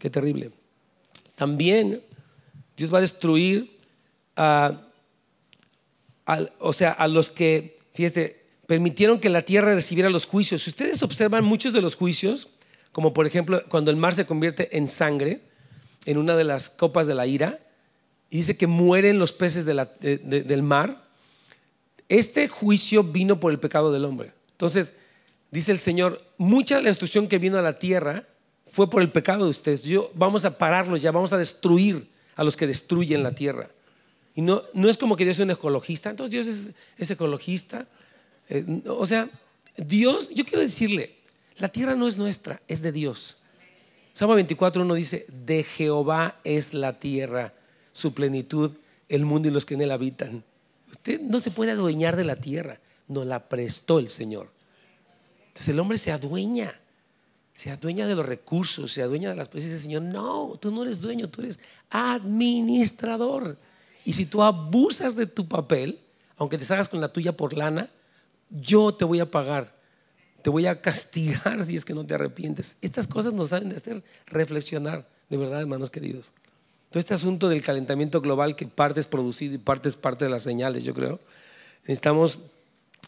Qué 0.00 0.10
terrible. 0.10 0.50
También 1.34 2.02
Dios 2.76 2.92
va 2.92 2.98
a 2.98 3.02
destruir 3.02 3.76
a, 4.36 4.88
o 6.58 6.72
sea, 6.72 6.92
a 6.92 7.06
los 7.06 7.30
que, 7.30 7.78
fíjate, 7.92 8.44
permitieron 8.66 9.20
que 9.20 9.28
la 9.28 9.42
tierra 9.42 9.74
recibiera 9.74 10.10
los 10.10 10.26
juicios. 10.26 10.62
Si 10.62 10.70
ustedes 10.70 11.02
observan 11.02 11.44
muchos 11.44 11.72
de 11.72 11.80
los 11.80 11.96
juicios, 11.96 12.50
como 12.94 13.12
por 13.12 13.26
ejemplo 13.26 13.60
cuando 13.68 13.90
el 13.90 13.96
mar 13.96 14.14
se 14.14 14.24
convierte 14.24 14.78
en 14.78 14.86
sangre, 14.86 15.40
en 16.06 16.16
una 16.16 16.36
de 16.36 16.44
las 16.44 16.70
copas 16.70 17.08
de 17.08 17.14
la 17.14 17.26
ira, 17.26 17.58
y 18.30 18.36
dice 18.38 18.56
que 18.56 18.68
mueren 18.68 19.18
los 19.18 19.32
peces 19.32 19.66
del 19.66 20.62
mar, 20.62 21.02
este 22.08 22.46
juicio 22.46 23.02
vino 23.02 23.40
por 23.40 23.52
el 23.52 23.58
pecado 23.58 23.92
del 23.92 24.04
hombre. 24.04 24.32
Entonces, 24.52 24.94
dice 25.50 25.72
el 25.72 25.78
Señor, 25.78 26.22
mucha 26.38 26.76
de 26.76 26.82
la 26.82 26.90
destrucción 26.90 27.26
que 27.26 27.38
vino 27.38 27.58
a 27.58 27.62
la 27.62 27.80
tierra 27.80 28.28
fue 28.70 28.88
por 28.88 29.02
el 29.02 29.10
pecado 29.10 29.42
de 29.42 29.50
ustedes. 29.50 29.82
Yo, 29.82 30.12
vamos 30.14 30.44
a 30.44 30.56
pararlos 30.56 31.02
ya, 31.02 31.10
vamos 31.10 31.32
a 31.32 31.38
destruir 31.38 32.06
a 32.36 32.44
los 32.44 32.56
que 32.56 32.68
destruyen 32.68 33.24
la 33.24 33.34
tierra. 33.34 33.70
Y 34.36 34.42
no, 34.42 34.62
no 34.72 34.88
es 34.88 34.98
como 34.98 35.16
que 35.16 35.24
Dios 35.24 35.38
es 35.38 35.42
un 35.42 35.50
ecologista, 35.50 36.10
entonces 36.10 36.30
Dios 36.30 36.74
es, 36.96 37.10
ecologista. 37.10 37.88
Eh, 38.48 38.64
o 38.86 39.04
sea, 39.04 39.28
Dios, 39.76 40.30
yo 40.30 40.44
quiero 40.44 40.60
decirle, 40.60 41.23
la 41.58 41.68
tierra 41.68 41.94
no 41.94 42.06
es 42.08 42.18
nuestra, 42.18 42.60
es 42.68 42.82
de 42.82 42.92
Dios. 42.92 43.38
Salmo 44.12 44.34
24, 44.34 44.82
uno 44.82 44.94
dice, 44.94 45.26
de 45.28 45.64
Jehová 45.64 46.38
es 46.44 46.74
la 46.74 46.98
tierra, 46.98 47.52
su 47.92 48.14
plenitud, 48.14 48.72
el 49.08 49.24
mundo 49.24 49.48
y 49.48 49.50
los 49.50 49.66
que 49.66 49.74
en 49.74 49.82
él 49.82 49.90
habitan. 49.90 50.44
Usted 50.90 51.20
no 51.20 51.40
se 51.40 51.50
puede 51.50 51.72
adueñar 51.72 52.16
de 52.16 52.24
la 52.24 52.36
tierra, 52.36 52.78
nos 53.08 53.26
la 53.26 53.48
prestó 53.48 53.98
el 53.98 54.08
Señor. 54.08 54.50
Entonces 55.48 55.68
el 55.68 55.80
hombre 55.80 55.98
se 55.98 56.12
adueña, 56.12 56.80
se 57.52 57.70
adueña 57.70 58.06
de 58.06 58.14
los 58.14 58.26
recursos, 58.26 58.92
se 58.92 59.02
adueña 59.02 59.30
de 59.30 59.36
las 59.36 59.48
presencias 59.48 59.82
del 59.82 59.90
Señor. 59.90 60.02
No, 60.02 60.56
tú 60.60 60.70
no 60.70 60.82
eres 60.82 61.00
dueño, 61.00 61.28
tú 61.28 61.42
eres 61.42 61.60
administrador. 61.90 63.56
Y 64.04 64.12
si 64.12 64.26
tú 64.26 64.42
abusas 64.42 65.16
de 65.16 65.26
tu 65.26 65.48
papel, 65.48 65.98
aunque 66.36 66.58
te 66.58 66.64
salgas 66.64 66.88
con 66.88 67.00
la 67.00 67.12
tuya 67.12 67.36
por 67.36 67.56
lana, 67.56 67.88
yo 68.50 68.94
te 68.94 69.04
voy 69.04 69.20
a 69.20 69.30
pagar. 69.30 69.73
Te 70.44 70.50
voy 70.50 70.66
a 70.66 70.78
castigar 70.78 71.64
si 71.64 71.74
es 71.74 71.86
que 71.86 71.94
no 71.94 72.04
te 72.04 72.12
arrepientes. 72.12 72.76
Estas 72.82 73.06
cosas 73.06 73.32
nos 73.32 73.48
saben 73.48 73.70
de 73.70 73.76
hacer 73.76 74.04
reflexionar, 74.26 75.08
de 75.30 75.38
verdad, 75.38 75.62
hermanos 75.62 75.88
queridos. 75.88 76.32
Todo 76.90 77.00
este 77.00 77.14
asunto 77.14 77.48
del 77.48 77.62
calentamiento 77.62 78.20
global 78.20 78.54
que 78.54 78.66
parte 78.66 79.00
es 79.00 79.06
producido 79.06 79.54
y 79.54 79.58
parte 79.58 79.88
es 79.88 79.96
parte 79.96 80.26
de 80.26 80.30
las 80.30 80.42
señales, 80.42 80.84
yo 80.84 80.92
creo, 80.92 81.18
necesitamos 81.84 82.40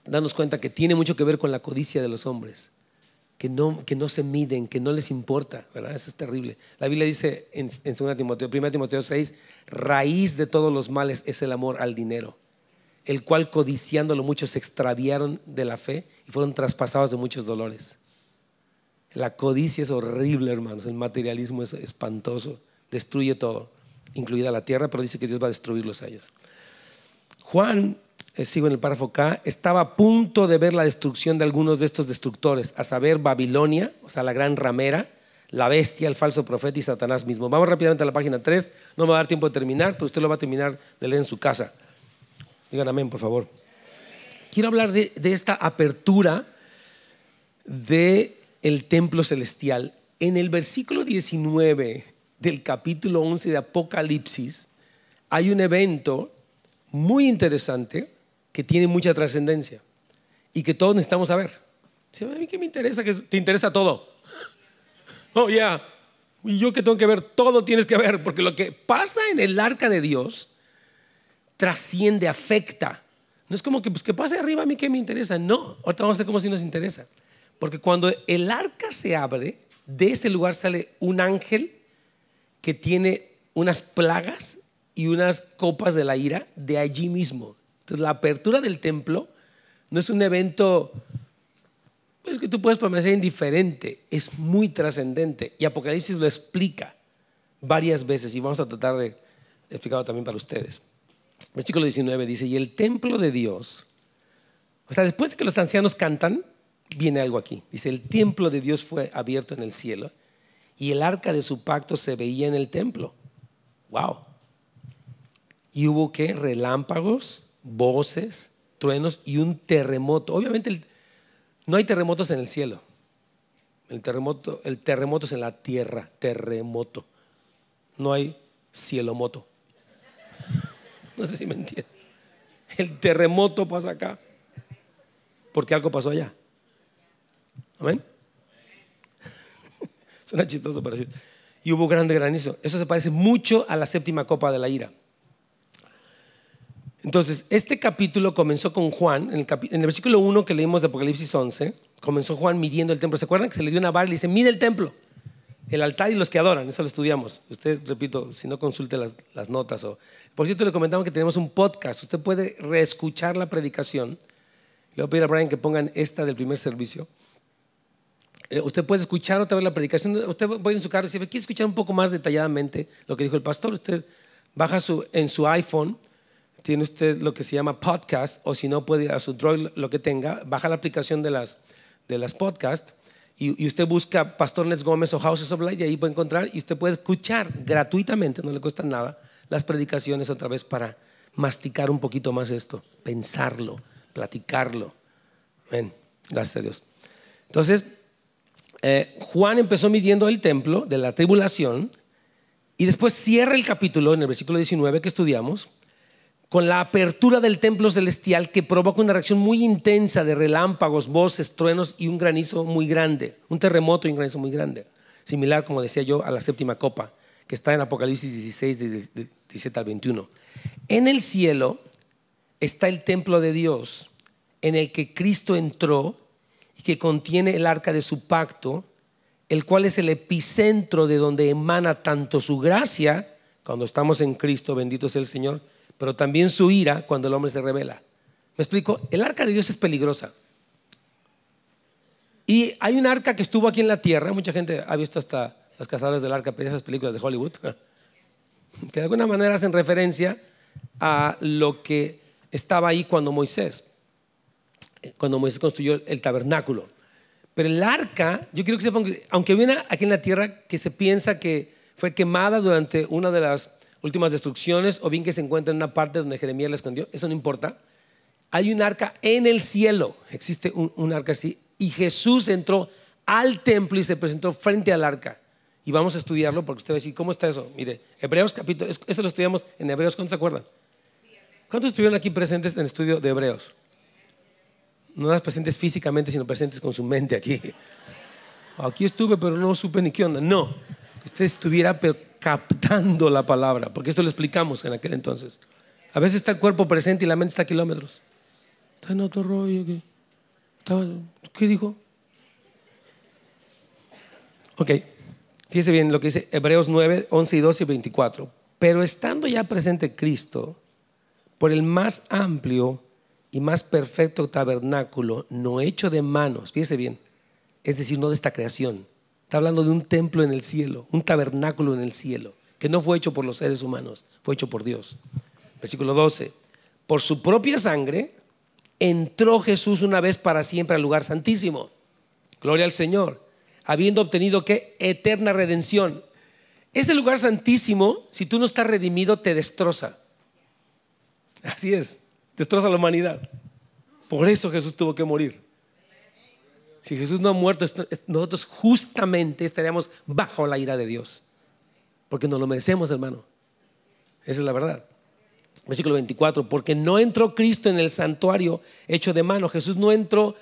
darnos 0.07 0.33
cuenta 0.33 0.59
que 0.59 0.71
tiene 0.71 0.95
mucho 0.95 1.15
que 1.15 1.25
ver 1.25 1.37
con 1.37 1.53
la 1.53 1.59
codicia 1.59 2.01
de 2.01 2.09
los 2.09 2.25
hombres, 2.25 2.71
que 3.37 3.51
no, 3.51 3.85
que 3.85 3.97
no 3.97 4.09
se 4.09 4.23
miden, 4.23 4.67
que 4.67 4.81
no 4.81 4.93
les 4.93 5.11
importa, 5.11 5.67
¿verdad? 5.75 5.93
Eso 5.93 6.09
es 6.09 6.17
terrible. 6.17 6.57
La 6.79 6.89
Biblia 6.89 7.07
dice 7.07 7.49
en, 7.53 7.69
en 7.85 7.95
2 7.95 8.17
Timoteo, 8.17 8.49
1 8.51 8.71
Timoteo 8.71 9.03
6, 9.03 9.35
raíz 9.67 10.39
de 10.39 10.47
todos 10.47 10.73
los 10.73 10.89
males 10.89 11.23
es 11.27 11.43
el 11.43 11.53
amor 11.53 11.83
al 11.83 11.95
dinero, 11.95 12.39
el 13.05 13.25
cual 13.25 13.51
codiciándolo 13.51 14.25
muchos 14.25 14.53
se 14.53 14.59
extraviaron 14.59 15.39
de 15.45 15.67
la 15.67 15.77
fe 15.77 16.07
y 16.27 16.33
fueron 16.33 16.55
traspasados 16.55 17.11
de 17.11 17.17
muchos 17.17 17.47
dolores. 17.47 18.01
La 19.13 19.37
codicia 19.37 19.83
es 19.83 19.91
horrible, 19.91 20.53
hermanos, 20.53 20.87
el 20.87 20.95
materialismo 20.95 21.63
es 21.63 21.73
espantoso, 21.73 22.61
destruye 22.91 23.35
todo 23.35 23.71
incluida 24.17 24.51
la 24.51 24.65
tierra, 24.65 24.89
pero 24.89 25.03
dice 25.03 25.19
que 25.19 25.27
Dios 25.27 25.41
va 25.41 25.47
a 25.47 25.49
destruirlos 25.49 26.03
a 26.03 26.09
ellos. 26.09 26.25
Juan, 27.43 27.97
eh, 28.35 28.45
sigo 28.45 28.67
en 28.67 28.73
el 28.73 28.79
párrafo 28.79 29.13
K, 29.13 29.41
estaba 29.45 29.81
a 29.81 29.97
punto 29.97 30.47
de 30.47 30.59
ver 30.59 30.75
la 30.75 30.85
destrucción 30.85 31.39
de 31.39 31.45
algunos 31.45 31.79
de 31.79 31.87
estos 31.87 32.07
destructores, 32.07 32.75
a 32.77 32.85
saber 32.85 33.19
Babilonia, 33.19 33.93
o 34.03 34.11
sea, 34.11 34.23
la 34.23 34.33
gran 34.33 34.57
ramera, 34.57 35.11
la 35.51 35.69
bestia, 35.69 36.09
el 36.09 36.17
falso 36.17 36.45
profeta 36.45 36.79
y 36.79 36.83
Satanás 36.83 37.25
mismo. 37.25 37.49
Vamos 37.49 37.69
rápidamente 37.69 38.03
a 38.03 38.07
la 38.07 38.13
página 38.13 38.43
3, 38.43 38.73
no 38.97 39.05
me 39.05 39.11
va 39.11 39.17
a 39.17 39.21
dar 39.21 39.29
tiempo 39.29 39.49
de 39.49 39.55
terminar, 39.55 39.95
pero 39.95 40.07
usted 40.07 40.21
lo 40.21 40.29
va 40.29 40.35
a 40.35 40.39
terminar 40.39 40.79
de 41.01 41.09
leer 41.09 41.21
en 41.21 41.25
su 41.25 41.39
casa. 41.39 41.73
Digan 42.71 42.89
amén, 42.89 43.09
por 43.09 43.21
favor. 43.21 43.49
Quiero 44.57 44.69
hablar 44.69 44.91
de, 44.91 45.13
esta 45.23 45.53
apertura 45.53 46.47
de 47.67 48.41
el 48.63 48.87
templo 48.87 49.23
celestial. 49.23 49.93
En 50.19 50.39
el 50.39 50.49
versículo 50.49 51.05
19 51.05 52.15
del 52.39 52.63
capítulo 52.63 53.21
11 53.21 53.51
de 53.51 53.57
Apocalipsis 53.59 54.69
hay 55.29 55.51
un 55.51 55.61
evento 55.61 56.35
muy 56.91 57.29
interesante 57.29 58.15
que 58.51 58.65
tiene 58.65 58.87
mucha 58.87 59.13
trascendencia 59.13 59.83
y 60.55 60.63
que 60.63 60.73
todos 60.73 60.95
necesitamos 60.95 61.29
saber. 61.29 61.51
¿A 62.23 62.25
mí 62.25 62.47
qué 62.47 62.59
me 62.59 62.65
interesa? 62.65 63.05
Que 63.05 63.13
te 63.13 63.37
interesa 63.37 63.71
todo. 63.71 64.09
Oh, 65.35 65.51
ya. 65.51 65.83
¿Y 66.45 66.59
yo 66.59 66.73
qué 66.73 66.83
tengo 66.83 66.97
que 66.97 67.05
ver? 67.05 67.21
Todo 67.21 67.63
tienes 67.63 67.85
que 67.85 67.99
ver, 67.99 68.25
porque 68.25 68.41
lo 68.41 68.57
que 68.57 68.73
pasa 68.73 69.21
en 69.31 69.39
el 69.39 69.61
arca 69.61 69.91
de 69.91 70.01
Dios 70.01 70.55
trasciende, 71.59 72.27
afecta. 72.27 73.03
No 73.49 73.55
es 73.55 73.63
como 73.63 73.83
que, 73.83 73.91
pues, 73.91 74.03
que 74.03 74.15
pase 74.15 74.39
arriba 74.39 74.63
a 74.63 74.67
mí 74.67 74.77
qué 74.77 74.91
me 74.91 74.99
interesa. 74.99 75.39
No, 75.39 75.77
ahorita 75.85 76.03
vamos 76.03 76.17
a 76.17 76.19
ver 76.19 76.27
cómo 76.27 76.41
si 76.41 76.51
nos 76.51 76.63
interesa. 76.63 77.07
Porque 77.59 77.79
cuando 77.79 78.13
el 78.27 78.51
arca 78.51 78.91
se 78.91 79.17
abre, 79.17 79.59
de 79.87 80.11
ese 80.11 80.31
lugar 80.31 80.55
sale 80.55 80.91
un 80.99 81.21
ángel 81.21 81.73
que 82.61 82.75
tiene 82.75 83.29
unas 83.55 83.81
plagas 83.81 84.59
y 84.95 85.07
unas 85.07 85.43
copas 85.57 85.95
de 85.95 86.05
la 86.05 86.17
ira 86.17 86.47
de 86.57 86.79
allí 86.79 87.09
mismo. 87.09 87.57
Entonces 87.81 88.03
la 88.03 88.11
apertura 88.11 88.61
del 88.61 88.81
templo 88.81 89.29
no 89.91 90.01
es 90.01 90.11
un 90.11 90.21
evento 90.23 90.93
es 92.33 92.41
que 92.41 92.49
tú 92.49 92.61
puedes 92.61 92.79
permanecer 92.79 93.13
indiferente, 93.13 94.05
es 94.11 94.39
muy 94.39 94.69
trascendente 94.69 95.55
y 95.59 95.65
Apocalipsis 95.65 96.17
lo 96.19 96.27
explica 96.27 96.95
varias 97.61 98.05
veces 98.05 98.35
y 98.35 98.41
vamos 98.41 98.59
a 98.59 98.69
tratar 98.69 98.97
de 98.97 99.17
explicarlo 99.71 100.05
también 100.05 100.25
para 100.25 100.37
ustedes. 100.37 100.83
Versículo 101.55 101.85
19 101.85 102.27
dice, 102.27 102.47
y 102.47 102.57
el 102.57 102.75
templo 102.75 103.19
de 103.19 103.31
Dios, 103.31 103.87
o 104.89 104.95
sea, 104.95 105.05
después 105.05 105.31
de 105.31 105.37
que 105.37 105.45
los 105.45 105.59
ancianos 105.59 105.95
cantan, 105.95 106.45
viene 106.97 107.21
algo 107.21 107.39
aquí. 107.39 107.63
Dice, 107.73 107.89
el 107.89 108.03
templo 108.03 108.51
de 108.51 108.61
Dios 108.61 108.85
fue 108.85 109.11
abierto 109.15 109.55
en 109.55 109.63
el 109.63 109.73
cielo 109.73 110.11
y 110.79 110.93
el 110.93 111.03
arca 111.03 111.33
de 111.33 111.43
su 111.43 111.65
pacto 111.65 111.97
se 111.97 112.17
veía 112.17 112.47
en 112.47 112.55
el 112.55 112.69
templo. 112.69 113.15
Wow. 113.91 114.19
Y 115.73 115.89
hubo 115.89 116.13
que 116.13 116.35
relámpagos, 116.35 117.45
voces, 117.63 118.53
truenos 118.79 119.21
y 119.25 119.39
un 119.39 119.59
terremoto. 119.59 120.35
Obviamente 120.35 120.83
no 121.67 121.77
hay 121.77 121.85
terremotos 121.85 122.31
en 122.31 122.39
el 122.39 122.49
cielo. 122.49 122.81
El 123.89 124.03
terremoto, 124.03 124.61
el 124.65 124.79
terremoto 124.79 125.27
es 125.27 125.33
en 125.33 125.41
la 125.41 125.53
tierra, 125.53 126.11
terremoto. 126.19 127.05
No 127.99 128.13
hay 128.13 128.37
cielo 128.73 129.15
moto. 129.15 129.47
No 131.17 131.27
sé 131.27 131.37
si 131.37 131.47
me 131.47 131.55
entienden. 131.55 131.87
El 132.77 132.99
terremoto 132.99 133.67
pasa 133.67 133.91
acá 133.91 134.19
porque 135.53 135.75
algo 135.75 135.91
pasó 135.91 136.11
allá. 136.11 136.35
Amén. 137.79 138.03
Suena 140.27 140.47
chistoso 140.47 140.83
para 140.83 140.97
decir. 140.97 141.09
Y 141.65 141.73
hubo 141.73 141.89
grande 141.89 142.15
granizo. 142.15 142.59
Eso 142.63 142.79
se 142.79 142.87
parece 142.87 143.11
mucho 143.11 143.65
a 143.69 143.77
la 143.77 143.87
séptima 143.87 144.27
copa 144.27 144.53
de 144.53 144.59
la 144.59 144.69
ira. 144.69 144.93
Entonces, 147.03 147.47
este 147.51 147.79
capítulo 147.79 148.35
comenzó 148.35 148.73
con 148.73 148.91
Juan, 148.91 149.31
en 149.33 149.47
el, 149.71 149.87
versículo 149.87 150.19
1 150.19 150.45
que 150.45 150.55
leímos 150.55 150.83
de 150.83 150.89
Apocalipsis 150.89 151.33
11, 151.33 151.73
comenzó 152.01 152.37
Juan 152.37 152.59
midiendo 152.59 152.93
el 152.93 152.99
templo. 152.99 153.17
¿Se 153.17 153.25
acuerdan 153.27 153.49
que 153.49 153.55
se 153.55 153.63
le 153.63 153.71
dio 153.71 153.79
una 153.79 153.93
barra 153.93 154.07
y 154.07 154.09
le 154.09 154.15
dice, 154.17 154.27
mire 154.27 154.51
el 154.51 154.59
templo, 154.59 154.93
el 155.71 155.83
altar 155.83 156.11
y 156.11 156.17
los 156.17 156.31
que 156.31 156.41
adoran? 156.41 156.69
Eso 156.69 156.83
lo 156.83 156.89
estudiamos. 156.89 157.43
Usted, 157.49 157.81
repito, 157.87 158.33
si 158.33 158.49
no 158.49 158.59
consulte 158.59 158.97
las, 158.97 159.15
las 159.35 159.49
notas. 159.49 159.85
O, 159.85 159.99
por 160.37 160.47
cierto, 160.47 160.65
le 160.65 160.71
comentamos 160.71 161.03
que 161.03 161.11
tenemos 161.11 161.37
un 161.37 161.51
podcast. 161.51 162.03
Usted 162.05 162.21
puede 162.21 162.57
reescuchar 162.61 163.37
la 163.37 163.51
predicación. 163.51 164.19
Le 164.95 165.03
voy 165.03 165.07
a 165.07 165.11
pedir 165.11 165.25
a 165.25 165.27
Brian 165.27 165.49
que 165.49 165.57
pongan 165.57 165.91
esta 165.95 166.25
del 166.25 166.37
primer 166.37 166.59
servicio. 166.59 167.09
Eh, 168.49 168.61
usted 168.61 168.85
puede 168.85 169.03
escuchar 169.03 169.41
otra 169.41 169.57
vez 169.57 169.65
la 169.65 169.75
predicación. 169.75 170.15
Usted 170.29 170.49
va 170.49 170.73
en 170.73 170.81
su 170.81 170.89
carro 170.89 171.09
y 171.09 171.11
si 171.11 171.19
quiere 171.19 171.39
escuchar 171.39 171.67
un 171.67 171.75
poco 171.75 171.93
más 171.93 172.13
detalladamente 172.13 172.87
lo 173.09 173.17
que 173.17 173.25
dijo 173.25 173.35
el 173.35 173.43
pastor, 173.43 173.73
usted 173.73 174.05
baja 174.55 174.79
su, 174.79 175.05
en 175.13 175.29
su 175.29 175.49
iPhone, 175.49 175.99
tiene 176.63 176.83
usted 176.85 177.21
lo 177.21 177.35
que 177.35 177.43
se 177.43 177.57
llama 177.57 177.81
podcast, 177.81 178.41
o 178.45 178.55
si 178.55 178.69
no 178.69 178.87
puede 178.87 179.05
ir 179.05 179.13
a 179.13 179.19
su 179.19 179.33
Droid, 179.33 179.69
lo 179.75 179.91
que 179.91 179.99
tenga, 179.99 180.43
baja 180.47 180.69
la 180.69 180.77
aplicación 180.77 181.23
de 181.23 181.31
las, 181.31 181.59
de 182.09 182.19
las 182.19 182.35
podcasts 182.35 182.95
y, 183.39 183.67
usted 183.67 183.87
busca 183.87 184.37
Pastor 184.37 184.67
Nets 184.67 184.83
Gómez 184.83 185.13
o 185.13 185.19
Houses 185.19 185.53
of 185.53 185.61
Light 185.61 185.81
y 185.81 185.83
ahí 185.83 185.97
puede 185.97 186.13
encontrar 186.13 186.49
y 186.53 186.59
usted 186.59 186.77
puede 186.77 186.95
escuchar 186.95 187.51
gratuitamente, 187.65 188.43
no 188.43 188.51
le 188.51 188.61
cuesta 188.61 188.83
nada, 188.83 189.19
las 189.49 189.65
predicaciones 189.65 190.31
otra 190.31 190.49
vez 190.49 190.65
para 190.65 190.97
masticar 191.35 191.91
un 191.91 192.01
poquito 192.01 192.33
más 192.33 192.51
esto, 192.51 192.83
pensarlo, 193.03 193.77
platicarlo. 194.13 194.95
Amén. 195.69 195.93
Gracias 196.31 196.57
a 196.57 196.61
Dios. 196.61 196.83
Entonces, 197.47 197.85
eh, 198.83 199.17
Juan 199.21 199.59
empezó 199.59 199.89
midiendo 199.91 200.29
el 200.29 200.41
templo 200.41 200.87
de 200.87 200.99
la 200.99 201.15
tribulación 201.15 201.91
y 202.77 202.87
después 202.87 203.15
cierra 203.15 203.55
el 203.55 203.65
capítulo 203.65 204.15
en 204.15 204.23
el 204.23 204.29
versículo 204.29 204.59
19 204.59 205.01
que 205.01 205.09
estudiamos 205.09 205.69
con 206.49 206.69
la 206.69 206.81
apertura 206.81 207.41
del 207.41 207.59
templo 207.59 207.91
celestial 207.91 208.51
que 208.51 208.63
provoca 208.63 209.01
una 209.01 209.13
reacción 209.13 209.39
muy 209.39 209.65
intensa 209.65 210.25
de 210.25 210.35
relámpagos, 210.35 211.09
voces, 211.09 211.57
truenos 211.57 211.97
y 211.99 212.07
un 212.09 212.19
granizo 212.19 212.65
muy 212.65 212.87
grande, 212.87 213.37
un 213.49 213.59
terremoto 213.59 214.07
y 214.07 214.13
un 214.13 214.17
granizo 214.17 214.39
muy 214.39 214.51
grande, 214.51 214.87
similar, 215.25 215.65
como 215.65 215.83
decía 215.83 216.05
yo, 216.05 216.25
a 216.25 216.31
la 216.31 216.41
séptima 216.41 216.77
copa, 216.77 217.13
que 217.49 217.57
está 217.57 217.75
en 217.75 217.81
Apocalipsis 217.81 218.33
16, 218.33 218.79
de 219.15 219.27
17 219.49 219.79
al 219.79 219.85
21. 219.87 220.29
En 220.89 221.09
el 221.09 221.23
cielo 221.23 221.81
está 222.61 222.89
el 222.89 223.05
templo 223.05 223.41
de 223.41 223.53
Dios, 223.53 224.11
en 224.63 224.75
el 224.75 224.93
que 224.93 225.15
Cristo 225.15 225.57
entró 225.57 226.17
y 226.77 226.83
que 226.83 226.99
contiene 226.99 227.57
el 227.57 227.67
arca 227.67 227.93
de 227.93 228.03
su 228.03 228.27
pacto, 228.27 228.85
el 229.49 229.65
cual 229.65 229.85
es 229.85 229.99
el 229.99 230.09
epicentro 230.09 231.07
de 231.07 231.17
donde 231.17 231.51
emana 231.51 232.03
tanto 232.03 232.41
su 232.41 232.59
gracia, 232.59 233.33
cuando 233.65 233.85
estamos 233.85 234.21
en 234.21 234.35
Cristo, 234.35 234.75
bendito 234.75 235.09
sea 235.09 235.21
el 235.21 235.27
Señor, 235.27 235.61
pero 235.99 236.15
también 236.15 236.51
su 236.51 236.71
ira 236.71 237.07
cuando 237.07 237.29
el 237.29 237.35
hombre 237.35 237.51
se 237.51 237.61
revela. 237.61 238.03
¿Me 238.57 238.63
explico? 238.63 239.01
El 239.11 239.23
arca 239.23 239.45
de 239.45 239.53
Dios 239.53 239.69
es 239.71 239.77
peligrosa. 239.77 240.33
Y 242.47 242.75
hay 242.79 242.97
un 242.97 243.07
arca 243.07 243.35
que 243.35 243.43
estuvo 243.43 243.67
aquí 243.67 243.81
en 243.81 243.89
la 243.89 244.01
tierra, 244.01 244.33
mucha 244.33 244.53
gente 244.53 244.83
ha 244.87 244.97
visto 244.97 245.19
hasta 245.19 245.57
los 245.79 245.89
cazadores 245.89 246.23
del 246.23 246.33
arca, 246.33 246.53
pero 246.53 246.69
esas 246.69 246.83
películas 246.83 247.15
de 247.15 247.21
Hollywood, 247.21 247.53
que 248.93 249.01
de 249.01 249.03
alguna 249.03 249.27
manera 249.27 249.55
hacen 249.55 249.73
referencia 249.73 250.37
a 251.01 251.37
lo 251.41 251.83
que 251.83 252.21
estaba 252.51 252.89
ahí 252.89 253.05
cuando 253.05 253.33
Moisés 253.33 253.97
cuando 255.19 255.39
Moisés 255.39 255.59
construyó 255.59 256.01
el 256.07 256.21
tabernáculo. 256.21 256.89
Pero 257.55 257.69
el 257.69 257.83
arca, 257.83 258.47
yo 258.53 258.65
quiero 258.65 258.79
que 258.79 258.85
sepan 258.85 259.05
que, 259.05 259.27
aunque 259.31 259.55
viene 259.55 259.79
aquí 259.89 260.05
en 260.05 260.11
la 260.11 260.21
tierra 260.21 260.63
que 260.63 260.79
se 260.79 260.91
piensa 260.91 261.41
que 261.41 261.75
fue 261.97 262.15
quemada 262.15 262.61
durante 262.61 263.07
una 263.09 263.31
de 263.31 263.41
las 263.41 263.77
últimas 264.03 264.33
destrucciones, 264.33 265.01
o 265.03 265.09
bien 265.11 265.25
que 265.25 265.33
se 265.33 265.41
encuentra 265.41 265.73
en 265.73 265.77
una 265.77 265.95
parte 265.95 266.19
donde 266.19 266.39
Jeremías 266.39 266.71
la 266.71 266.77
escondió, 266.77 267.09
eso 267.13 267.29
no 267.29 267.35
importa. 267.35 267.79
Hay 268.51 268.73
un 268.73 268.83
arca 268.83 269.15
en 269.23 269.47
el 269.47 269.63
cielo, 269.63 270.17
existe 270.31 270.71
un, 270.75 271.13
arca 271.13 271.33
así, 271.33 271.59
y 271.79 271.91
Jesús 271.91 272.49
entró 272.49 272.89
al 273.25 273.61
templo 273.61 273.99
y 273.99 274.05
se 274.05 274.17
presentó 274.17 274.53
frente 274.53 274.93
al 274.93 275.03
arca. 275.03 275.41
Y 275.87 275.93
vamos 275.93 276.15
a 276.17 276.19
estudiarlo 276.19 276.63
porque 276.65 276.81
usted 276.81 276.93
va 276.93 276.97
a 276.97 277.01
decir, 277.01 277.15
¿cómo 277.15 277.31
está 277.31 277.49
eso? 277.49 277.73
Mire, 277.75 278.03
Hebreos 278.21 278.53
capítulo, 278.53 278.91
eso 278.91 279.23
lo 279.23 279.29
estudiamos 279.29 279.65
en 279.79 279.89
Hebreos, 279.89 280.15
¿cuántos 280.17 280.31
se 280.31 280.37
acuerdan? 280.37 280.65
¿Cuántos 281.71 281.89
estuvieron 281.89 282.15
aquí 282.15 282.29
presentes 282.29 282.75
en 282.75 282.81
el 282.81 282.87
estudio 282.87 283.21
de 283.21 283.29
Hebreos? 283.31 283.73
no 285.17 285.31
eras 285.31 285.41
presentes 285.41 285.77
físicamente, 285.79 286.31
sino 286.31 286.47
presentes 286.47 286.81
con 286.81 286.93
su 286.93 287.03
mente 287.03 287.35
aquí. 287.35 287.61
Aquí 288.79 289.07
estuve, 289.07 289.39
pero 289.39 289.57
no 289.57 289.75
supe 289.75 290.03
ni 290.03 290.11
qué 290.11 290.25
onda. 290.25 290.41
No, 290.41 290.69
que 291.23 291.25
usted 291.25 291.45
estuviera 291.47 291.99
captando 292.39 293.31
la 293.31 293.45
palabra, 293.45 293.93
porque 293.93 294.11
esto 294.11 294.23
lo 294.23 294.29
explicamos 294.29 294.85
en 294.85 294.93
aquel 294.93 295.15
entonces. 295.15 295.59
A 296.13 296.21
veces 296.21 296.37
está 296.37 296.53
el 296.53 296.59
cuerpo 296.59 296.87
presente 296.87 297.25
y 297.25 297.29
la 297.29 297.35
mente 297.35 297.53
está 297.53 297.63
a 297.63 297.67
kilómetros. 297.67 298.21
Está 298.97 299.15
en 299.15 299.23
otro 299.23 299.43
rollo. 299.43 299.85
¿Qué, 301.55 301.67
dijo? 301.67 301.97
Ok, 304.77 304.91
fíjese 305.71 305.93
bien 305.93 306.13
lo 306.13 306.21
que 306.21 306.29
dice 306.29 306.49
Hebreos 306.53 306.89
9, 306.89 307.29
11 307.31 307.57
y 307.57 307.61
12 307.61 307.85
y 307.85 307.87
24. 307.87 308.51
Pero 308.79 309.03
estando 309.03 309.47
ya 309.47 309.65
presente 309.65 310.15
Cristo, 310.15 310.77
por 311.59 311.73
el 311.73 311.83
más 311.83 312.27
amplio 312.31 313.03
y 313.51 313.61
más 313.61 313.83
perfecto 313.83 314.49
tabernáculo, 314.49 315.47
no 315.49 315.81
hecho 315.81 316.11
de 316.11 316.23
manos, 316.23 316.73
fíjese 316.73 316.97
bien, 316.97 317.19
es 317.85 317.99
decir, 317.99 318.19
no 318.19 318.29
de 318.29 318.35
esta 318.35 318.53
creación. 318.53 319.07
Está 319.45 319.59
hablando 319.59 319.85
de 319.85 319.91
un 319.91 320.03
templo 320.03 320.43
en 320.43 320.53
el 320.53 320.63
cielo, 320.63 321.07
un 321.13 321.23
tabernáculo 321.23 321.95
en 321.95 322.03
el 322.03 322.13
cielo, 322.13 322.53
que 322.79 322.89
no 322.89 323.01
fue 323.01 323.17
hecho 323.17 323.33
por 323.33 323.45
los 323.45 323.59
seres 323.59 323.83
humanos, 323.83 324.25
fue 324.43 324.55
hecho 324.55 324.69
por 324.69 324.85
Dios. 324.85 325.17
Versículo 325.81 326.13
12. 326.15 326.53
Por 327.07 327.21
su 327.21 327.41
propia 327.43 327.79
sangre 327.79 328.35
entró 328.99 329.61
Jesús 329.61 330.03
una 330.03 330.21
vez 330.21 330.39
para 330.39 330.63
siempre 330.63 330.97
al 330.97 331.03
lugar 331.03 331.23
santísimo. 331.23 331.91
Gloria 332.61 332.85
al 332.85 332.93
Señor. 332.93 333.46
Habiendo 333.87 334.21
obtenido 334.21 334.65
que 334.65 334.97
eterna 334.99 335.55
redención. 335.55 336.23
Este 336.93 337.15
lugar 337.15 337.39
santísimo, 337.39 338.29
si 338.31 338.45
tú 338.45 338.59
no 338.59 338.67
estás 338.67 338.87
redimido, 338.87 339.39
te 339.39 339.55
destroza. 339.55 340.19
Así 341.63 341.95
es 341.95 342.27
destroza 342.57 342.89
la 342.89 342.97
humanidad. 342.97 343.49
Por 344.29 344.49
eso 344.49 344.71
Jesús 344.71 344.97
tuvo 344.97 345.15
que 345.15 345.25
morir. 345.25 345.63
Si 347.03 347.17
Jesús 347.17 347.39
no 347.39 347.51
ha 347.51 347.53
muerto, 347.53 347.85
nosotros 348.27 348.65
justamente 348.65 349.65
estaríamos 349.65 350.11
bajo 350.27 350.67
la 350.67 350.79
ira 350.79 350.97
de 350.97 351.07
Dios. 351.07 351.43
Porque 352.29 352.49
nos 352.49 352.59
lo 352.59 352.67
merecemos, 352.67 353.11
hermano. 353.11 353.45
Esa 354.45 354.61
es 354.61 354.67
la 354.67 354.73
verdad. 354.73 355.09
Versículo 355.87 356.15
24, 356.15 356.69
porque 356.69 356.97
no 356.97 357.21
entró 357.21 357.55
Cristo 357.55 357.89
en 357.89 358.01
el 358.01 358.11
santuario 358.11 358.81
hecho 359.07 359.33
de 359.33 359.45
mano. 359.45 359.69
Jesús 359.69 359.97
no 359.97 360.11
entró 360.11 360.57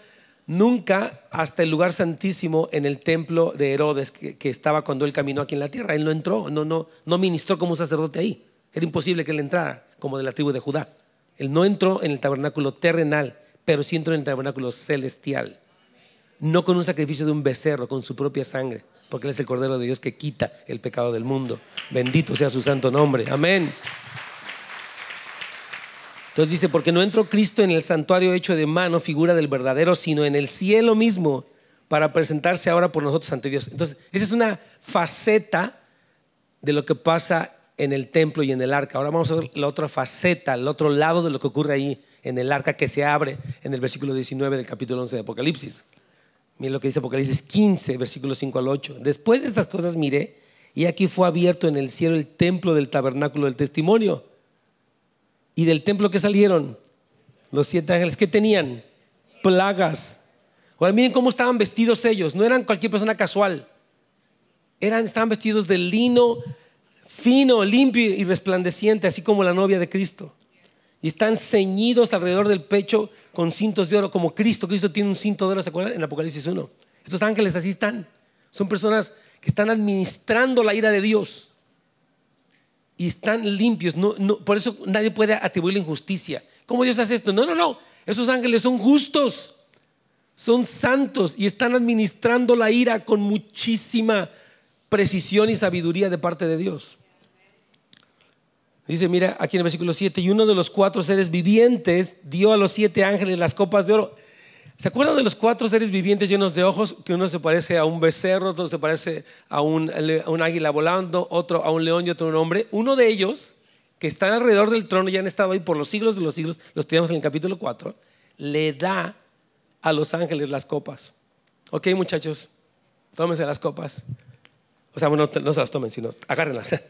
nunca 0.46 1.22
hasta 1.30 1.62
el 1.62 1.70
lugar 1.70 1.92
santísimo 1.92 2.68
en 2.72 2.84
el 2.84 2.98
templo 2.98 3.52
de 3.56 3.72
Herodes 3.72 4.10
que, 4.10 4.50
estaba 4.50 4.82
cuando 4.82 5.04
él 5.04 5.12
caminó 5.12 5.42
aquí 5.42 5.54
en 5.54 5.60
la 5.60 5.70
tierra. 5.70 5.94
Él 5.94 6.04
no 6.04 6.10
entró, 6.10 6.50
no, 6.50 6.64
no, 6.64 6.88
no 7.04 7.18
ministró 7.18 7.58
como 7.58 7.76
sacerdote 7.76 8.18
ahí. 8.18 8.44
Era 8.72 8.84
imposible 8.84 9.24
que 9.24 9.30
él 9.32 9.40
entrara 9.40 9.86
como 9.98 10.18
de 10.18 10.24
la 10.24 10.32
tribu 10.32 10.52
de 10.52 10.60
Judá. 10.60 10.88
Él 11.36 11.52
no 11.52 11.64
entró 11.64 12.02
en 12.02 12.12
el 12.12 12.20
tabernáculo 12.20 12.74
terrenal, 12.74 13.38
pero 13.64 13.82
sí 13.82 13.96
entró 13.96 14.14
en 14.14 14.20
el 14.20 14.24
tabernáculo 14.24 14.72
celestial 14.72 15.60
no 16.40 16.64
con 16.64 16.76
un 16.76 16.84
sacrificio 16.84 17.24
de 17.24 17.32
un 17.32 17.42
becerro, 17.42 17.88
con 17.88 18.02
su 18.02 18.14
propia 18.14 18.44
sangre, 18.44 18.84
porque 19.08 19.26
Él 19.26 19.30
es 19.30 19.40
el 19.40 19.46
Cordero 19.46 19.78
de 19.78 19.86
Dios 19.86 20.00
que 20.00 20.14
quita 20.14 20.52
el 20.66 20.80
pecado 20.80 21.12
del 21.12 21.24
mundo. 21.24 21.58
Bendito 21.90 22.36
sea 22.36 22.50
su 22.50 22.60
santo 22.60 22.90
nombre. 22.90 23.24
Amén. 23.30 23.72
Entonces 26.34 26.50
dice, 26.50 26.68
porque 26.68 26.90
no 26.90 27.00
entró 27.00 27.28
Cristo 27.28 27.62
en 27.62 27.70
el 27.70 27.80
santuario 27.80 28.34
hecho 28.34 28.56
de 28.56 28.66
mano, 28.66 28.98
figura 28.98 29.34
del 29.34 29.46
verdadero, 29.46 29.94
sino 29.94 30.24
en 30.24 30.34
el 30.34 30.48
cielo 30.48 30.96
mismo, 30.96 31.44
para 31.86 32.12
presentarse 32.12 32.70
ahora 32.70 32.90
por 32.90 33.04
nosotros 33.04 33.32
ante 33.32 33.50
Dios. 33.50 33.68
Entonces, 33.68 33.98
esa 34.10 34.24
es 34.24 34.32
una 34.32 34.58
faceta 34.80 35.80
de 36.60 36.72
lo 36.72 36.84
que 36.84 36.96
pasa 36.96 37.54
en 37.76 37.92
el 37.92 38.08
templo 38.08 38.42
y 38.42 38.50
en 38.50 38.60
el 38.60 38.74
arca. 38.74 38.98
Ahora 38.98 39.10
vamos 39.10 39.30
a 39.30 39.36
ver 39.36 39.50
la 39.54 39.68
otra 39.68 39.86
faceta, 39.86 40.54
el 40.54 40.66
otro 40.66 40.90
lado 40.90 41.22
de 41.22 41.30
lo 41.30 41.38
que 41.38 41.46
ocurre 41.46 41.74
ahí 41.74 42.02
en 42.24 42.36
el 42.36 42.50
arca 42.50 42.72
que 42.72 42.88
se 42.88 43.04
abre 43.04 43.38
en 43.62 43.72
el 43.72 43.78
versículo 43.78 44.12
19 44.12 44.56
del 44.56 44.66
capítulo 44.66 45.02
11 45.02 45.14
de 45.14 45.22
Apocalipsis. 45.22 45.84
Miren 46.58 46.72
lo 46.72 46.80
que 46.80 46.88
dice 46.88 46.98
Apocalipsis 46.98 47.42
15, 47.42 47.96
versículos 47.96 48.38
5 48.38 48.58
al 48.58 48.66
8. 48.66 48.96
Después 48.98 49.42
de 49.42 49.46
estas 49.46 49.68
cosas 49.68 49.94
miré 49.94 50.42
y 50.74 50.86
aquí 50.86 51.06
fue 51.06 51.28
abierto 51.28 51.68
en 51.68 51.76
el 51.76 51.90
cielo 51.90 52.16
el 52.16 52.26
templo 52.26 52.74
del 52.74 52.88
tabernáculo 52.88 53.44
del 53.44 53.54
testimonio. 53.54 54.24
Y 55.54 55.64
del 55.64 55.84
templo 55.84 56.10
que 56.10 56.18
salieron 56.18 56.78
los 57.50 57.68
siete 57.68 57.92
ángeles 57.92 58.16
que 58.16 58.26
tenían 58.26 58.82
plagas. 59.42 60.24
Ahora 60.78 60.92
miren 60.92 61.12
cómo 61.12 61.30
estaban 61.30 61.58
vestidos 61.58 62.04
ellos. 62.04 62.34
No 62.34 62.44
eran 62.44 62.64
cualquier 62.64 62.90
persona 62.90 63.14
casual. 63.14 63.68
Eran, 64.80 65.04
estaban 65.04 65.28
vestidos 65.28 65.68
de 65.68 65.78
lino 65.78 66.38
fino, 67.06 67.64
limpio 67.64 68.02
y 68.02 68.24
resplandeciente, 68.24 69.06
así 69.06 69.22
como 69.22 69.44
la 69.44 69.54
novia 69.54 69.78
de 69.78 69.88
Cristo. 69.88 70.34
Y 71.00 71.08
están 71.08 71.36
ceñidos 71.36 72.12
alrededor 72.12 72.48
del 72.48 72.62
pecho 72.62 73.10
con 73.32 73.52
cintos 73.52 73.90
de 73.90 73.98
oro, 73.98 74.10
como 74.10 74.34
Cristo. 74.34 74.66
Cristo 74.66 74.90
tiene 74.90 75.08
un 75.08 75.14
cinto 75.14 75.46
de 75.46 75.52
oro, 75.52 75.62
¿se 75.62 75.68
acuerdan? 75.68 75.94
En 75.94 76.02
Apocalipsis 76.02 76.46
1. 76.46 76.70
Estos 77.04 77.22
ángeles 77.22 77.54
así 77.54 77.70
están. 77.70 78.06
Son 78.50 78.68
personas 78.68 79.14
que 79.40 79.50
están 79.50 79.70
administrando 79.70 80.62
la 80.62 80.74
ira 80.74 80.90
de 80.90 81.00
Dios. 81.00 81.50
Y 82.96 83.08
están 83.08 83.56
limpios. 83.56 83.96
No, 83.96 84.14
por 84.38 84.56
eso 84.56 84.76
nadie 84.86 85.10
puede 85.10 85.34
atribuirle 85.34 85.80
injusticia. 85.80 86.42
¿Cómo 86.66 86.84
Dios 86.84 86.98
hace 86.98 87.14
esto? 87.14 87.32
No, 87.32 87.44
no, 87.44 87.54
no. 87.54 87.78
Esos 88.06 88.28
ángeles 88.28 88.62
son 88.62 88.78
justos. 88.78 89.56
Son 90.36 90.66
santos 90.66 91.36
y 91.38 91.46
están 91.46 91.74
administrando 91.74 92.56
la 92.56 92.70
ira 92.70 93.04
con 93.04 93.20
muchísima 93.20 94.30
precisión 94.88 95.48
y 95.50 95.56
sabiduría 95.56 96.10
de 96.10 96.18
parte 96.18 96.46
de 96.46 96.56
Dios. 96.56 96.98
Dice, 98.86 99.08
mira, 99.08 99.36
aquí 99.40 99.56
en 99.56 99.60
el 99.60 99.64
versículo 99.64 99.92
7, 99.92 100.20
y 100.20 100.30
uno 100.30 100.44
de 100.44 100.54
los 100.54 100.68
cuatro 100.68 101.02
seres 101.02 101.30
vivientes 101.30 102.28
dio 102.28 102.52
a 102.52 102.56
los 102.56 102.72
siete 102.72 103.02
ángeles 103.02 103.38
las 103.38 103.54
copas 103.54 103.86
de 103.86 103.94
oro. 103.94 104.16
¿Se 104.78 104.88
acuerdan 104.88 105.16
de 105.16 105.22
los 105.22 105.36
cuatro 105.36 105.68
seres 105.68 105.90
vivientes 105.90 106.28
llenos 106.28 106.54
de 106.54 106.64
ojos? 106.64 106.96
Que 107.04 107.14
uno 107.14 107.28
se 107.28 107.40
parece 107.40 107.78
a 107.78 107.84
un 107.84 108.00
becerro, 108.00 108.50
otro 108.50 108.66
se 108.66 108.78
parece 108.78 109.24
a 109.48 109.60
un, 109.60 109.90
águila 110.42 110.70
volando, 110.70 111.26
otro 111.30 111.64
a 111.64 111.70
un 111.70 111.84
león 111.84 112.06
y 112.06 112.10
otro 112.10 112.26
a 112.26 112.30
un 112.30 112.36
hombre. 112.36 112.66
Uno 112.70 112.96
de 112.96 113.06
ellos, 113.06 113.56
que 113.98 114.08
están 114.08 114.32
alrededor 114.32 114.70
del 114.70 114.88
trono 114.88 115.08
y 115.08 115.16
han 115.16 115.26
estado 115.26 115.52
ahí 115.52 115.60
por 115.60 115.76
los 115.76 115.88
siglos 115.88 116.16
de 116.16 116.22
los 116.22 116.34
siglos, 116.34 116.60
los 116.74 116.86
tenemos 116.86 117.10
en 117.10 117.16
el 117.16 117.22
capítulo 117.22 117.58
4, 117.58 117.94
le 118.38 118.72
da 118.72 119.16
a 119.80 119.92
los 119.92 120.12
ángeles 120.12 120.48
las 120.48 120.66
copas. 120.66 121.14
Ok, 121.70 121.88
muchachos, 121.94 122.50
tómense 123.14 123.46
las 123.46 123.58
copas. 123.58 124.06
O 124.94 124.98
sea, 124.98 125.08
bueno, 125.08 125.30
no 125.42 125.52
se 125.52 125.60
las 125.60 125.70
tomen, 125.70 125.90
sino 125.90 126.10
agárrenlas. 126.28 126.80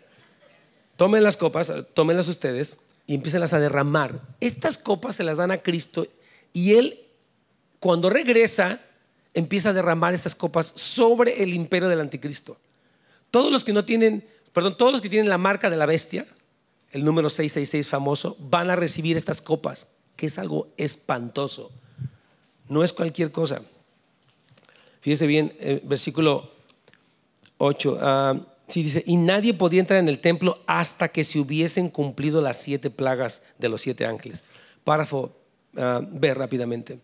tomen 0.96 1.22
las 1.22 1.36
copas, 1.36 1.72
tómenlas 1.92 2.28
ustedes 2.28 2.78
y 3.06 3.14
empiecen 3.14 3.42
a 3.42 3.46
derramar. 3.46 4.20
Estas 4.40 4.78
copas 4.78 5.16
se 5.16 5.24
las 5.24 5.36
dan 5.36 5.50
a 5.50 5.58
Cristo 5.58 6.06
y 6.52 6.74
Él, 6.74 7.03
cuando 7.84 8.08
regresa, 8.08 8.80
empieza 9.34 9.68
a 9.68 9.72
derramar 9.74 10.14
estas 10.14 10.34
copas 10.34 10.72
sobre 10.74 11.42
el 11.42 11.52
imperio 11.52 11.86
del 11.86 12.00
anticristo. 12.00 12.56
Todos 13.30 13.52
los 13.52 13.62
que 13.62 13.74
no 13.74 13.84
tienen, 13.84 14.26
perdón, 14.54 14.78
todos 14.78 14.90
los 14.90 15.02
que 15.02 15.10
tienen 15.10 15.28
la 15.28 15.36
marca 15.36 15.68
de 15.68 15.76
la 15.76 15.84
bestia, 15.84 16.26
el 16.92 17.04
número 17.04 17.28
666 17.28 17.86
famoso, 17.86 18.38
van 18.40 18.70
a 18.70 18.76
recibir 18.76 19.18
estas 19.18 19.42
copas, 19.42 19.88
que 20.16 20.28
es 20.28 20.38
algo 20.38 20.68
espantoso. 20.78 21.70
No 22.70 22.84
es 22.84 22.94
cualquier 22.94 23.30
cosa. 23.30 23.60
Fíjese 25.02 25.26
bien, 25.26 25.54
el 25.60 25.80
versículo 25.80 26.52
8. 27.58 28.46
Sí, 28.66 28.82
dice, 28.82 29.04
y 29.06 29.16
nadie 29.16 29.52
podía 29.52 29.80
entrar 29.80 30.00
en 30.00 30.08
el 30.08 30.20
templo 30.20 30.62
hasta 30.66 31.08
que 31.08 31.22
se 31.22 31.38
hubiesen 31.38 31.90
cumplido 31.90 32.40
las 32.40 32.62
siete 32.62 32.88
plagas 32.88 33.42
de 33.58 33.68
los 33.68 33.82
siete 33.82 34.06
ángeles. 34.06 34.46
Párrafo, 34.84 35.36
uh, 35.76 36.00
ver 36.12 36.38
rápidamente. 36.38 36.98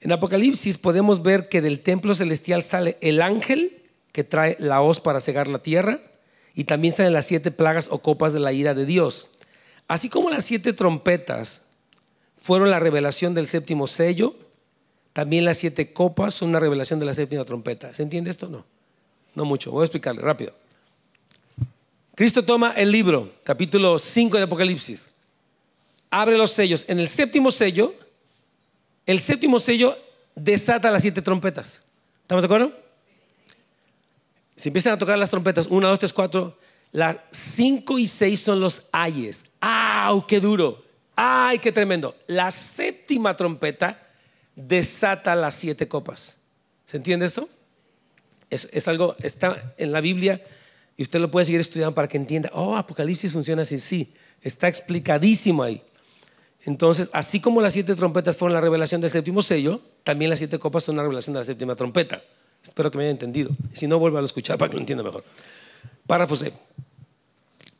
En 0.00 0.12
Apocalipsis 0.12 0.78
podemos 0.78 1.22
ver 1.22 1.48
que 1.48 1.60
del 1.60 1.80
templo 1.80 2.14
celestial 2.14 2.62
sale 2.62 2.96
el 3.00 3.20
ángel 3.20 3.82
que 4.12 4.24
trae 4.24 4.56
la 4.58 4.80
hoz 4.80 5.00
para 5.00 5.20
cegar 5.20 5.46
la 5.46 5.62
tierra 5.62 6.00
y 6.54 6.64
también 6.64 6.92
salen 6.92 7.12
las 7.12 7.26
siete 7.26 7.50
plagas 7.50 7.88
o 7.90 7.98
copas 7.98 8.32
de 8.32 8.40
la 8.40 8.52
ira 8.52 8.74
de 8.74 8.86
Dios. 8.86 9.28
Así 9.88 10.08
como 10.08 10.30
las 10.30 10.44
siete 10.44 10.72
trompetas 10.72 11.66
fueron 12.34 12.70
la 12.70 12.80
revelación 12.80 13.34
del 13.34 13.46
séptimo 13.46 13.86
sello, 13.86 14.34
también 15.12 15.44
las 15.44 15.58
siete 15.58 15.92
copas 15.92 16.34
son 16.34 16.50
una 16.50 16.60
revelación 16.60 16.98
de 16.98 17.06
la 17.06 17.14
séptima 17.14 17.44
trompeta. 17.44 17.92
¿Se 17.92 18.02
entiende 18.02 18.30
esto? 18.30 18.48
No, 18.48 18.64
no 19.34 19.44
mucho. 19.44 19.70
Voy 19.70 19.82
a 19.82 19.84
explicarle 19.84 20.22
rápido. 20.22 20.54
Cristo 22.14 22.44
toma 22.44 22.72
el 22.72 22.90
libro, 22.90 23.32
capítulo 23.44 23.98
5 23.98 24.36
de 24.36 24.42
Apocalipsis, 24.42 25.08
abre 26.10 26.36
los 26.36 26.52
sellos. 26.52 26.84
En 26.88 26.98
el 27.00 27.08
séptimo 27.08 27.50
sello, 27.50 27.94
el 29.10 29.20
séptimo 29.20 29.58
sello 29.58 29.98
desata 30.36 30.90
las 30.90 31.02
siete 31.02 31.20
trompetas. 31.20 31.82
¿Estamos 32.22 32.42
de 32.42 32.46
acuerdo? 32.46 32.72
Si 34.54 34.68
empiezan 34.68 34.92
a 34.92 34.98
tocar 34.98 35.18
las 35.18 35.30
trompetas, 35.30 35.66
una, 35.66 35.88
dos, 35.88 35.98
tres, 35.98 36.12
cuatro, 36.12 36.56
las 36.92 37.16
cinco 37.32 37.98
y 37.98 38.06
seis 38.06 38.40
son 38.40 38.60
los 38.60 38.88
ayes. 38.92 39.46
¡Au, 39.60 40.26
qué 40.26 40.38
duro! 40.38 40.84
¡Ay, 41.16 41.58
qué 41.58 41.72
tremendo! 41.72 42.16
La 42.28 42.52
séptima 42.52 43.36
trompeta 43.36 44.00
desata 44.54 45.34
las 45.34 45.56
siete 45.56 45.88
copas. 45.88 46.38
¿Se 46.86 46.96
entiende 46.96 47.26
esto? 47.26 47.48
Es, 48.48 48.68
es 48.72 48.86
algo, 48.86 49.16
está 49.22 49.74
en 49.76 49.90
la 49.90 50.00
Biblia 50.00 50.40
y 50.96 51.02
usted 51.02 51.18
lo 51.18 51.32
puede 51.32 51.46
seguir 51.46 51.60
estudiando 51.60 51.96
para 51.96 52.06
que 52.06 52.16
entienda, 52.16 52.50
oh, 52.52 52.76
Apocalipsis 52.76 53.32
funciona 53.32 53.62
así, 53.62 53.80
sí, 53.80 54.14
está 54.40 54.68
explicadísimo 54.68 55.64
ahí. 55.64 55.82
Entonces, 56.64 57.08
así 57.12 57.40
como 57.40 57.62
las 57.62 57.72
siete 57.72 57.94
trompetas 57.94 58.36
fueron 58.36 58.54
la 58.54 58.60
revelación 58.60 59.00
del 59.00 59.10
séptimo 59.10 59.42
sello, 59.42 59.80
también 60.04 60.30
las 60.30 60.38
siete 60.38 60.58
copas 60.58 60.84
son 60.84 60.94
una 60.94 61.02
revelación 61.02 61.34
de 61.34 61.40
la 61.40 61.44
séptima 61.44 61.74
trompeta. 61.74 62.22
Espero 62.62 62.90
que 62.90 62.98
me 62.98 63.04
haya 63.04 63.12
entendido. 63.12 63.50
Si 63.72 63.86
no, 63.86 63.98
vuelva 63.98 64.20
a 64.20 64.24
escuchar 64.24 64.58
para 64.58 64.68
que 64.68 64.76
lo 64.76 64.80
entienda 64.80 65.02
mejor. 65.02 65.24
Párrafo 66.06 66.36
C. 66.36 66.52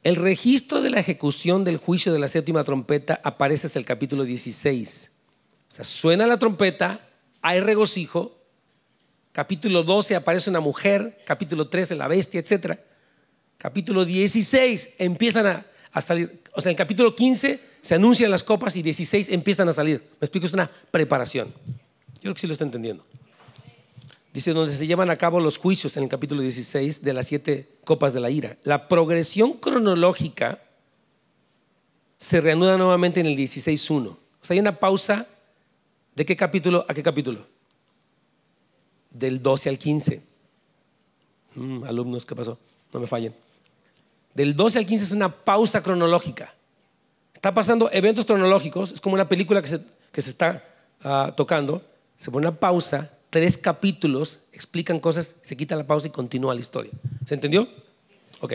El 0.02 0.16
registro 0.16 0.80
de 0.80 0.88
la 0.88 1.00
ejecución 1.00 1.62
del 1.62 1.76
juicio 1.76 2.12
de 2.12 2.18
la 2.18 2.28
séptima 2.28 2.64
trompeta 2.64 3.20
aparece 3.22 3.66
hasta 3.66 3.78
el 3.78 3.84
capítulo 3.84 4.24
16. 4.24 5.12
O 5.68 5.72
sea, 5.72 5.84
suena 5.84 6.26
la 6.26 6.38
trompeta, 6.38 7.00
hay 7.42 7.60
regocijo. 7.60 8.38
Capítulo 9.32 9.82
12 9.82 10.16
aparece 10.16 10.48
una 10.48 10.60
mujer, 10.60 11.20
capítulo 11.26 11.68
13 11.68 11.96
la 11.96 12.08
bestia, 12.08 12.40
etcétera 12.40 12.80
capítulo 13.60 14.06
16 14.06 14.94
empiezan 14.98 15.46
a, 15.46 15.66
salir, 15.99 16.41
o 16.55 16.61
sea, 16.61 16.70
en 16.70 16.74
el 16.74 16.78
capítulo 16.78 17.14
15 17.14 17.61
se 17.80 17.95
anuncian 17.95 18.30
las 18.30 18.45
copas 18.45 18.76
y 18.76 18.82
16 18.82 19.30
empiezan 19.30 19.68
a 19.68 19.72
salir. 19.72 20.01
Me 20.20 20.26
explico, 20.26 20.47
es 20.47 20.53
una 20.53 20.70
preparación. 20.91 21.53
Yo 21.66 22.22
creo 22.22 22.34
que 22.34 22.41
sí 22.41 22.47
lo 22.47 22.53
está 22.53 22.64
entendiendo. 22.64 23.05
Dice, 24.32 24.53
donde 24.53 24.76
se 24.76 24.86
llevan 24.86 25.11
a 25.11 25.16
cabo 25.16 25.41
los 25.41 25.59
juicios 25.59 25.97
en 25.97 26.05
el 26.05 26.09
capítulo 26.09 26.43
16 26.43 27.03
de 27.03 27.12
las 27.12 27.26
siete 27.26 27.68
copas 27.84 28.12
de 28.12 28.20
la 28.20 28.30
ira. 28.30 28.57
La 28.62 28.86
progresión 28.86 29.55
cronológica 29.55 30.62
se 32.16 32.41
reanuda 32.41 32.76
nuevamente 32.76 33.18
en 33.18 33.26
el 33.26 33.36
16.1. 33.36 34.07
O 34.07 34.18
sea, 34.41 34.55
hay 34.55 34.61
una 34.61 34.78
pausa 34.78 35.26
de 36.14 36.24
qué 36.24 36.36
capítulo 36.36 36.84
a 36.88 36.95
qué 36.95 37.03
capítulo. 37.03 37.47
Del 39.11 39.43
12 39.43 39.68
al 39.68 39.78
15. 39.78 40.22
Mm, 41.57 41.84
alumnos, 41.84 42.24
¿qué 42.24 42.36
pasó? 42.36 42.59
No 42.93 43.01
me 43.01 43.07
fallen. 43.09 43.34
Del 44.34 44.54
12 44.54 44.78
al 44.78 44.86
15 44.86 45.04
es 45.04 45.12
una 45.12 45.28
pausa 45.44 45.82
cronológica. 45.82 46.54
Está 47.34 47.54
pasando 47.54 47.90
eventos 47.92 48.26
cronológicos, 48.26 48.92
es 48.92 49.00
como 49.00 49.14
una 49.14 49.28
película 49.28 49.62
que 49.62 49.68
se, 49.68 49.80
está 50.30 50.62
ah, 51.02 51.32
tocando, 51.36 51.82
se 52.16 52.30
pone 52.30 52.46
una 52.46 52.58
pausa, 52.58 53.10
tres 53.30 53.56
capítulos, 53.56 54.42
explican 54.52 55.00
cosas, 55.00 55.36
se 55.40 55.56
quita 55.56 55.74
la 55.74 55.86
pausa 55.86 56.08
y 56.08 56.10
continúa 56.10 56.54
la 56.54 56.60
historia. 56.60 56.92
¿Se 57.24 57.34
entendió? 57.34 57.66
Ok. 58.40 58.54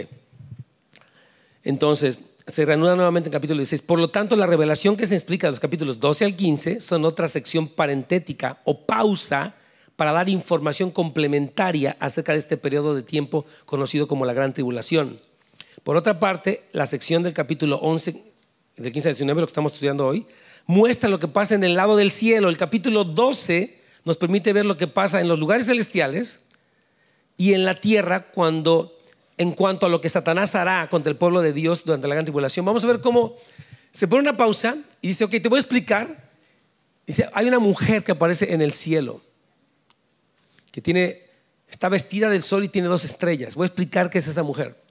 Entonces, 1.63 2.19
se 2.47 2.63
reanuda 2.63 2.95
nuevamente 2.95 3.29
en 3.29 3.33
capítulo 3.33 3.57
16. 3.57 3.81
Por 3.81 3.99
lo 3.99 4.09
tanto, 4.09 4.35
la 4.35 4.45
revelación 4.45 4.95
que 4.95 5.07
se 5.07 5.15
explica 5.15 5.47
de 5.47 5.51
los 5.51 5.59
capítulos 5.59 5.99
12 5.99 6.25
al 6.25 6.35
15 6.35 6.79
son 6.79 7.05
otra 7.05 7.27
sección 7.27 7.67
parentética 7.67 8.61
o 8.65 8.85
pausa 8.85 9.55
para 9.95 10.11
dar 10.11 10.29
información 10.29 10.91
complementaria 10.91 11.97
acerca 11.99 12.33
de 12.33 12.37
este 12.37 12.57
periodo 12.57 12.93
de 12.93 13.01
tiempo 13.01 13.45
conocido 13.65 14.07
como 14.07 14.25
la 14.25 14.33
Gran 14.33 14.53
Tribulación. 14.53 15.17
Por 15.85 15.97
otra 15.97 16.19
parte, 16.19 16.63
la 16.71 16.87
sección 16.87 17.21
del 17.21 17.35
capítulo 17.35 17.75
11, 17.75 18.19
del 18.75 18.91
15 18.91 19.09
al 19.09 19.13
19, 19.13 19.41
lo 19.41 19.45
que 19.45 19.51
estamos 19.51 19.73
estudiando 19.73 20.07
hoy, 20.07 20.25
muestra 20.65 21.07
lo 21.11 21.19
que 21.19 21.27
pasa 21.27 21.53
en 21.53 21.63
el 21.63 21.75
lado 21.75 21.95
del 21.95 22.09
cielo. 22.09 22.49
El 22.49 22.57
capítulo 22.57 23.03
12 23.03 23.79
nos 24.03 24.17
permite 24.17 24.51
ver 24.51 24.65
lo 24.65 24.77
que 24.77 24.87
pasa 24.87 25.21
en 25.21 25.27
los 25.27 25.37
lugares 25.37 25.67
celestiales 25.67 26.47
y 27.37 27.53
en 27.53 27.65
la 27.65 27.75
tierra 27.75 28.31
cuando 28.31 28.97
en 29.37 29.51
cuanto 29.51 29.85
a 29.85 29.89
lo 29.89 30.01
que 30.01 30.09
Satanás 30.09 30.55
hará 30.55 30.89
contra 30.89 31.11
el 31.11 31.17
pueblo 31.17 31.43
de 31.43 31.53
Dios 31.53 31.85
durante 31.85 32.07
la 32.07 32.15
gran 32.15 32.25
tribulación. 32.25 32.65
Vamos 32.65 32.83
a 32.83 32.87
ver 32.87 32.99
cómo 32.99 33.35
se 33.91 34.07
pone 34.07 34.21
una 34.21 34.35
pausa 34.35 34.77
y 35.01 35.09
dice, 35.09 35.25
ok, 35.25 35.33
te 35.39 35.49
voy 35.49 35.57
a 35.57 35.59
explicar. 35.59 36.31
Dice, 37.05 37.29
hay 37.31 37.47
una 37.47 37.59
mujer 37.59 38.03
que 38.03 38.13
aparece 38.13 38.51
en 38.55 38.63
el 38.63 38.73
cielo, 38.73 39.21
que 40.71 40.81
tiene, 40.81 41.21
está 41.69 41.89
vestida 41.89 42.27
del 42.27 42.41
sol 42.41 42.63
y 42.63 42.69
tiene 42.69 42.87
dos 42.87 43.05
estrellas. 43.05 43.53
Voy 43.53 43.65
a 43.65 43.67
explicar 43.67 44.09
qué 44.09 44.17
es 44.17 44.27
esa 44.27 44.41
mujer. 44.41 44.83